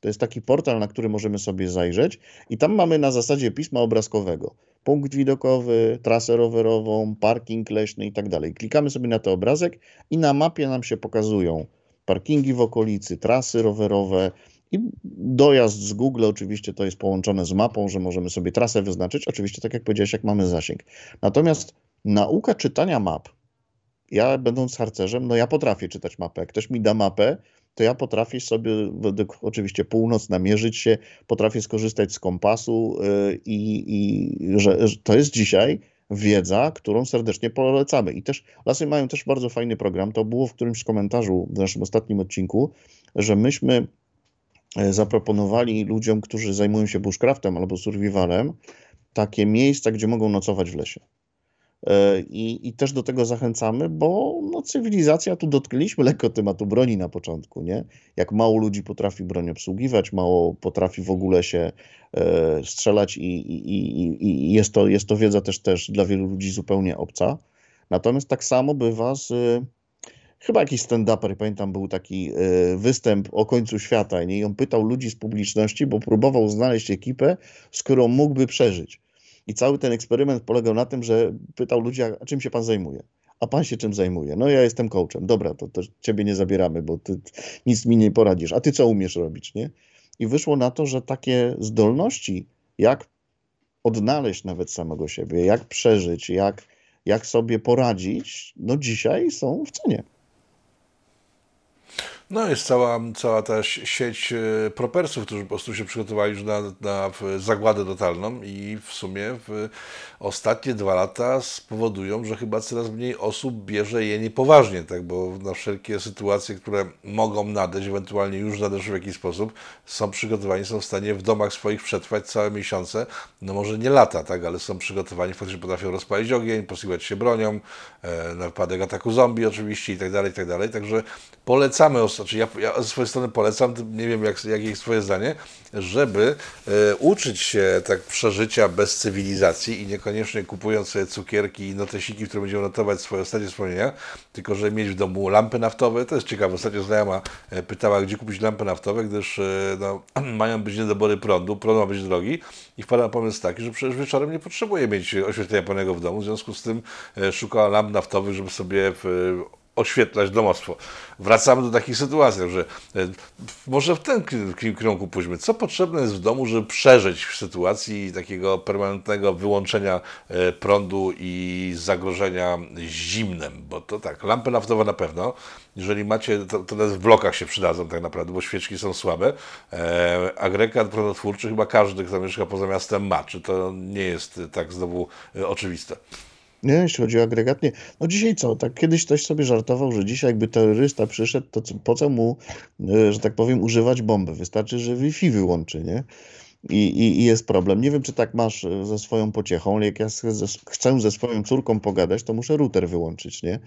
To 0.00 0.08
jest 0.08 0.20
taki 0.20 0.42
portal, 0.42 0.78
na 0.78 0.88
który 0.88 1.08
możemy 1.08 1.38
sobie 1.38 1.68
zajrzeć 1.68 2.18
i 2.50 2.58
tam 2.58 2.74
mamy 2.74 2.98
na 2.98 3.10
zasadzie 3.10 3.50
pisma 3.50 3.80
obrazkowego 3.80 4.54
punkt 4.84 5.14
widokowy, 5.14 5.98
trasę 6.02 6.36
rowerową, 6.36 7.16
parking 7.20 7.70
leśny 7.70 8.06
i 8.06 8.12
tak 8.12 8.28
dalej. 8.28 8.54
Klikamy 8.54 8.90
sobie 8.90 9.08
na 9.08 9.18
ten 9.18 9.32
obrazek 9.32 9.78
i 10.10 10.18
na 10.18 10.32
mapie 10.34 10.68
nam 10.68 10.82
się 10.82 10.96
pokazują 10.96 11.66
parkingi 12.10 12.54
w 12.54 12.60
okolicy, 12.60 13.16
trasy 13.16 13.62
rowerowe 13.62 14.32
i 14.72 14.78
dojazd 15.14 15.78
z 15.78 15.92
Google 15.92 16.24
oczywiście 16.24 16.74
to 16.74 16.84
jest 16.84 16.96
połączone 16.96 17.44
z 17.44 17.52
mapą, 17.52 17.88
że 17.88 18.00
możemy 18.00 18.30
sobie 18.30 18.52
trasę 18.52 18.82
wyznaczyć, 18.82 19.28
oczywiście 19.28 19.62
tak 19.62 19.74
jak 19.74 19.84
powiedziałeś, 19.84 20.12
jak 20.12 20.24
mamy 20.24 20.46
zasięg. 20.46 20.80
Natomiast 21.22 21.74
nauka 22.04 22.54
czytania 22.54 23.00
map, 23.00 23.28
ja 24.10 24.38
będąc 24.38 24.76
harcerzem, 24.76 25.26
no 25.28 25.36
ja 25.36 25.46
potrafię 25.46 25.88
czytać 25.88 26.18
mapę. 26.18 26.40
Jak 26.40 26.48
ktoś 26.48 26.70
mi 26.70 26.80
da 26.80 26.94
mapę, 26.94 27.36
to 27.74 27.82
ja 27.82 27.94
potrafię 27.94 28.40
sobie, 28.40 28.70
według 29.00 29.38
oczywiście 29.42 29.84
północ, 29.84 30.28
namierzyć 30.28 30.76
się, 30.76 30.98
potrafię 31.26 31.62
skorzystać 31.62 32.12
z 32.12 32.18
kompasu 32.18 32.98
y, 33.02 33.40
i, 33.44 33.84
i 33.86 34.60
że, 34.60 34.88
że 34.88 34.96
to 34.96 35.16
jest 35.16 35.32
dzisiaj 35.32 35.80
wiedza, 36.10 36.72
którą 36.74 37.04
serdecznie 37.04 37.50
polecamy. 37.50 38.12
I 38.12 38.22
też 38.22 38.44
lasy 38.66 38.86
mają 38.86 39.08
też 39.08 39.24
bardzo 39.24 39.48
fajny 39.48 39.76
program. 39.76 40.12
To 40.12 40.24
było 40.24 40.46
w 40.46 40.54
którymś 40.54 40.84
komentarzu 40.84 41.48
w 41.50 41.58
naszym 41.58 41.82
ostatnim 41.82 42.20
odcinku, 42.20 42.72
że 43.14 43.36
myśmy 43.36 43.86
e, 44.76 44.92
zaproponowali 44.92 45.84
ludziom, 45.84 46.20
którzy 46.20 46.54
zajmują 46.54 46.86
się 46.86 47.00
bushcraftem 47.00 47.56
albo 47.56 47.76
survivalem, 47.76 48.52
takie 49.12 49.46
miejsca, 49.46 49.90
gdzie 49.90 50.06
mogą 50.06 50.28
nocować 50.28 50.70
w 50.70 50.76
lesie. 50.76 51.00
E, 51.86 52.20
I, 52.20 52.68
I 52.68 52.72
też 52.72 52.92
do 52.92 53.02
tego 53.02 53.24
zachęcamy, 53.24 53.88
bo 53.88 54.40
no, 54.52 54.62
cywilizacja, 54.62 55.36
tu 55.36 55.46
dotknęliśmy 55.46 56.04
lekko 56.04 56.30
tematu 56.30 56.66
broni 56.66 56.96
na 56.96 57.08
początku, 57.08 57.62
nie? 57.62 57.84
Jak 58.16 58.32
mało 58.32 58.58
ludzi 58.58 58.82
potrafi 58.82 59.24
broń 59.24 59.50
obsługiwać, 59.50 60.12
mało 60.12 60.54
potrafi 60.54 61.02
w 61.02 61.10
ogóle 61.10 61.42
się 61.42 61.72
e, 62.16 62.64
strzelać 62.64 63.16
i, 63.16 63.22
i, 63.22 63.72
i, 63.72 64.24
i, 64.26 64.52
jest, 64.52 64.74
to, 64.74 64.88
jest 64.88 65.06
to 65.06 65.16
wiedza 65.16 65.40
też, 65.40 65.58
też 65.58 65.90
dla 65.90 66.04
wielu 66.04 66.26
ludzi 66.26 66.50
zupełnie 66.50 66.96
obca. 66.96 67.38
Natomiast 67.90 68.28
tak 68.28 68.44
samo 68.44 68.74
bywa 68.74 69.14
z... 69.14 69.32
Chyba 70.38 70.60
jakiś 70.60 70.82
stand-uper, 70.82 71.36
pamiętam, 71.36 71.72
był 71.72 71.88
taki 71.88 72.30
e, 72.30 72.76
występ 72.76 73.28
o 73.32 73.46
końcu 73.46 73.78
świata 73.78 74.24
nie? 74.24 74.38
i 74.38 74.44
on 74.44 74.54
pytał 74.54 74.82
ludzi 74.82 75.10
z 75.10 75.16
publiczności, 75.16 75.86
bo 75.86 76.00
próbował 76.00 76.48
znaleźć 76.48 76.90
ekipę, 76.90 77.36
z 77.70 77.82
którą 77.82 78.08
mógłby 78.08 78.46
przeżyć. 78.46 79.00
I 79.46 79.54
cały 79.54 79.78
ten 79.78 79.92
eksperyment 79.92 80.42
polegał 80.42 80.74
na 80.74 80.86
tym, 80.86 81.02
że 81.02 81.32
pytał 81.54 81.80
ludzi, 81.80 82.02
a 82.02 82.24
czym 82.26 82.40
się 82.40 82.50
pan 82.50 82.62
zajmuje? 82.62 83.02
A 83.40 83.46
pan 83.46 83.64
się 83.64 83.76
czym 83.76 83.94
zajmuje? 83.94 84.36
No 84.36 84.48
ja 84.48 84.62
jestem 84.62 84.88
coachem. 84.88 85.26
Dobra, 85.26 85.54
to, 85.54 85.68
to 85.68 85.80
ciebie 86.00 86.24
nie 86.24 86.34
zabieramy, 86.34 86.82
bo 86.82 86.98
ty 86.98 87.20
nic 87.66 87.86
mi 87.86 87.96
nie 87.96 88.10
poradzisz. 88.10 88.52
A 88.52 88.60
ty 88.60 88.72
co 88.72 88.86
umiesz 88.86 89.16
robić, 89.16 89.54
nie? 89.54 89.70
I 90.18 90.26
wyszło 90.26 90.56
na 90.56 90.70
to, 90.70 90.86
że 90.86 91.02
takie 91.02 91.56
zdolności, 91.58 92.46
jak 92.78 93.08
odnaleźć 93.84 94.44
nawet 94.44 94.70
samego 94.70 95.08
siebie, 95.08 95.44
jak 95.44 95.64
przeżyć, 95.64 96.30
jak, 96.30 96.62
jak 97.06 97.26
sobie 97.26 97.58
poradzić, 97.58 98.54
no 98.56 98.76
dzisiaj 98.76 99.30
są 99.30 99.64
w 99.64 99.70
cenie. 99.70 100.02
No 102.30 102.48
jest 102.48 102.66
cała, 102.66 103.00
cała 103.16 103.42
ta 103.42 103.62
sieć 103.62 104.32
e, 104.32 104.70
propersów, 104.70 105.26
którzy 105.26 105.42
po 105.42 105.48
prostu 105.48 105.74
się 105.74 105.84
przygotowali 105.84 106.32
już 106.32 106.42
na, 106.42 106.60
na 106.80 107.10
zagładę 107.38 107.86
totalną 107.86 108.42
i 108.42 108.78
w 108.86 108.92
sumie 108.92 109.22
w 109.48 109.68
ostatnie 110.20 110.74
dwa 110.74 110.94
lata 110.94 111.40
spowodują, 111.40 112.24
że 112.24 112.36
chyba 112.36 112.60
coraz 112.60 112.90
mniej 112.90 113.18
osób 113.18 113.54
bierze 113.64 114.04
je 114.04 114.18
niepoważnie, 114.18 114.82
tak, 114.82 115.02
bo 115.02 115.38
na 115.42 115.54
wszelkie 115.54 116.00
sytuacje, 116.00 116.54
które 116.54 116.86
mogą 117.04 117.44
nadejść, 117.44 117.88
ewentualnie 117.88 118.38
już 118.38 118.60
nadeszły 118.60 118.98
w 118.98 119.02
jakiś 119.02 119.16
sposób, 119.16 119.52
są 119.86 120.10
przygotowani, 120.10 120.64
są 120.64 120.80
w 120.80 120.84
stanie 120.84 121.14
w 121.14 121.22
domach 121.22 121.52
swoich 121.52 121.82
przetrwać 121.82 122.26
całe 122.26 122.50
miesiące, 122.50 123.06
no 123.42 123.54
może 123.54 123.78
nie 123.78 123.90
lata, 123.90 124.24
tak, 124.24 124.44
ale 124.44 124.58
są 124.58 124.78
przygotowani, 124.78 125.34
faktycznie 125.34 125.60
potrafią 125.60 125.90
rozpalić 125.90 126.32
ogień, 126.32 126.62
posługiwać 126.62 127.04
się 127.04 127.16
bronią, 127.16 127.60
e, 128.02 128.34
na 128.34 128.44
wypadek 128.44 128.82
ataku 128.82 129.12
zombie 129.12 129.46
oczywiście 129.46 129.92
i 129.92 129.96
tak 129.96 130.12
dalej, 130.12 130.30
i 130.30 130.34
tak 130.34 130.48
dalej, 130.48 130.68
także 130.68 131.02
polecamy 131.44 132.02
osobom, 132.02 132.19
znaczy 132.20 132.38
ja, 132.38 132.48
ja 132.58 132.82
ze 132.82 132.88
swojej 132.88 133.08
strony 133.08 133.28
polecam, 133.28 133.74
nie 133.92 134.08
wiem 134.08 134.24
jak, 134.24 134.44
jakie 134.44 134.64
jest 134.64 134.82
Twoje 134.82 135.02
zdanie, 135.02 135.34
żeby 135.74 136.36
e, 136.68 136.96
uczyć 136.96 137.40
się 137.40 137.82
tak 137.86 138.02
przeżycia 138.02 138.68
bez 138.68 138.96
cywilizacji 138.96 139.82
i 139.82 139.86
niekoniecznie 139.86 140.42
kupując 140.42 140.88
sobie 140.88 141.06
cukierki 141.06 141.68
i 141.68 141.74
notesiki, 141.74 142.24
które 142.24 142.40
będziemy 142.40 142.62
notować 142.62 143.00
swoje 143.00 143.22
ostatnie 143.22 143.48
wspomnienia, 143.48 143.92
tylko 144.32 144.54
że 144.54 144.72
mieć 144.72 144.88
w 144.88 144.94
domu 144.94 145.28
lampy 145.28 145.58
naftowe. 145.58 146.06
To 146.06 146.14
jest 146.14 146.26
ciekawe. 146.26 146.54
Ostatnio 146.54 146.82
znajoma 146.82 147.20
e, 147.50 147.62
pytała, 147.62 148.02
gdzie 148.02 148.16
kupić 148.16 148.40
lampy 148.40 148.64
naftowe, 148.64 149.04
gdyż 149.04 149.38
e, 149.38 149.76
no, 149.80 150.02
mają 150.22 150.62
być 150.62 150.76
niedobory 150.76 151.16
prądu, 151.16 151.56
prąd 151.56 151.78
ma 151.78 151.86
być 151.86 152.02
drogi 152.02 152.38
i 152.78 152.82
wpadła 152.82 153.06
na 153.06 153.12
pomysł 153.12 153.42
taki, 153.42 153.62
że 153.62 153.70
przecież 153.70 153.96
wieczorem 153.96 154.32
nie 154.32 154.38
potrzebuje 154.38 154.88
mieć 154.88 155.14
oświetlenia 155.14 155.62
pełnego 155.62 155.94
w 155.94 156.00
domu, 156.00 156.20
w 156.20 156.24
związku 156.24 156.54
z 156.54 156.62
tym 156.62 156.82
e, 157.16 157.32
szukała 157.32 157.68
lamp 157.68 157.92
naftowych, 157.92 158.34
żeby 158.34 158.50
sobie 158.50 158.92
w, 159.02 159.36
oświetlać 159.80 160.30
domostwo. 160.30 160.76
Wracamy 161.18 161.62
do 161.62 161.70
takich 161.70 161.96
sytuacji, 161.96 162.50
że 162.50 162.60
e, 162.60 163.08
może 163.66 163.96
w 163.96 164.00
tym 164.00 164.24
kierunku 164.78 165.08
pójdźmy. 165.08 165.38
Co 165.38 165.54
potrzebne 165.54 166.00
jest 166.00 166.14
w 166.14 166.20
domu, 166.20 166.46
żeby 166.46 166.66
przeżyć 166.66 167.24
w 167.24 167.36
sytuacji 167.36 168.12
takiego 168.12 168.58
permanentnego 168.58 169.32
wyłączenia 169.32 170.00
e, 170.28 170.52
prądu 170.52 171.12
i 171.18 171.72
zagrożenia 171.76 172.58
zimnem? 172.78 173.52
Bo 173.68 173.80
to 173.80 174.00
tak, 174.00 174.22
lampy 174.22 174.50
naftowe 174.50 174.84
na 174.84 174.92
pewno. 174.92 175.34
Jeżeli 175.76 176.04
macie, 176.04 176.46
to, 176.46 176.58
to 176.58 176.76
nawet 176.76 176.94
w 176.94 176.98
blokach 176.98 177.34
się 177.34 177.46
przydadzą 177.46 177.88
tak 177.88 178.02
naprawdę, 178.02 178.32
bo 178.32 178.40
świeczki 178.40 178.78
są 178.78 178.92
słabe. 178.92 179.32
E, 179.72 180.30
agregat 180.38 180.88
prądotwórczy 180.88 181.48
chyba 181.48 181.66
każdy, 181.66 182.04
kto 182.04 182.20
mieszka 182.20 182.46
poza 182.46 182.66
miastem 182.66 183.06
ma. 183.06 183.24
Czy 183.24 183.40
to 183.40 183.72
nie 183.74 184.02
jest 184.02 184.40
tak 184.52 184.72
znowu 184.72 185.08
e, 185.36 185.48
oczywiste? 185.48 185.96
Nie, 186.62 186.74
jeśli 186.74 187.02
chodzi 187.02 187.18
o 187.18 187.22
agregat, 187.22 187.62
nie. 187.62 187.72
No 188.00 188.06
dzisiaj 188.06 188.34
co? 188.34 188.56
Tak 188.56 188.74
kiedyś 188.74 189.04
ktoś 189.04 189.26
sobie 189.26 189.44
żartował, 189.44 189.92
że 189.92 190.04
dzisiaj 190.04 190.28
jakby 190.28 190.48
terrorysta 190.48 191.06
przyszedł, 191.06 191.46
to 191.50 191.62
po 191.84 191.94
co 191.94 192.08
mu, 192.08 192.36
e, 192.88 193.12
że 193.12 193.18
tak 193.18 193.34
powiem, 193.34 193.62
używać 193.62 194.02
bomby? 194.02 194.34
Wystarczy, 194.34 194.78
że 194.78 194.96
Wi-Fi 194.96 195.30
wyłączy, 195.30 195.84
nie? 195.84 196.04
I, 196.70 196.76
i, 196.76 197.20
I, 197.20 197.24
jest 197.24 197.46
problem. 197.46 197.80
Nie 197.80 197.90
wiem, 197.90 198.02
czy 198.02 198.12
tak 198.12 198.34
masz 198.34 198.64
e, 198.64 198.86
ze 198.86 198.98
swoją 198.98 199.32
pociechą, 199.32 199.76
ale 199.76 199.86
jak 199.86 200.00
ja 200.00 200.06
chcę 200.08 201.00
ze 201.00 201.10
swoją 201.10 201.42
córką 201.42 201.80
pogadać, 201.80 202.22
to 202.22 202.34
muszę 202.34 202.56
router 202.56 202.88
wyłączyć, 202.88 203.42
nie? 203.42 203.58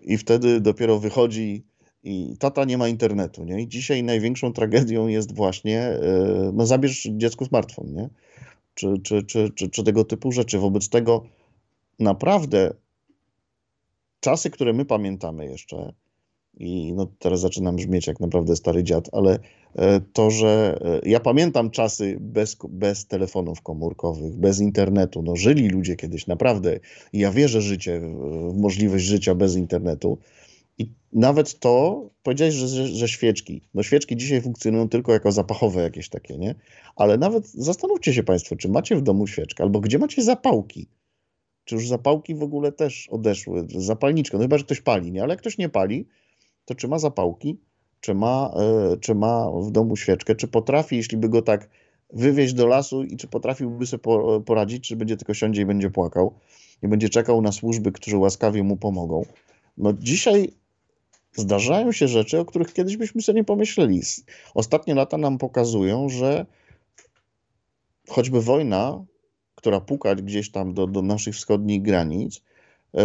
I 0.00 0.18
wtedy 0.18 0.60
dopiero 0.60 0.98
wychodzi 0.98 1.64
i 2.04 2.36
tata 2.38 2.64
nie 2.64 2.78
ma 2.78 2.88
internetu, 2.88 3.44
nie? 3.44 3.62
I 3.62 3.68
dzisiaj 3.68 4.02
największą 4.02 4.52
tragedią 4.52 5.06
jest 5.06 5.34
właśnie, 5.34 5.80
e, 5.80 6.50
no 6.54 6.66
zabierz 6.66 7.08
dziecku 7.12 7.44
smartfon, 7.44 7.94
nie? 7.94 8.08
Czy, 8.74 8.94
czy, 9.02 9.22
czy, 9.22 9.50
czy, 9.50 9.70
czy 9.70 9.84
tego 9.84 10.04
typu 10.04 10.32
rzeczy. 10.32 10.58
Wobec 10.58 10.88
tego 10.88 11.24
naprawdę 11.98 12.74
czasy, 14.20 14.50
które 14.50 14.72
my 14.72 14.84
pamiętamy 14.84 15.46
jeszcze, 15.46 15.92
i 16.56 16.92
no 16.92 17.06
teraz 17.18 17.40
zaczynam 17.40 17.76
brzmieć 17.76 18.06
jak 18.06 18.20
naprawdę 18.20 18.56
stary 18.56 18.84
dziad, 18.84 19.08
ale 19.12 19.38
e, 19.74 20.00
to, 20.12 20.30
że 20.30 20.78
e, 21.04 21.08
ja 21.08 21.20
pamiętam 21.20 21.70
czasy 21.70 22.16
bez, 22.20 22.56
bez 22.68 23.06
telefonów 23.06 23.62
komórkowych, 23.62 24.36
bez 24.36 24.60
internetu. 24.60 25.22
No, 25.22 25.36
żyli 25.36 25.68
ludzie 25.68 25.96
kiedyś 25.96 26.26
naprawdę 26.26 26.80
i 27.12 27.18
ja 27.18 27.30
wierzę 27.30 27.60
życie, 27.60 28.00
w 28.50 28.56
możliwość 28.56 29.04
życia 29.04 29.34
bez 29.34 29.56
internetu. 29.56 30.18
I 30.78 30.90
nawet 31.12 31.58
to, 31.58 32.06
powiedziałeś, 32.22 32.54
że, 32.54 32.86
że 32.86 33.08
świeczki. 33.08 33.62
No 33.74 33.82
świeczki 33.82 34.16
dzisiaj 34.16 34.42
funkcjonują 34.42 34.88
tylko 34.88 35.12
jako 35.12 35.32
zapachowe 35.32 35.82
jakieś 35.82 36.08
takie, 36.08 36.38
nie? 36.38 36.54
Ale 36.96 37.18
nawet 37.18 37.48
zastanówcie 37.48 38.14
się 38.14 38.22
Państwo, 38.22 38.56
czy 38.56 38.68
macie 38.68 38.96
w 38.96 39.02
domu 39.02 39.26
świeczkę, 39.26 39.64
albo 39.64 39.80
gdzie 39.80 39.98
macie 39.98 40.22
zapałki. 40.22 40.88
Czy 41.66 41.74
już 41.74 41.88
zapałki 41.88 42.34
w 42.34 42.42
ogóle 42.42 42.72
też 42.72 43.08
odeszły? 43.08 43.66
Zapalniczka, 43.76 44.38
no 44.38 44.44
chyba, 44.44 44.58
że 44.58 44.64
ktoś 44.64 44.80
pali, 44.80 45.12
nie? 45.12 45.22
Ale 45.22 45.32
jak 45.32 45.40
ktoś 45.40 45.58
nie 45.58 45.68
pali, 45.68 46.08
to 46.64 46.74
czy 46.74 46.88
ma 46.88 46.98
zapałki? 46.98 47.60
Czy 48.00 48.14
ma, 48.14 48.54
e, 48.56 48.96
czy 48.96 49.14
ma 49.14 49.50
w 49.50 49.70
domu 49.70 49.96
świeczkę? 49.96 50.34
Czy 50.34 50.48
potrafi, 50.48 50.96
jeśli 50.96 51.18
by 51.18 51.28
go 51.28 51.42
tak 51.42 51.68
wywieźć 52.12 52.54
do 52.54 52.66
lasu 52.66 53.02
i 53.02 53.16
czy 53.16 53.28
potrafiłby 53.28 53.86
sobie 53.86 54.02
poradzić, 54.46 54.88
czy 54.88 54.96
będzie 54.96 55.16
tylko 55.16 55.34
siądzie 55.34 55.62
i 55.62 55.66
będzie 55.66 55.90
płakał 55.90 56.34
i 56.82 56.88
będzie 56.88 57.08
czekał 57.08 57.42
na 57.42 57.52
służby, 57.52 57.92
którzy 57.92 58.16
łaskawie 58.16 58.62
mu 58.62 58.76
pomogą? 58.76 59.24
No 59.76 59.92
dzisiaj 59.92 60.52
zdarzają 61.36 61.92
się 61.92 62.08
rzeczy, 62.08 62.38
o 62.38 62.44
których 62.44 62.72
kiedyś 62.72 62.96
byśmy 62.96 63.22
sobie 63.22 63.36
nie 63.36 63.44
pomyśleli. 63.44 64.02
Ostatnie 64.54 64.94
lata 64.94 65.18
nam 65.18 65.38
pokazują, 65.38 66.08
że 66.08 66.46
choćby 68.08 68.40
wojna 68.40 69.04
która 69.66 69.80
puka 69.80 70.14
gdzieś 70.14 70.50
tam 70.50 70.74
do, 70.74 70.86
do 70.86 71.02
naszych 71.02 71.34
wschodnich 71.34 71.82
granic, 71.82 72.42
yy, 72.94 73.02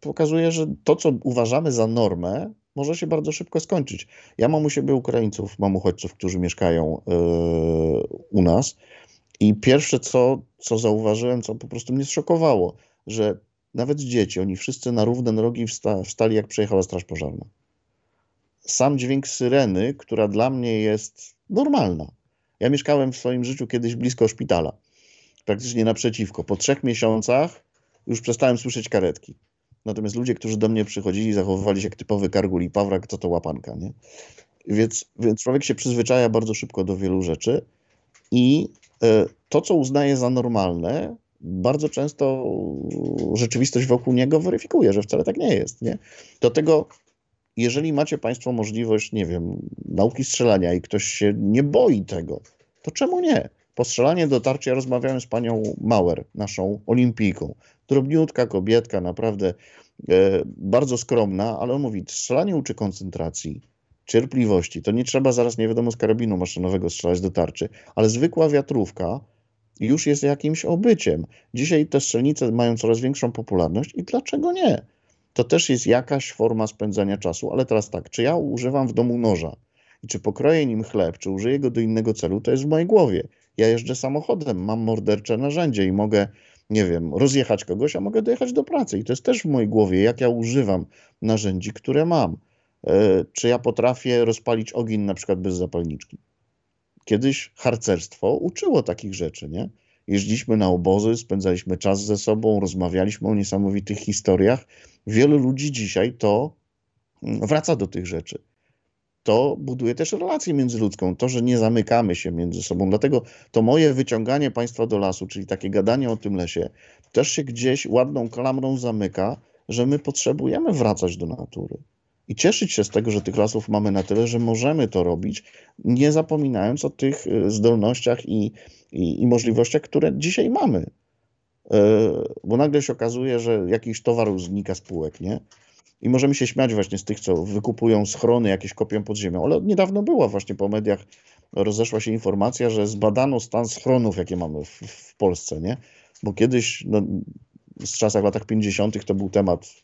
pokazuje, 0.00 0.52
że 0.52 0.66
to, 0.84 0.96
co 0.96 1.12
uważamy 1.22 1.72
za 1.72 1.86
normę, 1.86 2.52
może 2.76 2.96
się 2.96 3.06
bardzo 3.06 3.32
szybko 3.32 3.60
skończyć. 3.60 4.08
Ja 4.38 4.48
mam 4.48 4.64
u 4.64 4.70
siebie 4.70 4.94
Ukraińców, 4.94 5.58
mam 5.58 5.76
uchodźców, 5.76 6.14
którzy 6.14 6.38
mieszkają 6.38 7.02
yy, 7.06 7.16
u 8.30 8.42
nas 8.42 8.76
i 9.40 9.54
pierwsze, 9.54 10.00
co, 10.00 10.42
co 10.58 10.78
zauważyłem, 10.78 11.42
co 11.42 11.54
po 11.54 11.68
prostu 11.68 11.92
mnie 11.92 12.04
zszokowało, 12.04 12.74
że 13.06 13.38
nawet 13.74 14.00
dzieci, 14.00 14.40
oni 14.40 14.56
wszyscy 14.56 14.92
na 14.92 15.04
równe 15.04 15.32
nogi 15.32 15.66
wsta 15.66 16.02
wstali, 16.02 16.36
jak 16.36 16.46
przejechała 16.46 16.82
straż 16.82 17.04
pożarna. 17.04 17.44
Sam 18.60 18.98
dźwięk 18.98 19.28
syreny, 19.28 19.94
która 19.94 20.28
dla 20.28 20.50
mnie 20.50 20.80
jest 20.80 21.36
normalna. 21.50 22.06
Ja 22.60 22.70
mieszkałem 22.70 23.12
w 23.12 23.16
swoim 23.16 23.44
życiu 23.44 23.66
kiedyś 23.66 23.96
blisko 23.96 24.28
szpitala 24.28 24.85
praktycznie 25.46 25.84
naprzeciwko. 25.84 26.44
Po 26.44 26.56
trzech 26.56 26.84
miesiącach 26.84 27.64
już 28.06 28.20
przestałem 28.20 28.58
słyszeć 28.58 28.88
karetki. 28.88 29.34
Natomiast 29.84 30.16
ludzie, 30.16 30.34
którzy 30.34 30.56
do 30.56 30.68
mnie 30.68 30.84
przychodzili, 30.84 31.32
zachowywali 31.32 31.80
się 31.80 31.86
jak 31.86 31.96
typowy 31.96 32.30
kargul 32.30 32.62
i 32.62 32.70
pawrak, 32.70 33.06
co 33.06 33.18
to 33.18 33.28
łapanka, 33.28 33.74
nie? 33.74 33.92
Więc, 34.66 35.04
więc 35.18 35.42
człowiek 35.42 35.64
się 35.64 35.74
przyzwyczaja 35.74 36.28
bardzo 36.28 36.54
szybko 36.54 36.84
do 36.84 36.96
wielu 36.96 37.22
rzeczy 37.22 37.64
i 38.30 38.68
e, 39.02 39.26
to, 39.48 39.60
co 39.60 39.74
uznaje 39.74 40.16
za 40.16 40.30
normalne, 40.30 41.16
bardzo 41.40 41.88
często 41.88 42.44
rzeczywistość 43.34 43.86
wokół 43.86 44.14
niego 44.14 44.40
weryfikuje, 44.40 44.92
że 44.92 45.02
wcale 45.02 45.24
tak 45.24 45.36
nie 45.36 45.54
jest, 45.54 45.82
nie? 45.82 45.98
Do 46.40 46.50
tego, 46.50 46.88
jeżeli 47.56 47.92
macie 47.92 48.18
Państwo 48.18 48.52
możliwość, 48.52 49.12
nie 49.12 49.26
wiem, 49.26 49.68
nauki 49.84 50.24
strzelania 50.24 50.74
i 50.74 50.80
ktoś 50.80 51.04
się 51.04 51.34
nie 51.36 51.62
boi 51.62 52.04
tego, 52.04 52.40
to 52.82 52.90
czemu 52.90 53.20
nie? 53.20 53.48
Postrzelanie 53.76 54.26
dotarcie, 54.26 54.70
ja 54.70 54.74
rozmawiałem 54.74 55.20
z 55.20 55.26
panią 55.26 55.62
Mauer, 55.80 56.24
naszą 56.34 56.80
olimpijką. 56.86 57.54
Drobniutka 57.88 58.46
kobietka, 58.46 59.00
naprawdę 59.00 59.54
e, 60.08 60.42
bardzo 60.46 60.98
skromna, 60.98 61.58
ale 61.58 61.74
on 61.74 61.82
mówi, 61.82 62.04
strzelanie 62.08 62.56
uczy 62.56 62.74
koncentracji, 62.74 63.60
cierpliwości. 64.06 64.82
To 64.82 64.90
nie 64.90 65.04
trzeba 65.04 65.32
zaraz, 65.32 65.58
nie 65.58 65.68
wiadomo, 65.68 65.90
z 65.90 65.96
karabinu 65.96 66.36
maszynowego 66.36 66.90
strzelać 66.90 67.20
do 67.20 67.30
tarczy, 67.30 67.68
ale 67.94 68.08
zwykła 68.08 68.48
wiatrówka 68.48 69.20
już 69.80 70.06
jest 70.06 70.22
jakimś 70.22 70.64
obyciem. 70.64 71.26
Dzisiaj 71.54 71.86
te 71.86 72.00
strzelnice 72.00 72.52
mają 72.52 72.76
coraz 72.76 73.00
większą 73.00 73.32
popularność 73.32 73.94
i 73.94 74.02
dlaczego 74.02 74.52
nie? 74.52 74.82
To 75.32 75.44
też 75.44 75.70
jest 75.70 75.86
jakaś 75.86 76.32
forma 76.32 76.66
spędzania 76.66 77.18
czasu, 77.18 77.52
ale 77.52 77.66
teraz 77.66 77.90
tak, 77.90 78.10
czy 78.10 78.22
ja 78.22 78.36
używam 78.36 78.88
w 78.88 78.92
domu 78.92 79.18
noża 79.18 79.56
i 80.02 80.06
czy 80.06 80.20
pokroję 80.20 80.66
nim 80.66 80.82
chleb, 80.82 81.18
czy 81.18 81.30
użyję 81.30 81.58
go 81.58 81.70
do 81.70 81.80
innego 81.80 82.14
celu, 82.14 82.40
to 82.40 82.50
jest 82.50 82.64
w 82.64 82.68
mojej 82.68 82.86
głowie. 82.86 83.28
Ja 83.56 83.68
jeżdżę 83.68 83.94
samochodem, 83.94 84.64
mam 84.64 84.80
mordercze 84.80 85.36
narzędzie 85.36 85.84
i 85.84 85.92
mogę, 85.92 86.28
nie 86.70 86.84
wiem, 86.84 87.14
rozjechać 87.14 87.64
kogoś, 87.64 87.96
a 87.96 88.00
mogę 88.00 88.22
dojechać 88.22 88.52
do 88.52 88.64
pracy. 88.64 88.98
I 88.98 89.04
to 89.04 89.12
jest 89.12 89.24
też 89.24 89.42
w 89.42 89.44
mojej 89.44 89.68
głowie, 89.68 90.02
jak 90.02 90.20
ja 90.20 90.28
używam 90.28 90.86
narzędzi, 91.22 91.72
które 91.72 92.06
mam. 92.06 92.36
E, 92.86 93.24
czy 93.32 93.48
ja 93.48 93.58
potrafię 93.58 94.24
rozpalić 94.24 94.72
ogień 94.72 95.00
na 95.00 95.14
przykład 95.14 95.40
bez 95.40 95.54
zapalniczki? 95.54 96.18
Kiedyś 97.04 97.52
harcerstwo 97.56 98.36
uczyło 98.36 98.82
takich 98.82 99.14
rzeczy, 99.14 99.48
nie? 99.48 99.68
Jeździliśmy 100.06 100.56
na 100.56 100.68
obozy, 100.68 101.16
spędzaliśmy 101.16 101.76
czas 101.76 102.04
ze 102.04 102.16
sobą, 102.16 102.60
rozmawialiśmy 102.60 103.28
o 103.28 103.34
niesamowitych 103.34 103.98
historiach. 103.98 104.66
Wielu 105.06 105.38
ludzi 105.38 105.72
dzisiaj 105.72 106.12
to 106.12 106.56
mm, 107.22 107.40
wraca 107.46 107.76
do 107.76 107.86
tych 107.86 108.06
rzeczy 108.06 108.38
to 109.26 109.56
buduje 109.58 109.94
też 109.94 110.12
relację 110.12 110.54
międzyludzką, 110.54 111.16
to, 111.16 111.28
że 111.28 111.42
nie 111.42 111.58
zamykamy 111.58 112.14
się 112.14 112.32
między 112.32 112.62
sobą. 112.62 112.90
Dlatego 112.90 113.22
to 113.50 113.62
moje 113.62 113.94
wyciąganie 113.94 114.50
państwa 114.50 114.86
do 114.86 114.98
lasu, 114.98 115.26
czyli 115.26 115.46
takie 115.46 115.70
gadanie 115.70 116.10
o 116.10 116.16
tym 116.16 116.36
lesie, 116.36 116.70
też 117.12 117.28
się 117.28 117.44
gdzieś 117.44 117.86
ładną 117.86 118.28
klamrą 118.28 118.76
zamyka, 118.76 119.36
że 119.68 119.86
my 119.86 119.98
potrzebujemy 119.98 120.72
wracać 120.72 121.16
do 121.16 121.26
natury. 121.26 121.78
I 122.28 122.34
cieszyć 122.34 122.72
się 122.72 122.84
z 122.84 122.88
tego, 122.88 123.10
że 123.10 123.20
tych 123.20 123.36
lasów 123.36 123.68
mamy 123.68 123.90
na 123.90 124.02
tyle, 124.02 124.26
że 124.26 124.38
możemy 124.38 124.88
to 124.88 125.02
robić, 125.02 125.44
nie 125.84 126.12
zapominając 126.12 126.84
o 126.84 126.90
tych 126.90 127.26
y, 127.26 127.50
zdolnościach 127.50 128.28
i, 128.28 128.52
i, 128.92 129.22
i 129.22 129.26
możliwościach, 129.26 129.82
które 129.82 130.12
dzisiaj 130.16 130.50
mamy. 130.50 130.90
Yy, 131.70 131.78
bo 132.44 132.56
nagle 132.56 132.82
się 132.82 132.92
okazuje, 132.92 133.38
że 133.38 133.66
jakiś 133.68 134.02
towar 134.02 134.38
znika 134.38 134.74
z 134.74 134.80
półek, 134.80 135.20
nie? 135.20 135.40
I 136.02 136.08
możemy 136.08 136.34
się 136.34 136.46
śmiać 136.46 136.74
właśnie 136.74 136.98
z 136.98 137.04
tych, 137.04 137.20
co 137.20 137.36
wykupują 137.36 138.06
schrony, 138.06 138.48
jakieś 138.48 138.74
kopią 138.74 139.02
pod 139.04 139.16
ziemią, 139.16 139.44
ale 139.44 139.60
niedawno 139.60 140.02
była 140.02 140.28
właśnie 140.28 140.54
po 140.54 140.68
mediach, 140.68 141.06
rozeszła 141.52 142.00
się 142.00 142.12
informacja, 142.12 142.70
że 142.70 142.86
zbadano 142.86 143.40
stan 143.40 143.68
schronów, 143.68 144.16
jakie 144.16 144.36
mamy 144.36 144.64
w, 144.64 144.70
w 144.86 145.16
Polsce, 145.16 145.60
nie? 145.60 145.76
Bo 146.22 146.32
kiedyś 146.32 146.84
no, 146.86 147.02
z 147.84 147.98
czasach 147.98 148.24
latach 148.24 148.44
50. 148.44 149.04
to 149.04 149.14
był 149.14 149.30
temat 149.30 149.74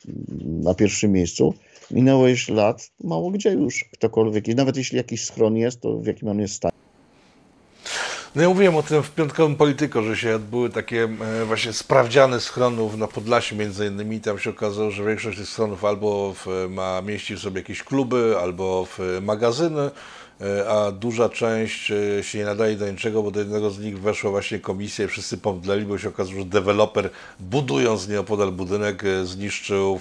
na 0.45 0.75
pierwszym 0.75 1.13
miejscu. 1.13 1.55
Minęło 1.91 2.29
już 2.29 2.49
lat, 2.49 2.91
mało 3.05 3.31
gdzie 3.31 3.51
już 3.51 3.85
ktokolwiek, 3.93 4.49
i 4.49 4.55
nawet 4.55 4.77
jeśli 4.77 4.97
jakiś 4.97 5.25
schron 5.25 5.57
jest, 5.57 5.81
to 5.81 5.99
w 5.99 6.07
jakim 6.07 6.29
on 6.29 6.41
jest 6.41 6.55
stanie. 6.55 6.82
No 8.35 8.43
ja 8.43 8.49
mówiłem 8.49 8.77
o 8.77 8.83
tym 8.83 9.03
w 9.03 9.11
piątkowym 9.11 9.57
Polityko, 9.57 10.03
że 10.03 10.17
się 10.17 10.37
odbyły 10.37 10.71
takie 10.71 11.05
e, 11.05 11.45
właśnie 11.45 11.73
sprawdziane 11.73 12.41
schronów 12.41 12.97
na 12.97 13.07
Podlasiu 13.07 13.57
między 13.57 13.87
innymi. 13.87 14.21
Tam 14.21 14.39
się 14.39 14.51
okazało, 14.51 14.91
że 14.91 15.05
większość 15.05 15.39
tych 15.39 15.49
schronów 15.49 15.85
albo 15.85 16.35
w, 16.35 16.47
ma 16.71 17.03
mieści 17.03 17.37
w 17.37 17.39
sobie 17.39 17.61
jakieś 17.61 17.83
kluby, 17.83 18.37
albo 18.43 18.87
w 18.87 19.19
magazyny, 19.23 19.81
e, 19.81 19.91
a 20.69 20.93
duża 20.93 21.29
część 21.29 21.91
e, 21.91 22.23
się 22.23 22.39
nie 22.39 22.45
nadaje 22.45 22.77
do 22.77 22.91
niczego, 22.91 23.23
bo 23.23 23.31
do 23.31 23.41
jednego 23.41 23.71
z 23.71 23.79
nich 23.79 24.01
weszła 24.01 24.31
właśnie 24.31 24.59
komisja 24.59 25.05
i 25.05 25.09
wszyscy 25.09 25.39
pomdleli, 25.39 25.85
bo 25.85 25.99
się 25.99 26.09
okazało, 26.09 26.39
że 26.39 26.45
deweloper 26.45 27.11
budując 27.41 28.09
nieopodal 28.09 28.53
budynek 28.53 29.03
zniszczył 29.25 30.01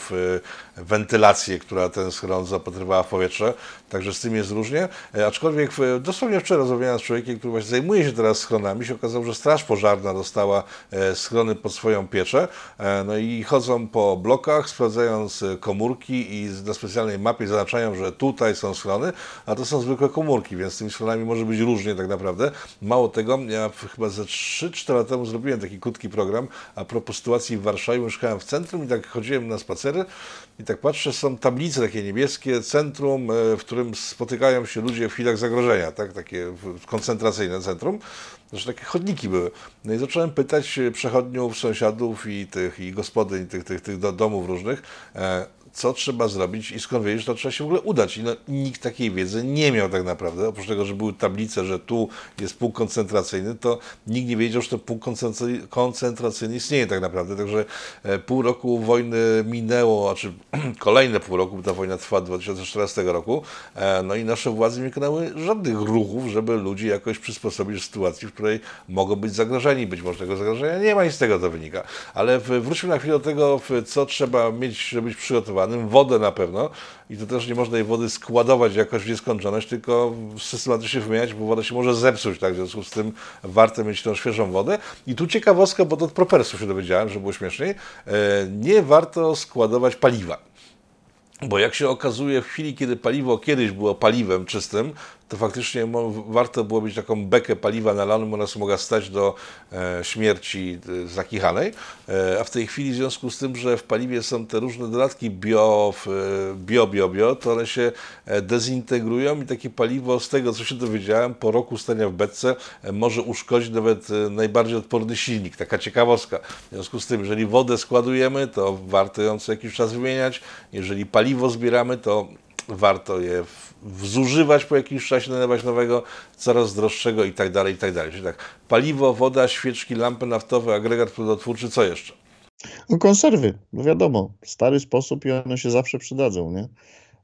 wentylację, 0.78 1.60
która 1.60 1.89
ten 1.89 2.12
schron 2.12 2.46
zapatrywała 2.46 3.04
w 3.04 3.08
powietrze. 3.08 3.54
Także 3.89 4.14
z 4.14 4.20
tym 4.20 4.36
jest 4.36 4.52
różnie. 4.52 4.88
E, 5.16 5.28
aczkolwiek 5.28 5.72
dosłownie 6.00 6.39
wczoraj 6.39 6.62
rozmawiałem 6.62 7.00
z 7.00 7.02
człowiekiem, 7.02 7.39
który 7.39 7.52
właśnie 7.52 7.70
zajmuje 7.70 8.04
się 8.04 8.12
teraz 8.12 8.38
schronami, 8.38 8.86
się 8.86 8.96
okazało, 8.96 9.26
że 9.26 9.36
Straż 9.36 9.64
Pożarna 9.64 10.14
dostała 10.14 10.64
e, 10.92 11.16
schrony 11.16 11.56
pod 11.56 11.74
swoją 11.74 12.08
pieczę. 12.08 12.48
E, 12.78 13.04
no 13.04 13.18
i 13.18 13.44
chodzą 13.44 13.88
po 13.88 14.18
blokach, 14.18 14.70
sprawdzając 14.70 15.44
komórki 15.60 16.36
i 16.36 16.50
na 16.66 16.74
specjalnej 16.74 17.20
mapie 17.20 17.48
zaznaczają, 17.48 17.96
że 17.96 18.12
tutaj 18.12 18.56
są 18.56 18.74
schrony, 18.74 19.14
a 19.46 19.56
to 19.56 19.66
są 19.66 19.82
zwykłe 19.82 20.10
komórki, 20.10 20.31
więc 20.52 20.74
z 20.74 20.78
tymi 20.78 20.92
schronami 20.92 21.26
może 21.26 21.46
być 21.46 21.60
różnie 21.60 21.96
tak 21.96 22.08
naprawdę. 22.08 22.52
Mało 22.82 23.10
tego, 23.10 23.40
ja 23.48 23.70
chyba 23.96 24.10
ze 24.10 24.24
3-4 24.24 24.96
lata 24.96 25.10
temu 25.10 25.26
zrobiłem 25.26 25.60
taki 25.60 25.80
krótki 25.80 26.10
program 26.10 26.48
a 26.76 26.86
propos 26.86 27.18
sytuacji 27.18 27.58
w 27.58 27.62
Warszawie. 27.62 28.00
Mieszkałem 28.00 28.40
w 28.40 28.44
centrum 28.44 28.86
i 28.86 28.88
tak 28.88 29.08
chodziłem 29.08 29.48
na 29.48 29.58
spacery 29.58 30.06
i 30.60 30.64
tak 30.64 30.78
patrzę, 30.78 31.14
są 31.14 31.38
tablice 31.38 31.82
takie 31.82 32.04
niebieskie, 32.04 32.62
centrum, 32.62 33.28
w 33.58 33.60
którym 33.60 33.96
spotykają 33.96 34.66
się 34.66 34.82
ludzie 34.82 35.10
w 35.10 35.14
chwilach 35.14 35.38
zagrożenia, 35.38 35.92
tak? 35.92 36.14
takie 36.14 36.54
koncentracyjne 36.86 37.62
centrum, 37.62 38.00
że 38.54 38.74
takie 38.74 38.86
chodniki 38.86 39.30
były. 39.30 39.52
No 39.86 39.94
i 39.94 39.98
zacząłem 39.98 40.32
pytać 40.32 40.80
przechodniów, 40.94 41.58
sąsiadów 41.58 42.28
i 42.28 42.48
tych 42.48 42.80
i 42.80 42.92
gospodyń 42.92 43.48
tych, 43.48 43.64
tych, 43.64 43.82
tych 43.82 44.00
domów 44.00 44.48
różnych, 44.48 44.84
e, 45.16 45.46
co 45.74 45.93
trzeba 45.93 46.28
zrobić 46.28 46.72
i 46.72 46.80
skąd 46.80 47.05
wiedzieć, 47.05 47.22
że 47.22 47.26
to 47.26 47.34
trzeba 47.34 47.51
się 47.51 47.63
w 47.63 47.67
ogóle 47.67 47.82
udać. 47.82 48.17
I 48.17 48.24
no, 48.24 48.36
nikt 48.47 48.82
takiej 48.82 49.11
wiedzy 49.11 49.43
nie 49.43 49.72
miał 49.72 49.89
tak 49.89 50.03
naprawdę. 50.03 50.47
Oprócz 50.47 50.67
tego, 50.67 50.86
że 50.86 50.93
były 50.93 51.13
tablice, 51.13 51.65
że 51.65 51.80
tu 51.80 52.09
jest 52.41 52.57
punkt 52.57 52.78
koncentracyjny, 52.78 53.55
to 53.55 53.80
nikt 54.07 54.30
nie 54.30 54.38
wiedział, 54.38 54.61
że 54.61 54.69
ten 54.69 54.80
punkt 54.80 55.09
koncentracyjny 55.69 56.55
istnieje 56.55 56.88
tak 56.88 57.01
naprawdę. 57.01 57.38
Także 57.38 57.65
e, 58.03 58.19
pół 58.19 58.41
roku 58.41 58.80
wojny 58.80 59.17
minęło, 59.45 60.07
znaczy 60.07 60.34
kolejne 60.80 61.19
pół 61.19 61.38
roku, 61.38 61.57
bo 61.57 61.63
ta 61.63 61.74
wojna 61.74 61.97
trwa 61.97 62.22
2014 62.22 63.03
roku, 63.03 63.43
e, 63.76 64.03
no 64.03 64.15
i 64.15 64.24
nasze 64.24 64.49
władze 64.49 64.82
nie 64.82 64.88
wykonały 64.88 65.32
żadnych 65.36 65.82
ruchów, 65.82 66.28
żeby 66.28 66.57
ludzi 66.57 66.88
jakoś 66.88 67.19
przysposobić 67.19 67.84
sytuacji, 67.84 68.28
w 68.28 68.34
której 68.34 68.59
mogą 68.89 69.15
być 69.15 69.34
zagrożeni. 69.34 69.88
Być 69.88 70.01
może 70.01 70.19
tego 70.19 70.38
zagrożenia 70.38 70.80
nie 70.80 70.95
ma 70.95 71.05
i 71.05 71.11
z 71.11 71.17
tego 71.17 71.39
to 71.39 71.49
wynika. 71.49 71.84
Ale 72.13 72.39
wróćmy 72.39 72.89
na 72.89 72.97
chwilę 72.97 73.13
do 73.13 73.19
tego, 73.19 73.61
co 73.86 74.05
trzeba 74.05 74.51
mieć, 74.51 74.89
żeby 74.89 75.07
być 75.07 75.17
wodę 75.68 76.20
na 76.20 76.32
pewno 76.32 76.70
i 77.09 77.18
to 77.18 77.26
też 77.26 77.47
nie 77.47 77.55
można 77.55 77.78
jej 77.78 77.86
wody 77.86 78.09
składować 78.09 78.76
jakoś 78.76 79.03
w 79.03 79.09
nieskończoność, 79.09 79.68
tylko 79.68 80.14
systematycznie 80.39 81.01
wymieniać, 81.01 81.34
bo 81.34 81.45
woda 81.45 81.64
się 81.64 81.76
może 81.76 81.95
zepsuć, 81.95 82.39
tak, 82.39 82.53
w 82.53 82.55
związku 82.55 82.84
z 82.84 82.89
tym 82.89 83.12
warto 83.43 83.84
mieć 83.84 84.03
tą 84.03 84.16
świeżą 84.16 84.51
wodę. 84.51 84.78
I 85.07 85.16
tu 85.16 85.28
ciekawostka, 85.28 85.86
bo 85.86 85.97
to 85.97 86.05
od 86.05 86.12
propersów 86.12 86.59
się 86.59 86.68
dowiedziałem, 86.68 87.09
że 87.09 87.20
było 87.20 87.34
śmieszniej, 87.34 87.70
e, 87.70 88.14
nie 88.51 88.82
warto 88.82 89.36
składować 89.36 89.95
paliwa. 89.95 90.51
Bo 91.41 91.59
jak 91.59 91.76
się 91.76 91.89
okazuje, 91.89 92.41
w 92.41 92.45
chwili, 92.45 92.76
kiedy 92.76 92.95
paliwo 92.95 93.38
kiedyś 93.38 93.72
było 93.72 93.95
paliwem 93.95 94.45
czystym, 94.45 94.93
to 95.32 95.38
faktycznie 95.38 95.88
warto 96.28 96.64
było 96.64 96.82
mieć 96.82 96.96
taką 96.96 97.26
bekę 97.26 97.56
paliwa 97.56 97.94
nalaną, 97.94 98.34
ona 98.34 98.46
mogła 98.56 98.78
stać 98.78 99.10
do 99.10 99.36
e, 99.72 100.00
śmierci 100.04 100.80
e, 101.04 101.08
zakichanej, 101.08 101.72
e, 102.10 102.40
a 102.40 102.44
w 102.44 102.50
tej 102.50 102.68
chwili 102.68 102.92
w 102.92 102.96
związku 102.96 103.30
z 103.30 103.38
tym, 103.38 103.56
że 103.56 103.78
w 103.78 103.84
paliwie 103.84 104.24
są 104.24 104.46
te 104.46 104.60
różne 104.60 104.88
dodatki 104.88 105.30
bio, 105.30 105.94
bio, 106.56 106.88
bio, 106.88 107.10
bio, 107.10 107.36
to 107.36 107.52
one 107.52 107.68
się 107.68 107.92
dezintegrują 108.42 109.42
i 109.42 109.46
takie 109.46 109.70
paliwo, 109.70 110.20
z 110.20 110.30
tego 110.30 110.54
co 110.54 110.64
się 110.64 110.76
dowiedziałem, 110.76 111.34
po 111.34 111.52
roku 111.52 111.78
stania 111.78 112.10
w 112.10 112.14
beczce 112.14 112.56
może 112.94 113.22
uszkodzić 113.22 113.70
nawet 113.70 114.08
najbardziej 114.30 114.78
odporny 114.78 115.18
silnik. 115.18 115.58
Taka 115.58 115.78
ciekawostka. 115.78 116.40
W 116.40 116.74
związku 116.74 117.00
z 117.00 117.08
tym, 117.08 117.22
jeżeli 117.22 117.46
wodę 117.46 117.78
składujemy, 117.78 118.48
to 118.48 118.80
warto 118.88 119.22
ją 119.22 119.40
co 119.40 119.52
jakiś 119.52 119.74
czas 119.74 119.94
wymieniać. 119.94 120.42
Jeżeli 120.74 121.06
paliwo 121.06 121.50
zbieramy, 121.50 121.98
to 121.98 122.28
warto 122.68 123.20
je 123.20 123.44
zużywać 124.04 124.66
po 124.66 124.76
jakimś 124.76 125.08
czasie, 125.08 125.32
nalewać 125.32 125.64
nowego, 125.64 126.04
coraz 126.38 126.76
droższego 126.76 127.24
i 127.24 127.34
tak 127.34 127.52
dalej, 127.52 127.74
i 127.74 127.78
tak 127.78 127.94
dalej. 127.94 128.12
Czyli 128.12 128.24
tak, 128.24 128.38
paliwo, 128.68 129.14
woda, 129.14 129.48
świeczki, 129.48 129.96
lampy 129.96 130.26
naftowe, 130.26 130.76
agregat 130.76 131.12
plodotwórczy, 131.12 131.70
co 131.70 131.84
jeszcze? 131.84 132.14
No 132.90 132.98
konserwy, 132.98 133.54
no 133.74 133.84
wiadomo, 133.84 134.32
stary 134.46 134.80
sposób 134.80 135.26
i 135.26 135.32
one 135.32 135.58
się 135.58 135.72
zawsze 135.72 136.00
przydadzą, 136.00 136.52
nie? 136.52 136.68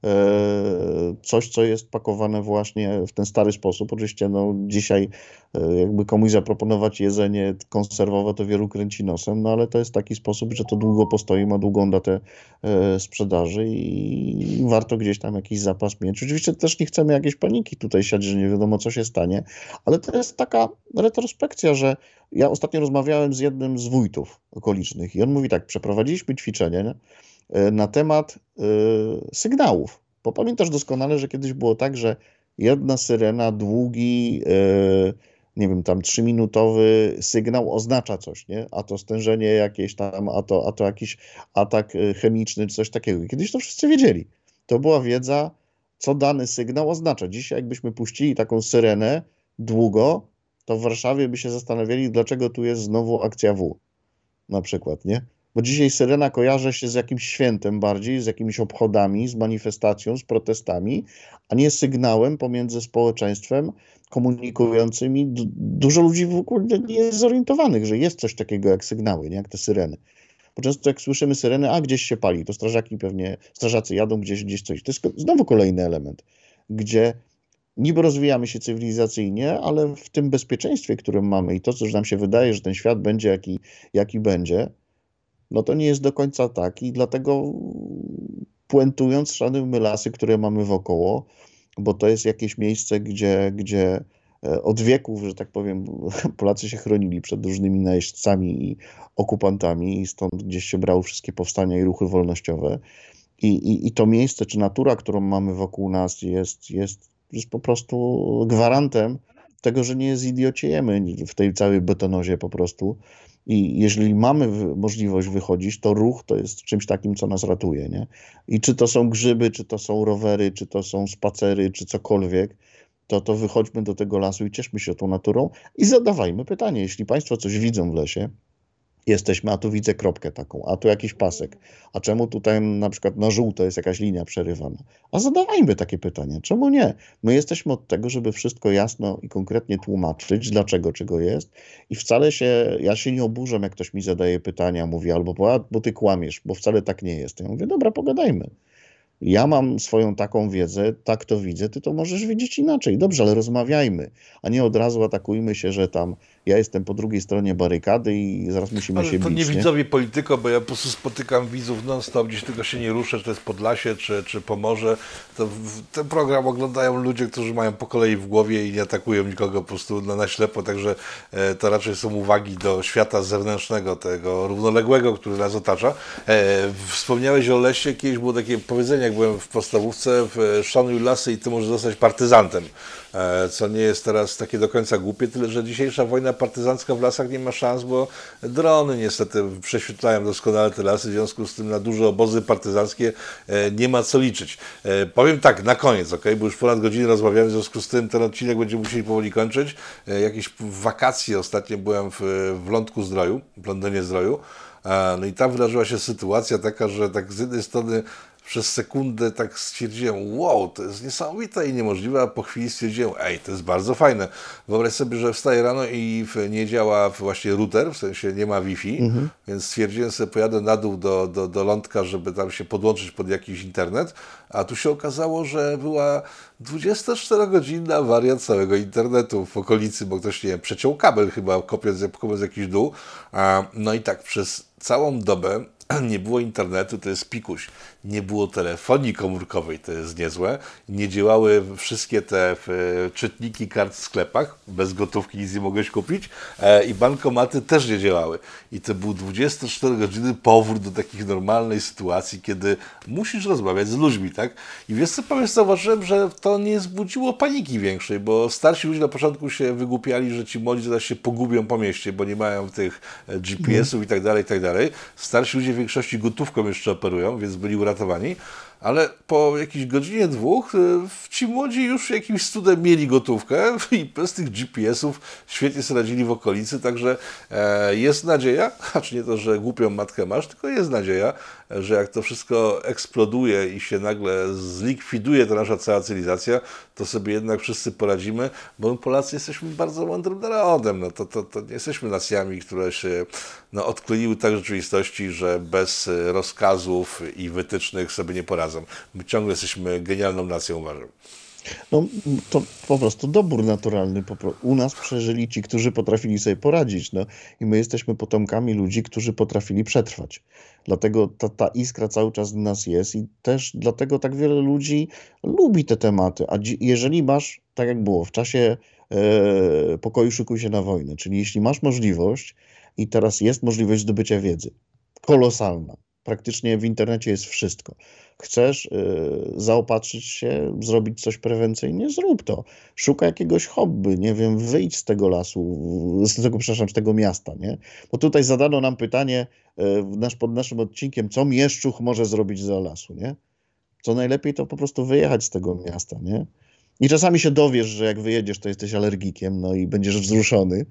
E, 0.03 1.15
coś, 1.23 1.49
co 1.49 1.63
jest 1.63 1.89
pakowane 1.91 2.41
właśnie 2.41 3.01
w 3.07 3.11
ten 3.11 3.25
stary 3.25 3.51
sposób. 3.51 3.93
Oczywiście 3.93 4.29
no, 4.29 4.55
dzisiaj 4.67 5.09
e, 5.53 5.73
jakby 5.75 6.05
komuś 6.05 6.31
zaproponować 6.31 6.99
jedzenie 6.99 7.55
konserwowe, 7.69 8.33
to 8.33 8.45
wielu 8.45 8.67
kręci 8.67 9.03
nosem, 9.03 9.41
no 9.41 9.49
ale 9.49 9.67
to 9.67 9.79
jest 9.79 9.93
taki 9.93 10.15
sposób, 10.15 10.53
że 10.53 10.63
to 10.63 10.75
długo 10.75 11.07
postoi, 11.07 11.45
ma 11.45 11.57
długą 11.57 11.91
datę 11.91 12.19
e, 12.63 12.99
sprzedaży 12.99 13.67
i 13.67 14.65
warto 14.69 14.97
gdzieś 14.97 15.19
tam 15.19 15.35
jakiś 15.35 15.59
zapas 15.59 16.01
mieć. 16.01 16.23
Oczywiście 16.23 16.53
też 16.53 16.79
nie 16.79 16.85
chcemy 16.85 17.13
jakiejś 17.13 17.35
paniki 17.35 17.75
tutaj 17.75 18.03
siać, 18.03 18.23
że 18.23 18.37
nie 18.37 18.49
wiadomo 18.49 18.77
co 18.77 18.91
się 18.91 19.05
stanie, 19.05 19.43
ale 19.85 19.99
to 19.99 20.17
jest 20.17 20.37
taka 20.37 20.69
retrospekcja, 20.97 21.73
że 21.73 21.95
ja 22.31 22.49
ostatnio 22.49 22.79
rozmawiałem 22.79 23.33
z 23.33 23.39
jednym 23.39 23.77
z 23.77 23.87
wójtów 23.87 24.41
okolicznych 24.51 25.15
i 25.15 25.23
on 25.23 25.33
mówi 25.33 25.49
tak, 25.49 25.65
przeprowadziliśmy 25.65 26.35
ćwiczenie, 26.35 26.83
nie? 26.83 26.93
E, 27.49 27.71
na 27.71 27.87
temat 27.87 28.39
e, 28.59 28.63
sygnałów. 29.33 29.99
Bo 30.23 30.31
pamiętasz 30.31 30.69
doskonale, 30.69 31.19
że 31.19 31.27
kiedyś 31.27 31.53
było 31.53 31.75
tak, 31.75 31.97
że 31.97 32.15
jedna 32.57 32.97
syrena, 32.97 33.51
długi, 33.51 34.41
e, 34.45 35.13
nie 35.57 35.67
wiem, 35.69 35.83
tam 35.83 36.01
trzyminutowy 36.01 37.17
sygnał 37.21 37.73
oznacza 37.73 38.17
coś, 38.17 38.47
nie? 38.47 38.67
A 38.71 38.83
to 38.83 38.97
stężenie 38.97 39.47
jakieś 39.47 39.95
tam, 39.95 40.29
a 40.29 40.43
to, 40.43 40.67
a 40.67 40.71
to 40.71 40.83
jakiś 40.83 41.17
atak 41.53 41.93
chemiczny, 42.21 42.67
czy 42.67 42.75
coś 42.75 42.89
takiego. 42.89 43.27
Kiedyś 43.27 43.51
to 43.51 43.59
wszyscy 43.59 43.87
wiedzieli. 43.87 44.27
To 44.65 44.79
była 44.79 45.01
wiedza, 45.01 45.51
co 45.97 46.15
dany 46.15 46.47
sygnał 46.47 46.89
oznacza. 46.89 47.27
Dzisiaj 47.27 47.57
jakbyśmy 47.57 47.91
puścili 47.91 48.35
taką 48.35 48.61
syrenę 48.61 49.21
długo, 49.59 50.27
to 50.65 50.77
w 50.77 50.81
Warszawie 50.81 51.29
by 51.29 51.37
się 51.37 51.51
zastanawiali, 51.51 52.11
dlaczego 52.11 52.49
tu 52.49 52.63
jest 52.63 52.81
znowu 52.81 53.21
akcja 53.21 53.53
W. 53.53 53.77
Na 54.49 54.61
przykład, 54.61 55.05
nie? 55.05 55.21
Bo 55.57 55.61
dzisiaj 55.61 55.89
Syrena 55.89 56.29
kojarzy 56.29 56.73
się 56.73 56.87
z 56.87 56.93
jakimś 56.93 57.23
świętem 57.23 57.79
bardziej, 57.79 58.21
z 58.21 58.25
jakimiś 58.25 58.59
obchodami, 58.59 59.27
z 59.27 59.35
manifestacją, 59.35 60.17
z 60.17 60.23
protestami, 60.23 61.05
a 61.49 61.55
nie 61.55 61.71
sygnałem 61.71 62.37
pomiędzy 62.37 62.81
społeczeństwem 62.81 63.71
komunikującymi. 64.09 65.27
Dużo 65.55 66.01
ludzi 66.01 66.25
w 66.25 66.35
ogóle 66.35 66.79
nie 66.79 66.95
jest 66.95 67.17
zorientowanych, 67.17 67.85
że 67.85 67.97
jest 67.97 68.19
coś 68.19 68.35
takiego 68.35 68.69
jak 68.69 68.85
sygnały, 68.85 69.29
nie? 69.29 69.35
jak 69.35 69.49
te 69.49 69.57
syreny. 69.57 69.97
Bo 70.55 70.61
często 70.61 70.89
jak 70.89 71.01
słyszymy 71.01 71.35
syreny, 71.35 71.71
a 71.71 71.81
gdzieś 71.81 72.01
się 72.01 72.17
pali, 72.17 72.45
to 72.45 72.53
strażaki 72.53 72.97
pewnie, 72.97 73.37
strażacy 73.53 73.95
jadą 73.95 74.21
gdzieś, 74.21 74.43
gdzieś 74.43 74.61
coś. 74.61 74.83
To 74.83 74.91
jest 74.91 75.19
znowu 75.19 75.45
kolejny 75.45 75.85
element, 75.85 76.23
gdzie 76.69 77.13
niby 77.77 78.01
rozwijamy 78.01 78.47
się 78.47 78.59
cywilizacyjnie, 78.59 79.59
ale 79.59 79.95
w 79.95 80.09
tym 80.09 80.29
bezpieczeństwie, 80.29 80.95
którym 80.95 81.27
mamy 81.27 81.55
i 81.55 81.61
to, 81.61 81.73
co 81.73 81.85
nam 81.85 82.05
się 82.05 82.17
wydaje, 82.17 82.53
że 82.53 82.61
ten 82.61 82.73
świat 82.73 83.01
będzie 83.01 83.29
jaki, 83.29 83.59
jaki 83.93 84.19
będzie, 84.19 84.69
no 85.51 85.63
to 85.63 85.73
nie 85.73 85.85
jest 85.85 86.01
do 86.01 86.13
końca 86.13 86.49
tak 86.49 86.83
i 86.83 86.91
dlatego 86.91 87.53
puentując 88.67 89.33
szanujmy 89.33 89.79
lasy, 89.79 90.11
które 90.11 90.37
mamy 90.37 90.65
wokoło, 90.65 91.25
bo 91.77 91.93
to 91.93 92.07
jest 92.07 92.25
jakieś 92.25 92.57
miejsce, 92.57 92.99
gdzie, 92.99 93.51
gdzie 93.55 94.03
e, 94.45 94.61
od 94.63 94.81
wieków, 94.81 95.23
że 95.23 95.33
tak 95.33 95.51
powiem, 95.51 95.85
Polacy 96.37 96.69
się 96.69 96.77
chronili 96.77 97.21
przed 97.21 97.45
różnymi 97.45 97.79
najeźdźcami 97.79 98.71
i 98.71 98.77
okupantami 99.15 100.01
i 100.01 100.07
stąd 100.07 100.43
gdzieś 100.43 100.65
się 100.65 100.77
brały 100.77 101.03
wszystkie 101.03 101.33
powstania 101.33 101.77
i 101.77 101.83
ruchy 101.83 102.05
wolnościowe. 102.05 102.79
I, 103.41 103.47
i, 103.47 103.87
i 103.87 103.91
to 103.91 104.05
miejsce, 104.05 104.45
czy 104.45 104.59
natura, 104.59 104.95
którą 104.95 105.21
mamy 105.21 105.53
wokół 105.53 105.89
nas 105.89 106.21
jest, 106.21 106.69
jest, 106.69 107.11
jest 107.31 107.49
po 107.49 107.59
prostu 107.59 108.45
gwarantem 108.47 109.19
tego, 109.61 109.83
że 109.83 109.95
nie 109.95 110.17
zidiociejemy 110.17 111.01
w 111.27 111.35
tej 111.35 111.53
całej 111.53 111.81
betonozie 111.81 112.37
po 112.37 112.49
prostu, 112.49 112.97
i 113.47 113.79
jeżeli 113.79 114.15
mamy 114.15 114.47
możliwość 114.75 115.27
wychodzić, 115.27 115.79
to 115.79 115.93
ruch 115.93 116.23
to 116.23 116.35
jest 116.35 116.61
czymś 116.61 116.85
takim, 116.85 117.15
co 117.15 117.27
nas 117.27 117.43
ratuje. 117.43 117.89
Nie? 117.89 118.07
I 118.47 118.61
czy 118.61 118.75
to 118.75 118.87
są 118.87 119.09
grzyby, 119.09 119.51
czy 119.51 119.65
to 119.65 119.77
są 119.77 120.05
rowery, 120.05 120.51
czy 120.51 120.67
to 120.67 120.83
są 120.83 121.07
spacery, 121.07 121.71
czy 121.71 121.85
cokolwiek, 121.85 122.55
to, 123.07 123.21
to 123.21 123.35
wychodźmy 123.35 123.83
do 123.83 123.95
tego 123.95 124.17
lasu 124.17 124.45
i 124.45 124.51
cieszmy 124.51 124.79
się 124.79 124.95
tą 124.95 125.07
naturą 125.07 125.49
i 125.77 125.85
zadawajmy 125.85 126.45
pytanie. 126.45 126.81
Jeśli 126.81 127.05
Państwo 127.05 127.37
coś 127.37 127.59
widzą 127.59 127.91
w 127.91 127.95
lesie, 127.95 128.29
jesteśmy, 129.07 129.51
a 129.51 129.57
tu 129.57 129.71
widzę 129.71 129.93
kropkę 129.93 130.31
taką, 130.31 130.65
a 130.65 130.77
tu 130.77 130.87
jakiś 130.87 131.13
pasek, 131.13 131.57
a 131.93 131.99
czemu 131.99 132.27
tutaj 132.27 132.61
na 132.61 132.89
przykład 132.89 133.17
na 133.17 133.31
żółto 133.31 133.63
jest 133.63 133.77
jakaś 133.77 133.99
linia 133.99 134.25
przerywana? 134.25 134.77
A 135.11 135.19
zadawajmy 135.19 135.75
takie 135.75 135.97
pytania, 135.97 136.41
czemu 136.41 136.69
nie? 136.69 136.93
My 137.23 137.33
jesteśmy 137.33 137.73
od 137.73 137.87
tego, 137.87 138.09
żeby 138.09 138.31
wszystko 138.31 138.71
jasno 138.71 139.19
i 139.21 139.29
konkretnie 139.29 139.77
tłumaczyć, 139.77 140.49
dlaczego 140.49 140.93
czego 140.93 141.19
jest 141.19 141.51
i 141.89 141.95
wcale 141.95 142.31
się, 142.31 142.77
ja 142.79 142.95
się 142.95 143.11
nie 143.11 143.23
oburzam, 143.23 143.63
jak 143.63 143.71
ktoś 143.71 143.93
mi 143.93 144.01
zadaje 144.01 144.39
pytania, 144.39 144.85
mówi 144.85 145.11
albo, 145.11 145.33
bo, 145.33 145.65
bo 145.71 145.81
ty 145.81 145.93
kłamiesz, 145.93 146.41
bo 146.45 146.53
wcale 146.53 146.81
tak 146.81 147.03
nie 147.03 147.15
jest. 147.15 147.39
Ja 147.39 147.47
mówię, 147.47 147.67
dobra, 147.67 147.91
pogadajmy. 147.91 148.49
Ja 149.21 149.47
mam 149.47 149.79
swoją 149.79 150.15
taką 150.15 150.49
wiedzę, 150.49 150.93
tak 150.93 151.25
to 151.25 151.39
widzę, 151.39 151.69
ty 151.69 151.81
to 151.81 151.93
możesz 151.93 152.25
widzieć 152.25 152.59
inaczej. 152.59 152.97
Dobrze, 152.97 153.23
ale 153.23 153.35
rozmawiajmy, 153.35 154.11
a 154.41 154.49
nie 154.49 154.63
od 154.63 154.75
razu 154.75 155.03
atakujmy 155.03 155.55
się, 155.55 155.71
że 155.71 155.87
tam 155.87 156.15
ja 156.47 156.57
jestem 156.57 156.85
po 156.85 156.93
drugiej 156.93 157.21
stronie 157.21 157.55
barykady 157.55 158.13
i 158.15 158.51
zaraz 158.51 158.71
musimy 158.71 158.99
Ale 158.99 159.09
się 159.09 159.19
to 159.19 159.29
bić. 159.29 159.37
nie 159.37 159.45
widzowie 159.45 159.85
polityko, 159.85 160.37
bo 160.37 160.49
ja 160.49 160.59
po 160.59 160.65
prostu 160.65 160.89
spotykam 160.89 161.47
widzów 161.47 161.85
non-stop, 161.85 162.27
gdzieś 162.27 162.43
tylko 162.43 162.63
się 162.63 162.79
nie 162.79 162.93
ruszę, 162.93 163.17
czy 163.17 163.23
to 163.23 163.29
jest 163.31 163.41
Podlasie, 163.41 163.95
czy, 163.95 164.23
czy 164.23 164.41
Pomorze. 164.41 164.97
To 165.37 165.49
ten 165.91 166.07
program 166.07 166.47
oglądają 166.47 167.03
ludzie, 167.03 167.27
którzy 167.27 167.53
mają 167.53 167.73
po 167.73 167.87
kolei 167.87 168.15
w 168.15 168.27
głowie 168.27 168.67
i 168.67 168.71
nie 168.71 168.81
atakują 168.81 169.23
nikogo 169.23 169.61
po 169.61 169.67
prostu 169.67 170.01
na, 170.01 170.15
na 170.15 170.27
ślepo, 170.27 170.63
także 170.63 170.95
e, 171.31 171.55
to 171.55 171.69
raczej 171.69 171.95
są 171.95 172.13
uwagi 172.13 172.57
do 172.57 172.83
świata 172.83 173.23
zewnętrznego, 173.23 173.95
tego 173.95 174.47
równoległego, 174.47 175.13
który 175.13 175.37
nas 175.37 175.55
otacza. 175.55 175.93
E, 176.27 176.73
wspomniałeś 176.87 177.49
o 177.49 177.57
lesie, 177.57 177.93
kiedyś 177.93 178.17
było 178.17 178.33
takie 178.33 178.57
powiedzenie, 178.57 179.06
jak 179.07 179.15
byłem 179.15 179.39
w 179.39 179.47
podstawówce, 179.47 180.27
w, 180.35 180.61
szanuj 180.63 180.99
lasy 180.99 181.31
i 181.31 181.37
ty 181.37 181.49
możesz 181.49 181.69
zostać 181.69 181.95
partyzantem. 181.95 182.63
E, 183.13 183.49
co 183.49 183.67
nie 183.67 183.81
jest 183.81 184.05
teraz 184.05 184.37
takie 184.37 184.59
do 184.59 184.69
końca 184.69 184.97
głupie, 184.97 185.27
tyle 185.27 185.49
że 185.49 185.63
dzisiejsza 185.63 186.05
wojna 186.05 186.33
partyzancka 186.33 186.95
w 186.95 187.01
lasach 187.01 187.29
nie 187.29 187.39
ma 187.39 187.51
szans, 187.51 187.83
bo 187.83 188.07
drony 188.43 188.97
niestety 188.97 189.43
prześwietlają 189.61 190.25
doskonale 190.25 190.71
te 190.71 190.83
lasy, 190.83 191.09
w 191.09 191.11
związku 191.11 191.47
z 191.47 191.55
tym 191.55 191.69
na 191.69 191.79
duże 191.79 192.07
obozy 192.07 192.41
partyzanckie 192.41 193.13
e, 193.47 193.71
nie 193.71 193.89
ma 193.89 194.03
co 194.03 194.19
liczyć. 194.19 194.57
E, 194.83 195.05
powiem 195.05 195.39
tak, 195.39 195.63
na 195.63 195.75
koniec, 195.75 196.13
ok, 196.13 196.23
bo 196.37 196.45
już 196.45 196.57
ponad 196.57 196.79
godzinę 196.79 197.07
rozmawiamy, 197.07 197.47
w 197.47 197.51
związku 197.51 197.81
z 197.81 197.87
tym 197.87 198.09
ten 198.09 198.23
odcinek 198.23 198.57
będziemy 198.57 198.83
musieli 198.83 199.03
powoli 199.03 199.31
kończyć. 199.31 199.75
Jakieś 200.23 200.53
wakacje 200.59 201.39
ostatnio 201.39 201.77
byłem 201.77 202.11
w, 202.11 202.19
w 202.65 202.69
Lądku 202.69 203.03
Zdroju, 203.03 203.41
w 203.57 203.67
Londynie 203.67 204.03
Zdroju, 204.03 204.39
no 205.19 205.25
i 205.25 205.33
tam 205.33 205.51
wydarzyła 205.51 205.85
się 205.85 205.99
sytuacja 205.99 206.57
taka, 206.57 206.87
że 206.87 207.09
tak 207.09 207.33
z 207.33 207.39
jednej 207.39 207.63
strony 207.63 208.03
przez 208.47 208.73
sekundę 208.73 209.31
tak 209.31 209.59
stwierdziłem, 209.59 210.39
wow, 210.39 210.69
to 210.69 210.83
jest 210.83 211.03
niesamowite 211.03 211.67
i 211.67 211.73
niemożliwe, 211.73 212.21
a 212.21 212.27
po 212.27 212.43
chwili 212.43 212.69
stwierdziłem, 212.69 213.13
ej, 213.19 213.39
to 213.39 213.51
jest 213.51 213.63
bardzo 213.63 213.95
fajne. 213.95 214.27
Wyobraź 214.67 214.93
sobie, 214.93 215.17
że 215.17 215.33
wstaję 215.33 215.63
rano 215.63 215.85
i 215.85 216.25
nie 216.49 216.65
działa 216.65 217.09
właśnie 217.09 217.51
router, 217.51 217.93
w 217.93 217.97
sensie 217.97 218.33
nie 218.33 218.45
ma 218.45 218.61
Wi-Fi, 218.61 218.97
mhm. 218.97 219.29
więc 219.47 219.65
stwierdziłem 219.65 220.11
sobie, 220.11 220.31
pojadę 220.31 220.61
na 220.61 220.77
dół 220.77 220.97
do, 220.97 221.27
do, 221.27 221.47
do 221.47 221.63
lądka, 221.63 222.03
żeby 222.03 222.33
tam 222.33 222.51
się 222.51 222.65
podłączyć 222.65 223.11
pod 223.11 223.29
jakiś 223.29 223.63
internet, 223.63 224.13
a 224.49 224.63
tu 224.63 224.75
się 224.75 224.89
okazało, 224.89 225.45
że 225.45 225.77
była 225.77 226.21
24-godzinna 226.61 227.93
awaria 227.93 228.35
całego 228.35 228.75
internetu 228.75 229.45
w 229.45 229.57
okolicy, 229.57 230.05
bo 230.05 230.19
ktoś, 230.19 230.43
nie 230.43 230.49
wiem, 230.49 230.59
przeciął 230.59 230.95
kabel 230.95 231.31
chyba, 231.31 231.61
kopiąc, 231.61 231.99
kopiąc 232.19 232.41
jakiś 232.41 232.67
dół. 232.67 232.91
No 233.73 233.93
i 233.93 233.99
tak 233.99 234.23
przez 234.23 234.65
całą 234.79 235.19
dobę 235.19 235.65
nie 236.11 236.19
było 236.19 236.39
internetu, 236.39 236.97
to 236.97 237.09
jest 237.09 237.29
pikuś. 237.29 237.67
Nie 238.07 238.21
było 238.21 238.47
telefonii 238.47 239.13
komórkowej, 239.13 239.79
to 239.79 239.91
jest 239.91 240.19
niezłe. 240.19 240.59
Nie 240.89 241.09
działały 241.09 241.63
wszystkie 241.77 242.21
te 242.21 242.55
czytniki 243.13 243.67
kart 243.67 243.93
w 243.93 243.99
sklepach, 243.99 244.57
bez 244.67 244.93
gotówki 244.93 245.37
nic 245.37 245.53
nie 245.53 245.61
mogłeś 245.61 245.91
kupić 245.91 246.29
e, 246.59 246.85
i 246.85 246.93
bankomaty 246.93 247.61
też 247.61 247.89
nie 247.89 247.99
działały. 247.99 248.39
I 248.71 248.81
to 248.81 248.95
był 248.95 249.13
24 249.13 249.95
godziny 249.95 250.33
powrót 250.33 250.81
do 250.81 250.91
takich 250.91 251.27
normalnej 251.27 251.81
sytuacji, 251.81 252.41
kiedy 252.41 252.77
musisz 253.07 253.45
rozmawiać 253.45 253.87
z 253.87 253.97
ludźmi, 253.97 254.31
tak? 254.31 254.53
I 254.89 254.93
wiesz 254.93 255.09
co, 255.09 255.23
powiem, 255.23 255.47
zauważyłem, 255.47 256.03
że 256.03 256.29
to 256.41 256.57
nie 256.57 256.79
zbudziło 256.79 257.33
paniki 257.33 257.79
większej, 257.79 258.19
bo 258.19 258.49
starsi 258.49 258.87
ludzie 258.87 258.99
na 258.99 259.07
początku 259.07 259.49
się 259.49 259.73
wygłupiali, 259.73 260.35
że 260.35 260.45
ci 260.45 260.59
młodzi 260.59 260.83
zaraz 260.83 261.03
się 261.03 261.15
pogubią 261.15 261.65
po 261.65 261.77
mieście, 261.77 262.13
bo 262.13 262.25
nie 262.25 262.35
mają 262.35 262.69
tych 262.69 263.01
e, 263.27 263.39
GPS-ów 263.39 264.03
i 264.03 264.07
tak 264.07 264.23
dalej, 264.23 264.43
i 264.43 264.45
tak 264.45 264.61
dalej. 264.61 264.89
Starsi 265.15 265.57
ludzie 265.57 265.73
w 265.73 265.77
większości 265.77 266.19
gotówką 266.19 266.67
jeszcze 266.67 266.91
operują, 266.91 267.37
więc 267.37 267.55
byli 267.55 267.75
uratowani 267.75 267.96
uratowani, 267.97 268.37
ale 268.81 269.09
po 269.27 269.57
jakiejś 269.57 269.85
godzinie, 269.85 270.27
dwóch 270.27 270.75
y, 270.75 270.79
ci 271.29 271.47
młodzi 271.47 271.83
już 271.83 272.09
jakimś 272.09 272.49
cudem 272.49 272.81
mieli 272.81 273.07
gotówkę 273.07 273.77
i 273.91 274.05
bez 274.05 274.33
tych 274.33 274.49
GPS-ów 274.49 275.21
świetnie 275.47 275.83
sobie 275.83 276.01
radzili 276.01 276.25
w 276.25 276.31
okolicy, 276.31 276.79
także 276.79 277.17
e, 277.51 277.95
jest 277.95 278.23
nadzieja, 278.23 278.71
acz 278.93 279.11
nie 279.11 279.23
to, 279.23 279.37
że 279.37 279.59
głupią 279.59 279.89
matkę 279.89 280.25
masz, 280.25 280.47
tylko 280.47 280.67
jest 280.67 280.89
nadzieja, 280.89 281.33
że 281.69 281.93
jak 281.93 282.07
to 282.07 282.21
wszystko 282.21 282.85
eksploduje 282.85 283.67
i 283.67 283.79
się 283.79 283.99
nagle 283.99 284.53
zlikwiduje 284.53 285.45
ta 285.45 285.55
nasza 285.55 285.77
cała 285.77 286.01
cywilizacja, 286.01 286.61
to 286.95 287.05
sobie 287.05 287.33
jednak 287.33 287.61
wszyscy 287.61 287.91
poradzimy, 287.91 288.49
bo 288.79 288.91
my 288.91 288.97
Polacy 288.97 289.35
jesteśmy 289.35 289.69
bardzo 289.69 290.05
mądrym 290.05 290.39
narodem, 290.39 290.99
no 290.99 291.11
to, 291.11 291.25
to, 291.25 291.43
to 291.43 291.61
nie 291.61 291.73
jesteśmy 291.73 292.09
nacjami, 292.09 292.59
które 292.59 292.91
się 292.91 293.25
no, 293.73 293.85
odkleiły 293.85 294.35
tak 294.35 294.55
rzeczywistości, 294.55 295.29
że 295.29 295.59
bez 295.59 296.09
rozkazów 296.31 297.21
i 297.35 297.49
wytycznych 297.49 298.11
sobie 298.11 298.33
nie 298.33 298.43
poradzą 298.43 298.66
razem. 298.67 298.85
My 299.15 299.25
ciągle 299.25 299.51
jesteśmy 299.51 300.01
genialną 300.01 300.45
nacją, 300.45 300.77
uważam. 300.77 301.07
No 301.91 302.05
to 302.49 302.61
po 302.87 302.99
prostu 302.99 303.27
dobór 303.27 303.63
naturalny. 303.63 304.23
U 304.61 304.75
nas 304.75 304.95
przeżyli 304.95 305.47
ci, 305.47 305.61
którzy 305.61 305.91
potrafili 305.91 306.39
sobie 306.39 306.55
poradzić. 306.55 307.11
No, 307.11 307.25
I 307.59 307.65
my 307.65 307.77
jesteśmy 307.77 308.15
potomkami 308.15 308.73
ludzi, 308.73 309.03
którzy 309.03 309.33
potrafili 309.33 309.83
przetrwać. 309.83 310.43
Dlatego 310.85 311.27
ta, 311.37 311.49
ta 311.49 311.67
iskra 311.67 312.07
cały 312.07 312.31
czas 312.31 312.53
w 312.53 312.55
nas 312.55 312.87
jest 312.87 313.15
i 313.15 313.27
też 313.41 313.71
dlatego 313.75 314.19
tak 314.19 314.35
wiele 314.35 314.55
ludzi 314.55 315.07
lubi 315.43 315.85
te 315.85 315.97
tematy. 315.97 316.45
A 316.49 316.57
jeżeli 316.79 317.23
masz, 317.23 317.61
tak 317.73 317.87
jak 317.87 318.03
było, 318.03 318.25
w 318.25 318.31
czasie 318.31 318.77
e, 319.11 319.97
pokoju 319.97 320.31
szykuj 320.31 320.59
się 320.59 320.69
na 320.69 320.81
wojnę, 320.81 321.15
czyli 321.15 321.37
jeśli 321.37 321.61
masz 321.61 321.81
możliwość 321.81 322.55
i 322.97 323.07
teraz 323.07 323.41
jest 323.41 323.63
możliwość 323.63 324.01
zdobycia 324.01 324.39
wiedzy, 324.39 324.71
kolosalna, 325.21 325.95
praktycznie 326.27 326.77
w 326.77 326.83
internecie 326.83 327.31
jest 327.31 327.45
wszystko 327.45 327.95
chcesz 328.41 328.85
y, 328.85 328.89
zaopatrzyć 329.55 330.25
się, 330.25 330.77
zrobić 330.83 331.21
coś 331.21 331.37
prewencyjnie, 331.37 332.09
zrób 332.09 332.43
to. 332.43 332.63
Szukaj 332.95 333.29
jakiegoś 333.29 333.65
hobby, 333.65 334.19
nie 334.19 334.33
wiem, 334.33 334.57
wyjdź 334.57 334.95
z 334.95 335.03
tego 335.03 335.29
lasu, 335.29 335.79
z 336.25 336.43
tego, 336.43 336.57
przepraszam, 336.57 336.89
z 336.89 336.93
tego 336.93 337.13
miasta, 337.13 337.53
nie? 337.59 337.77
Bo 338.11 338.17
tutaj 338.17 338.43
zadano 338.43 338.81
nam 338.81 338.97
pytanie 338.97 339.47
y, 339.79 339.83
nasz, 340.17 340.35
pod 340.35 340.53
naszym 340.53 340.79
odcinkiem, 340.79 341.29
co 341.29 341.45
mieszczuch 341.45 341.99
może 341.99 342.25
zrobić 342.25 342.61
za 342.61 342.79
lasu, 342.79 343.13
nie? 343.13 343.35
Co 344.01 344.13
najlepiej 344.13 344.53
to 344.53 344.65
po 344.65 344.77
prostu 344.77 345.05
wyjechać 345.05 345.43
z 345.43 345.49
tego 345.49 345.75
miasta, 345.75 346.17
nie? 346.21 346.45
I 346.99 347.09
czasami 347.09 347.39
się 347.39 347.51
dowiesz, 347.51 347.87
że 347.87 348.05
jak 348.05 348.19
wyjedziesz, 348.19 348.59
to 348.59 348.69
jesteś 348.69 348.93
alergikiem, 348.93 349.61
no 349.61 349.73
i 349.73 349.87
będziesz 349.87 350.21
wzruszony. 350.21 350.85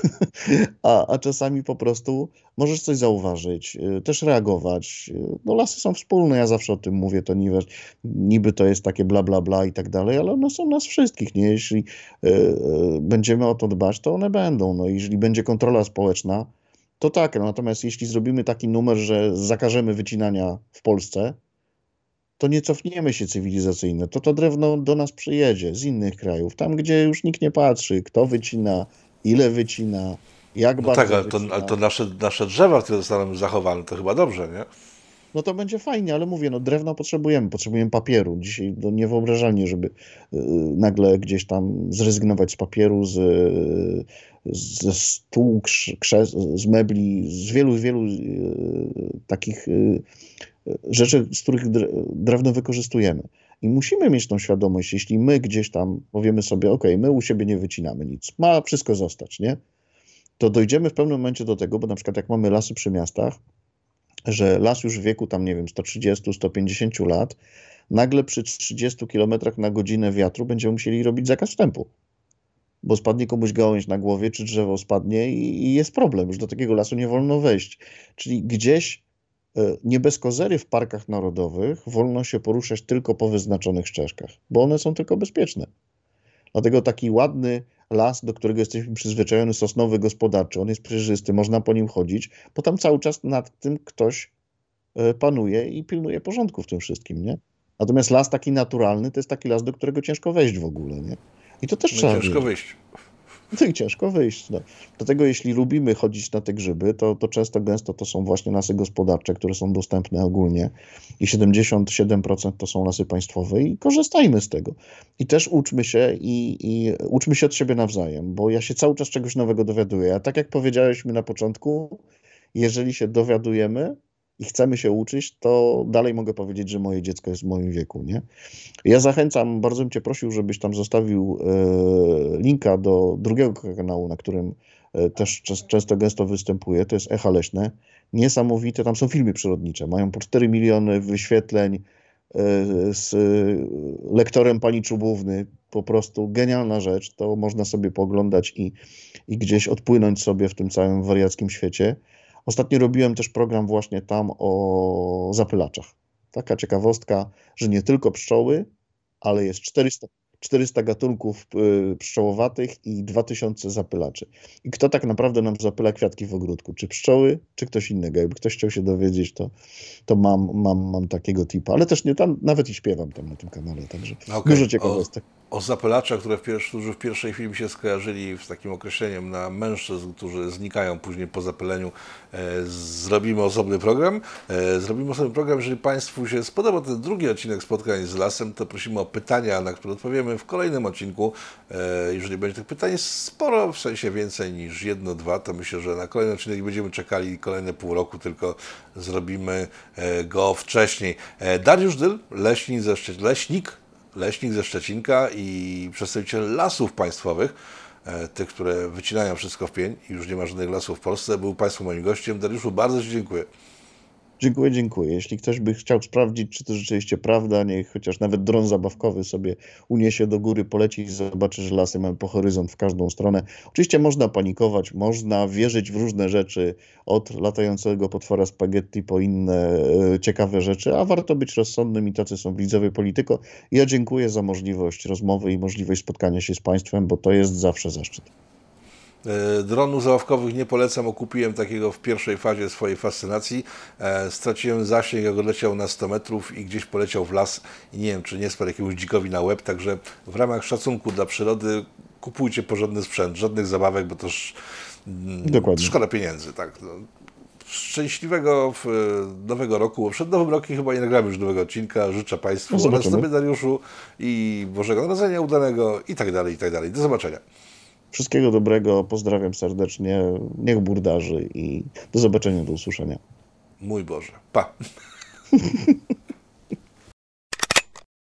a, 0.82 1.06
a 1.06 1.18
czasami 1.18 1.64
po 1.64 1.76
prostu 1.76 2.28
możesz 2.56 2.82
coś 2.82 2.96
zauważyć, 2.96 3.76
y, 3.76 4.00
też 4.00 4.22
reagować. 4.22 5.10
Y, 5.14 5.38
no 5.44 5.54
lasy 5.54 5.80
są 5.80 5.94
wspólne, 5.94 6.36
ja 6.36 6.46
zawsze 6.46 6.72
o 6.72 6.76
tym 6.76 6.94
mówię, 6.94 7.22
to 7.22 7.34
niby, 7.34 7.58
niby 8.04 8.52
to 8.52 8.64
jest 8.64 8.84
takie 8.84 9.04
bla, 9.04 9.22
bla, 9.22 9.40
bla 9.40 9.64
i 9.64 9.72
tak 9.72 9.88
dalej, 9.88 10.18
ale 10.18 10.32
one 10.32 10.50
są 10.50 10.68
nas 10.68 10.84
wszystkich, 10.84 11.34
nie? 11.34 11.48
Jeśli 11.48 11.84
y, 12.24 12.28
y, 12.28 12.56
będziemy 13.00 13.46
o 13.46 13.54
to 13.54 13.68
dbać, 13.68 14.00
to 14.00 14.14
one 14.14 14.30
będą. 14.30 14.74
No 14.74 14.88
jeżeli 14.88 15.18
będzie 15.18 15.42
kontrola 15.42 15.84
społeczna, 15.84 16.46
to 16.98 17.10
tak. 17.10 17.38
Natomiast 17.38 17.84
jeśli 17.84 18.06
zrobimy 18.06 18.44
taki 18.44 18.68
numer, 18.68 18.96
że 18.96 19.36
zakażemy 19.36 19.94
wycinania 19.94 20.58
w 20.72 20.82
Polsce, 20.82 21.34
to 22.42 22.48
nie 22.48 22.62
cofniemy 22.62 23.12
się 23.12 23.26
cywilizacyjnie. 23.26 24.08
To 24.08 24.20
to 24.20 24.32
drewno 24.32 24.76
do 24.76 24.94
nas 24.94 25.12
przyjedzie 25.12 25.74
z 25.74 25.84
innych 25.84 26.16
krajów, 26.16 26.54
tam 26.54 26.76
gdzie 26.76 27.02
już 27.02 27.24
nikt 27.24 27.42
nie 27.42 27.50
patrzy, 27.50 28.02
kto 28.02 28.26
wycina, 28.26 28.86
ile 29.24 29.50
wycina, 29.50 30.16
jak 30.56 30.76
no 30.76 30.82
bardzo. 30.82 31.02
Tak, 31.02 31.12
ale 31.12 31.24
to, 31.24 31.40
ale 31.52 31.62
to, 31.62 31.76
nasze, 31.76 32.10
nasze 32.20 32.46
drzewa, 32.46 32.82
które 32.82 32.98
zostaną 32.98 33.34
zachowane, 33.34 33.84
to 33.84 33.96
chyba 33.96 34.14
dobrze, 34.14 34.48
nie? 34.48 34.64
No 35.34 35.42
to 35.42 35.54
będzie 35.54 35.78
fajnie, 35.78 36.14
ale 36.14 36.26
mówię, 36.26 36.50
no 36.50 36.60
drewno 36.60 36.94
potrzebujemy, 36.94 37.50
potrzebujemy 37.50 37.90
papieru. 37.90 38.36
Dzisiaj 38.40 38.74
to 38.82 38.90
niewyobrażalnie, 38.90 39.66
żeby 39.66 39.86
y, 39.86 40.38
nagle 40.76 41.18
gdzieś 41.18 41.46
tam 41.46 41.86
zrezygnować 41.90 42.52
z 42.52 42.56
papieru, 42.56 43.04
z, 43.04 43.18
ze 44.82 44.92
stół, 44.92 45.60
krzes, 45.98 46.36
z 46.54 46.66
mebli, 46.66 47.24
z 47.28 47.52
wielu, 47.52 47.76
wielu 47.76 48.04
y, 48.06 49.20
takich 49.26 49.68
y, 49.68 50.02
rzeczy, 50.90 51.26
z 51.32 51.42
których 51.42 51.68
drewno 52.12 52.52
wykorzystujemy. 52.52 53.22
I 53.62 53.68
musimy 53.68 54.10
mieć 54.10 54.26
tą 54.26 54.38
świadomość, 54.38 54.92
jeśli 54.92 55.18
my 55.18 55.40
gdzieś 55.40 55.70
tam 55.70 56.00
powiemy 56.12 56.42
sobie, 56.42 56.70
ok, 56.70 56.84
my 56.98 57.10
u 57.10 57.22
siebie 57.22 57.46
nie 57.46 57.58
wycinamy 57.58 58.06
nic, 58.06 58.32
ma 58.38 58.60
wszystko 58.60 58.94
zostać, 58.94 59.40
nie? 59.40 59.56
To 60.38 60.50
dojdziemy 60.50 60.90
w 60.90 60.94
pewnym 60.94 61.18
momencie 61.18 61.44
do 61.44 61.56
tego, 61.56 61.78
bo 61.78 61.86
na 61.86 61.94
przykład 61.94 62.16
jak 62.16 62.28
mamy 62.28 62.50
lasy 62.50 62.74
przy 62.74 62.90
miastach, 62.90 63.38
że 64.24 64.58
las 64.58 64.84
już 64.84 64.98
w 64.98 65.02
wieku 65.02 65.26
tam, 65.26 65.44
nie 65.44 65.54
wiem, 65.54 65.66
130-150 65.66 67.06
lat, 67.06 67.36
nagle 67.90 68.24
przy 68.24 68.42
30 68.42 69.06
km 69.06 69.34
na 69.58 69.70
godzinę 69.70 70.12
wiatru 70.12 70.46
będziemy 70.46 70.72
musieli 70.72 71.02
robić 71.02 71.26
zakaz 71.26 71.50
wstępu. 71.50 71.86
bo 72.82 72.96
spadnie 72.96 73.26
komuś 73.26 73.52
gałąź 73.52 73.86
na 73.86 73.98
głowie, 73.98 74.30
czy 74.30 74.44
drzewo 74.44 74.78
spadnie 74.78 75.32
i, 75.32 75.64
i 75.64 75.74
jest 75.74 75.94
problem. 75.94 76.28
Już 76.28 76.38
do 76.38 76.46
takiego 76.46 76.74
lasu 76.74 76.96
nie 76.96 77.08
wolno 77.08 77.40
wejść. 77.40 77.78
Czyli 78.14 78.42
gdzieś 78.42 79.02
e, 79.56 79.76
nie 79.84 80.00
bez 80.00 80.18
kozery 80.18 80.58
w 80.58 80.66
parkach 80.66 81.08
narodowych 81.08 81.82
wolno 81.86 82.24
się 82.24 82.40
poruszać 82.40 82.82
tylko 82.82 83.14
po 83.14 83.28
wyznaczonych 83.28 83.88
ścieżkach, 83.88 84.30
bo 84.50 84.62
one 84.62 84.78
są 84.78 84.94
tylko 84.94 85.16
bezpieczne. 85.16 85.66
Dlatego 86.52 86.82
taki 86.82 87.10
ładny 87.10 87.62
las, 87.92 88.24
do 88.24 88.34
którego 88.34 88.60
jesteśmy 88.60 88.94
przyzwyczajeni, 88.94 89.54
sosnowy 89.54 89.98
gospodarczy, 89.98 90.60
on 90.60 90.68
jest 90.68 90.82
przejrzysty, 90.82 91.32
można 91.32 91.60
po 91.60 91.72
nim 91.72 91.88
chodzić, 91.88 92.30
bo 92.54 92.62
tam 92.62 92.78
cały 92.78 92.98
czas 92.98 93.24
nad 93.24 93.60
tym 93.60 93.78
ktoś 93.84 94.30
e, 94.94 95.14
panuje 95.14 95.68
i 95.68 95.84
pilnuje 95.84 96.20
porządku 96.20 96.62
w 96.62 96.66
tym 96.66 96.80
wszystkim, 96.80 97.24
nie? 97.24 97.38
Natomiast 97.78 98.10
las 98.10 98.30
taki 98.30 98.52
naturalny 98.52 99.10
to 99.10 99.20
jest 99.20 99.30
taki 99.30 99.48
las, 99.48 99.62
do 99.62 99.72
którego 99.72 100.02
ciężko 100.02 100.32
wejść 100.32 100.58
w 100.58 100.64
ogóle, 100.64 101.00
nie? 101.00 101.16
I 101.62 101.66
to 101.66 101.76
też 101.76 101.92
No 101.92 101.98
trzeba 101.98 102.12
ciężko 102.12 102.28
wiedzieć. 102.28 102.44
wyjść. 102.44 102.76
No 103.60 103.66
i 103.66 103.72
ciężko 103.72 104.10
wyjść. 104.10 104.50
No. 104.50 104.60
Dlatego 104.98 105.24
jeśli 105.24 105.52
lubimy 105.52 105.94
chodzić 105.94 106.32
na 106.32 106.40
te 106.40 106.54
grzyby, 106.54 106.94
to, 106.94 107.14
to 107.14 107.28
często 107.28 107.60
gęsto 107.60 107.94
to 107.94 108.04
są 108.04 108.24
właśnie 108.24 108.52
lasy 108.52 108.74
gospodarcze, 108.74 109.34
które 109.34 109.54
są 109.54 109.72
dostępne 109.72 110.24
ogólnie 110.24 110.70
i 111.20 111.26
77% 111.26 112.52
to 112.58 112.66
są 112.66 112.84
lasy 112.84 113.04
państwowe 113.04 113.62
i 113.62 113.78
korzystajmy 113.78 114.40
z 114.40 114.48
tego. 114.48 114.74
I 115.18 115.26
też 115.26 115.48
uczmy 115.48 115.84
się 115.84 116.16
i, 116.20 116.56
i 116.60 116.92
uczmy 117.08 117.34
się 117.34 117.46
od 117.46 117.54
siebie 117.54 117.74
nawzajem, 117.74 118.34
bo 118.34 118.50
ja 118.50 118.60
się 118.60 118.74
cały 118.74 118.94
czas 118.94 119.08
czegoś 119.08 119.36
nowego 119.36 119.64
dowiaduję. 119.64 120.14
A 120.14 120.20
tak 120.20 120.36
jak 120.36 120.48
powiedziałeś 120.48 121.04
mi 121.04 121.12
na 121.12 121.22
początku, 121.22 121.98
jeżeli 122.54 122.94
się 122.94 123.08
dowiadujemy 123.08 123.96
i 124.38 124.44
chcemy 124.44 124.76
się 124.76 124.90
uczyć, 124.90 125.36
to 125.38 125.84
dalej 125.88 126.14
mogę 126.14 126.34
powiedzieć, 126.34 126.68
że 126.68 126.78
moje 126.78 127.02
dziecko 127.02 127.30
jest 127.30 127.42
w 127.42 127.46
moim 127.46 127.70
wieku, 127.70 128.02
nie? 128.02 128.22
Ja 128.84 129.00
zachęcam, 129.00 129.60
bardzo 129.60 129.82
bym 129.82 129.90
Cię 129.90 130.00
prosił, 130.00 130.30
żebyś 130.30 130.58
tam 130.58 130.74
zostawił 130.74 131.38
e, 131.40 132.38
linka 132.38 132.78
do 132.78 133.16
drugiego 133.18 133.52
kanału, 133.76 134.08
na 134.08 134.16
którym 134.16 134.54
e, 134.92 135.10
też 135.10 135.42
często 135.42 135.96
gęsto 135.96 136.26
występuje, 136.26 136.86
to 136.86 136.96
jest 136.96 137.12
Echa 137.12 137.30
Leśne. 137.30 137.70
Niesamowite, 138.12 138.84
tam 138.84 138.96
są 138.96 139.08
filmy 139.08 139.32
przyrodnicze, 139.32 139.86
mają 139.86 140.10
po 140.10 140.20
4 140.20 140.48
miliony 140.48 141.00
wyświetleń 141.00 141.74
e, 141.74 141.80
z 142.94 143.14
lektorem 144.12 144.60
pani 144.60 144.82
Czubówny, 144.82 145.46
po 145.70 145.82
prostu 145.82 146.28
genialna 146.28 146.80
rzecz, 146.80 147.14
to 147.14 147.36
można 147.36 147.64
sobie 147.64 147.90
pooglądać 147.90 148.52
i, 148.56 148.72
i 149.28 149.38
gdzieś 149.38 149.68
odpłynąć 149.68 150.22
sobie 150.22 150.48
w 150.48 150.54
tym 150.54 150.70
całym 150.70 151.02
wariackim 151.02 151.50
świecie. 151.50 151.96
Ostatnio 152.46 152.78
robiłem 152.78 153.14
też 153.14 153.28
program 153.28 153.66
właśnie 153.66 154.02
tam 154.02 154.30
o 154.38 155.30
zapylaczach. 155.34 155.86
Taka 156.30 156.56
ciekawostka, 156.56 157.30
że 157.56 157.68
nie 157.68 157.82
tylko 157.82 158.10
pszczoły, 158.10 158.66
ale 159.20 159.44
jest 159.44 159.60
400, 159.60 160.06
400 160.42 160.82
gatunków 160.82 161.46
y, 161.92 161.96
pszczołowatych 161.96 162.86
i 162.86 163.04
2000 163.04 163.70
zapylaczy. 163.70 164.26
I 164.64 164.70
kto 164.70 164.88
tak 164.88 165.04
naprawdę 165.04 165.42
nam 165.42 165.54
zapyla 165.60 165.92
kwiatki 165.92 166.26
w 166.26 166.34
ogródku? 166.34 166.74
Czy 166.74 166.88
pszczoły, 166.88 167.38
czy 167.54 167.66
ktoś 167.66 167.90
innego? 167.90 168.20
Jakby 168.20 168.34
ktoś 168.34 168.56
chciał 168.56 168.70
się 168.70 168.82
dowiedzieć, 168.82 169.32
to, 169.32 169.50
to 170.06 170.16
mam, 170.16 170.50
mam, 170.54 170.90
mam 170.90 171.08
takiego 171.08 171.46
tipa. 171.46 171.72
Ale 171.72 171.86
też 171.86 172.04
nie 172.04 172.14
tam, 172.14 172.36
nawet 172.42 172.68
i 172.68 172.74
śpiewam 172.74 173.12
tam 173.12 173.28
na 173.28 173.36
tym 173.36 173.50
kanale, 173.50 173.82
także 173.82 174.16
Okej, 174.32 174.52
dużo 174.52 174.64
o- 174.64 174.68
ciekawostek. 174.68 175.24
O 175.50 175.60
zapylaczach, 175.60 176.20
które 176.20 176.38
w 176.38 176.42
pierwszy, 176.42 176.68
którzy 176.68 176.92
w 176.92 176.98
pierwszej 176.98 177.32
chwili 177.32 177.54
się 177.54 177.68
skojarzyli 177.68 178.38
z 178.38 178.48
takim 178.48 178.72
określeniem 178.72 179.30
na 179.30 179.50
mężczyzn, 179.50 180.12
którzy 180.12 180.50
znikają 180.50 180.98
później 180.98 181.26
po 181.26 181.40
zapyleniu, 181.40 181.92
e, 182.32 182.38
zrobimy 182.64 183.42
osobny 183.42 183.78
program. 183.78 184.20
E, 184.48 184.80
zrobimy 184.80 185.10
osobny 185.10 185.34
program. 185.34 185.58
Jeżeli 185.58 185.76
Państwu 185.76 186.26
się 186.26 186.44
spodoba 186.44 186.80
ten 186.80 187.00
drugi 187.00 187.28
odcinek 187.28 187.62
spotkań 187.62 188.06
z 188.06 188.14
lasem, 188.14 188.52
to 188.52 188.66
prosimy 188.66 189.00
o 189.00 189.06
pytania, 189.06 189.60
na 189.60 189.72
które 189.72 189.94
odpowiemy 189.94 190.31
w 190.38 190.44
kolejnym 190.44 190.86
odcinku. 190.86 191.32
E, 191.70 192.14
jeżeli 192.14 192.38
będzie 192.38 192.54
tych 192.54 192.66
pytań 192.66 192.98
sporo, 192.98 193.72
w 193.72 193.78
sensie 193.78 194.10
więcej 194.10 194.52
niż 194.52 194.82
jedno, 194.82 195.14
dwa, 195.14 195.38
to 195.38 195.52
myślę, 195.52 195.80
że 195.80 195.96
na 195.96 196.06
kolejny 196.06 196.34
odcinek 196.34 196.62
będziemy 196.62 196.90
czekali 196.90 197.38
kolejne 197.38 197.72
pół 197.72 197.94
roku, 197.94 198.18
tylko 198.18 198.54
zrobimy 198.96 199.68
e, 199.96 200.24
go 200.24 200.54
wcześniej. 200.54 201.16
E, 201.38 201.58
Dariusz 201.58 201.96
Dyl, 201.96 202.18
leśnik 202.30 202.80
ze, 202.80 202.92
Szcze- 202.94 203.22
leśnik 203.22 203.76
leśnik 204.16 204.52
ze 204.52 204.64
Szczecinka 204.64 205.28
i 205.34 205.90
przedstawiciel 205.92 206.54
lasów 206.54 206.92
państwowych, 206.92 207.54
tych, 208.34 208.48
które 208.48 208.88
wycinają 208.88 209.36
wszystko 209.36 209.66
w 209.66 209.72
pień 209.72 209.96
i 210.10 210.12
już 210.12 210.28
nie 210.28 210.36
ma 210.36 210.46
żadnych 210.46 210.70
lasów 210.70 210.98
w 210.98 211.00
Polsce, 211.00 211.38
był 211.38 211.54
Państwu 211.54 211.84
moim 211.84 212.02
gościem. 212.02 212.38
Dariuszu, 212.38 212.70
bardzo 212.70 213.02
Ci 213.02 213.10
dziękuję. 213.10 213.44
Dziękuję, 214.42 214.70
dziękuję. 214.70 215.14
Jeśli 215.14 215.38
ktoś 215.38 215.60
by 215.60 215.74
chciał 215.74 216.02
sprawdzić, 216.02 216.58
czy 216.58 216.64
to 216.64 216.74
rzeczywiście 216.74 217.18
prawda, 217.18 217.62
niech 217.62 217.92
chociaż 217.92 218.20
nawet 218.20 218.44
dron 218.44 218.66
zabawkowy 218.66 219.24
sobie 219.24 219.56
uniesie 219.88 220.26
do 220.26 220.40
góry, 220.40 220.64
poleci 220.64 221.02
i 221.02 221.10
zobaczy, 221.10 221.62
że 221.62 221.74
lasy 221.74 221.98
mają 221.98 222.16
po 222.16 222.28
horyzont 222.28 222.72
w 222.72 222.76
każdą 222.76 223.10
stronę. 223.10 223.42
Oczywiście 223.66 223.98
można 223.98 224.28
panikować, 224.28 224.94
można 224.94 225.48
wierzyć 225.48 225.92
w 225.92 225.96
różne 225.96 226.28
rzeczy, 226.28 226.74
od 227.06 227.40
latającego 227.40 228.08
potwora 228.08 228.46
spaghetti 228.46 229.02
po 229.02 229.20
inne 229.20 229.78
e, 230.14 230.20
ciekawe 230.20 230.60
rzeczy, 230.60 230.96
a 230.96 231.04
warto 231.04 231.34
być 231.34 231.56
rozsądnym 231.56 232.08
i 232.08 232.12
tacy 232.12 232.36
są 232.36 232.54
widzowie 232.54 232.90
polityko. 232.90 233.38
Ja 233.72 233.86
dziękuję 233.86 234.28
za 234.28 234.42
możliwość 234.42 235.04
rozmowy 235.04 235.52
i 235.52 235.58
możliwość 235.58 236.00
spotkania 236.00 236.40
się 236.40 236.54
z 236.54 236.60
Państwem, 236.60 237.06
bo 237.06 237.16
to 237.16 237.32
jest 237.32 237.54
zawsze 237.54 237.90
zaszczyt. 237.90 238.24
E, 239.26 239.62
Dronów 239.62 240.02
załawkowych 240.02 240.54
nie 240.54 240.66
polecam, 240.66 241.06
okupiłem 241.06 241.54
takiego 241.54 241.92
w 241.92 241.98
pierwszej 241.98 242.36
fazie 242.36 242.70
swojej 242.70 242.96
fascynacji. 242.96 243.64
E, 243.98 244.30
Straciłem 244.30 244.84
zasięg, 244.84 245.24
jak 245.24 245.38
odleciał 245.38 245.74
na 245.74 245.88
100 245.88 246.08
metrów 246.08 246.58
i 246.58 246.64
gdzieś 246.64 246.84
poleciał 246.86 247.24
w 247.24 247.32
las 247.32 247.60
i 247.92 247.98
nie 247.98 248.08
wiem, 248.08 248.22
czy 248.22 248.38
nie 248.38 248.50
spadł 248.50 248.68
jakiemuś 248.68 248.94
dzikowi 248.94 249.30
na 249.30 249.40
łeb, 249.40 249.62
także 249.62 249.98
w 250.26 250.36
ramach 250.36 250.64
szacunku 250.64 251.12
dla 251.12 251.26
przyrody 251.26 251.84
kupujcie 252.20 252.62
porządny 252.62 253.02
sprzęt, 253.02 253.36
żadnych 253.36 253.66
zabawek, 253.66 254.06
bo 254.06 254.14
to 254.16 254.26
sz, 254.26 254.54
mm, 255.06 255.46
Dokładnie. 255.46 255.86
szkoda 255.86 256.06
pieniędzy. 256.06 256.52
Tak. 256.52 256.82
No. 256.82 256.88
Szczęśliwego 257.66 258.74
e, 258.84 258.88
nowego 259.48 259.78
roku, 259.78 260.10
przed 260.10 260.30
nowym 260.30 260.48
rokiem 260.48 260.76
chyba 260.76 260.94
nie 260.94 261.00
nagramy 261.00 261.28
już 261.28 261.38
nowego 261.38 261.60
odcinka. 261.60 262.12
Życzę 262.12 262.38
Państwu 262.38 262.76
No, 262.76 262.84
oraz. 262.84 263.10
Tobie 263.10 263.28
Dariuszu 263.28 263.80
i 264.18 264.66
Bożego 264.74 265.02
Narodzenia 265.02 265.40
udanego 265.40 266.00
i 266.08 266.14
tak 266.14 266.32
dalej, 266.32 266.54
i 266.54 266.58
tak 266.58 266.72
dalej. 266.72 266.90
Do 266.90 267.02
zobaczenia. 267.02 267.38
Wszystkiego 268.12 268.50
dobrego, 268.50 269.04
pozdrawiam 269.04 269.54
serdecznie, 269.54 270.22
niech 270.58 270.80
burdarzy 270.80 271.48
i 271.54 271.82
do 272.12 272.18
zobaczenia, 272.18 272.64
do 272.64 272.72
usłyszenia. 272.72 273.18
Mój 273.80 274.04
Boże. 274.04 274.32
Pa. 274.52 274.72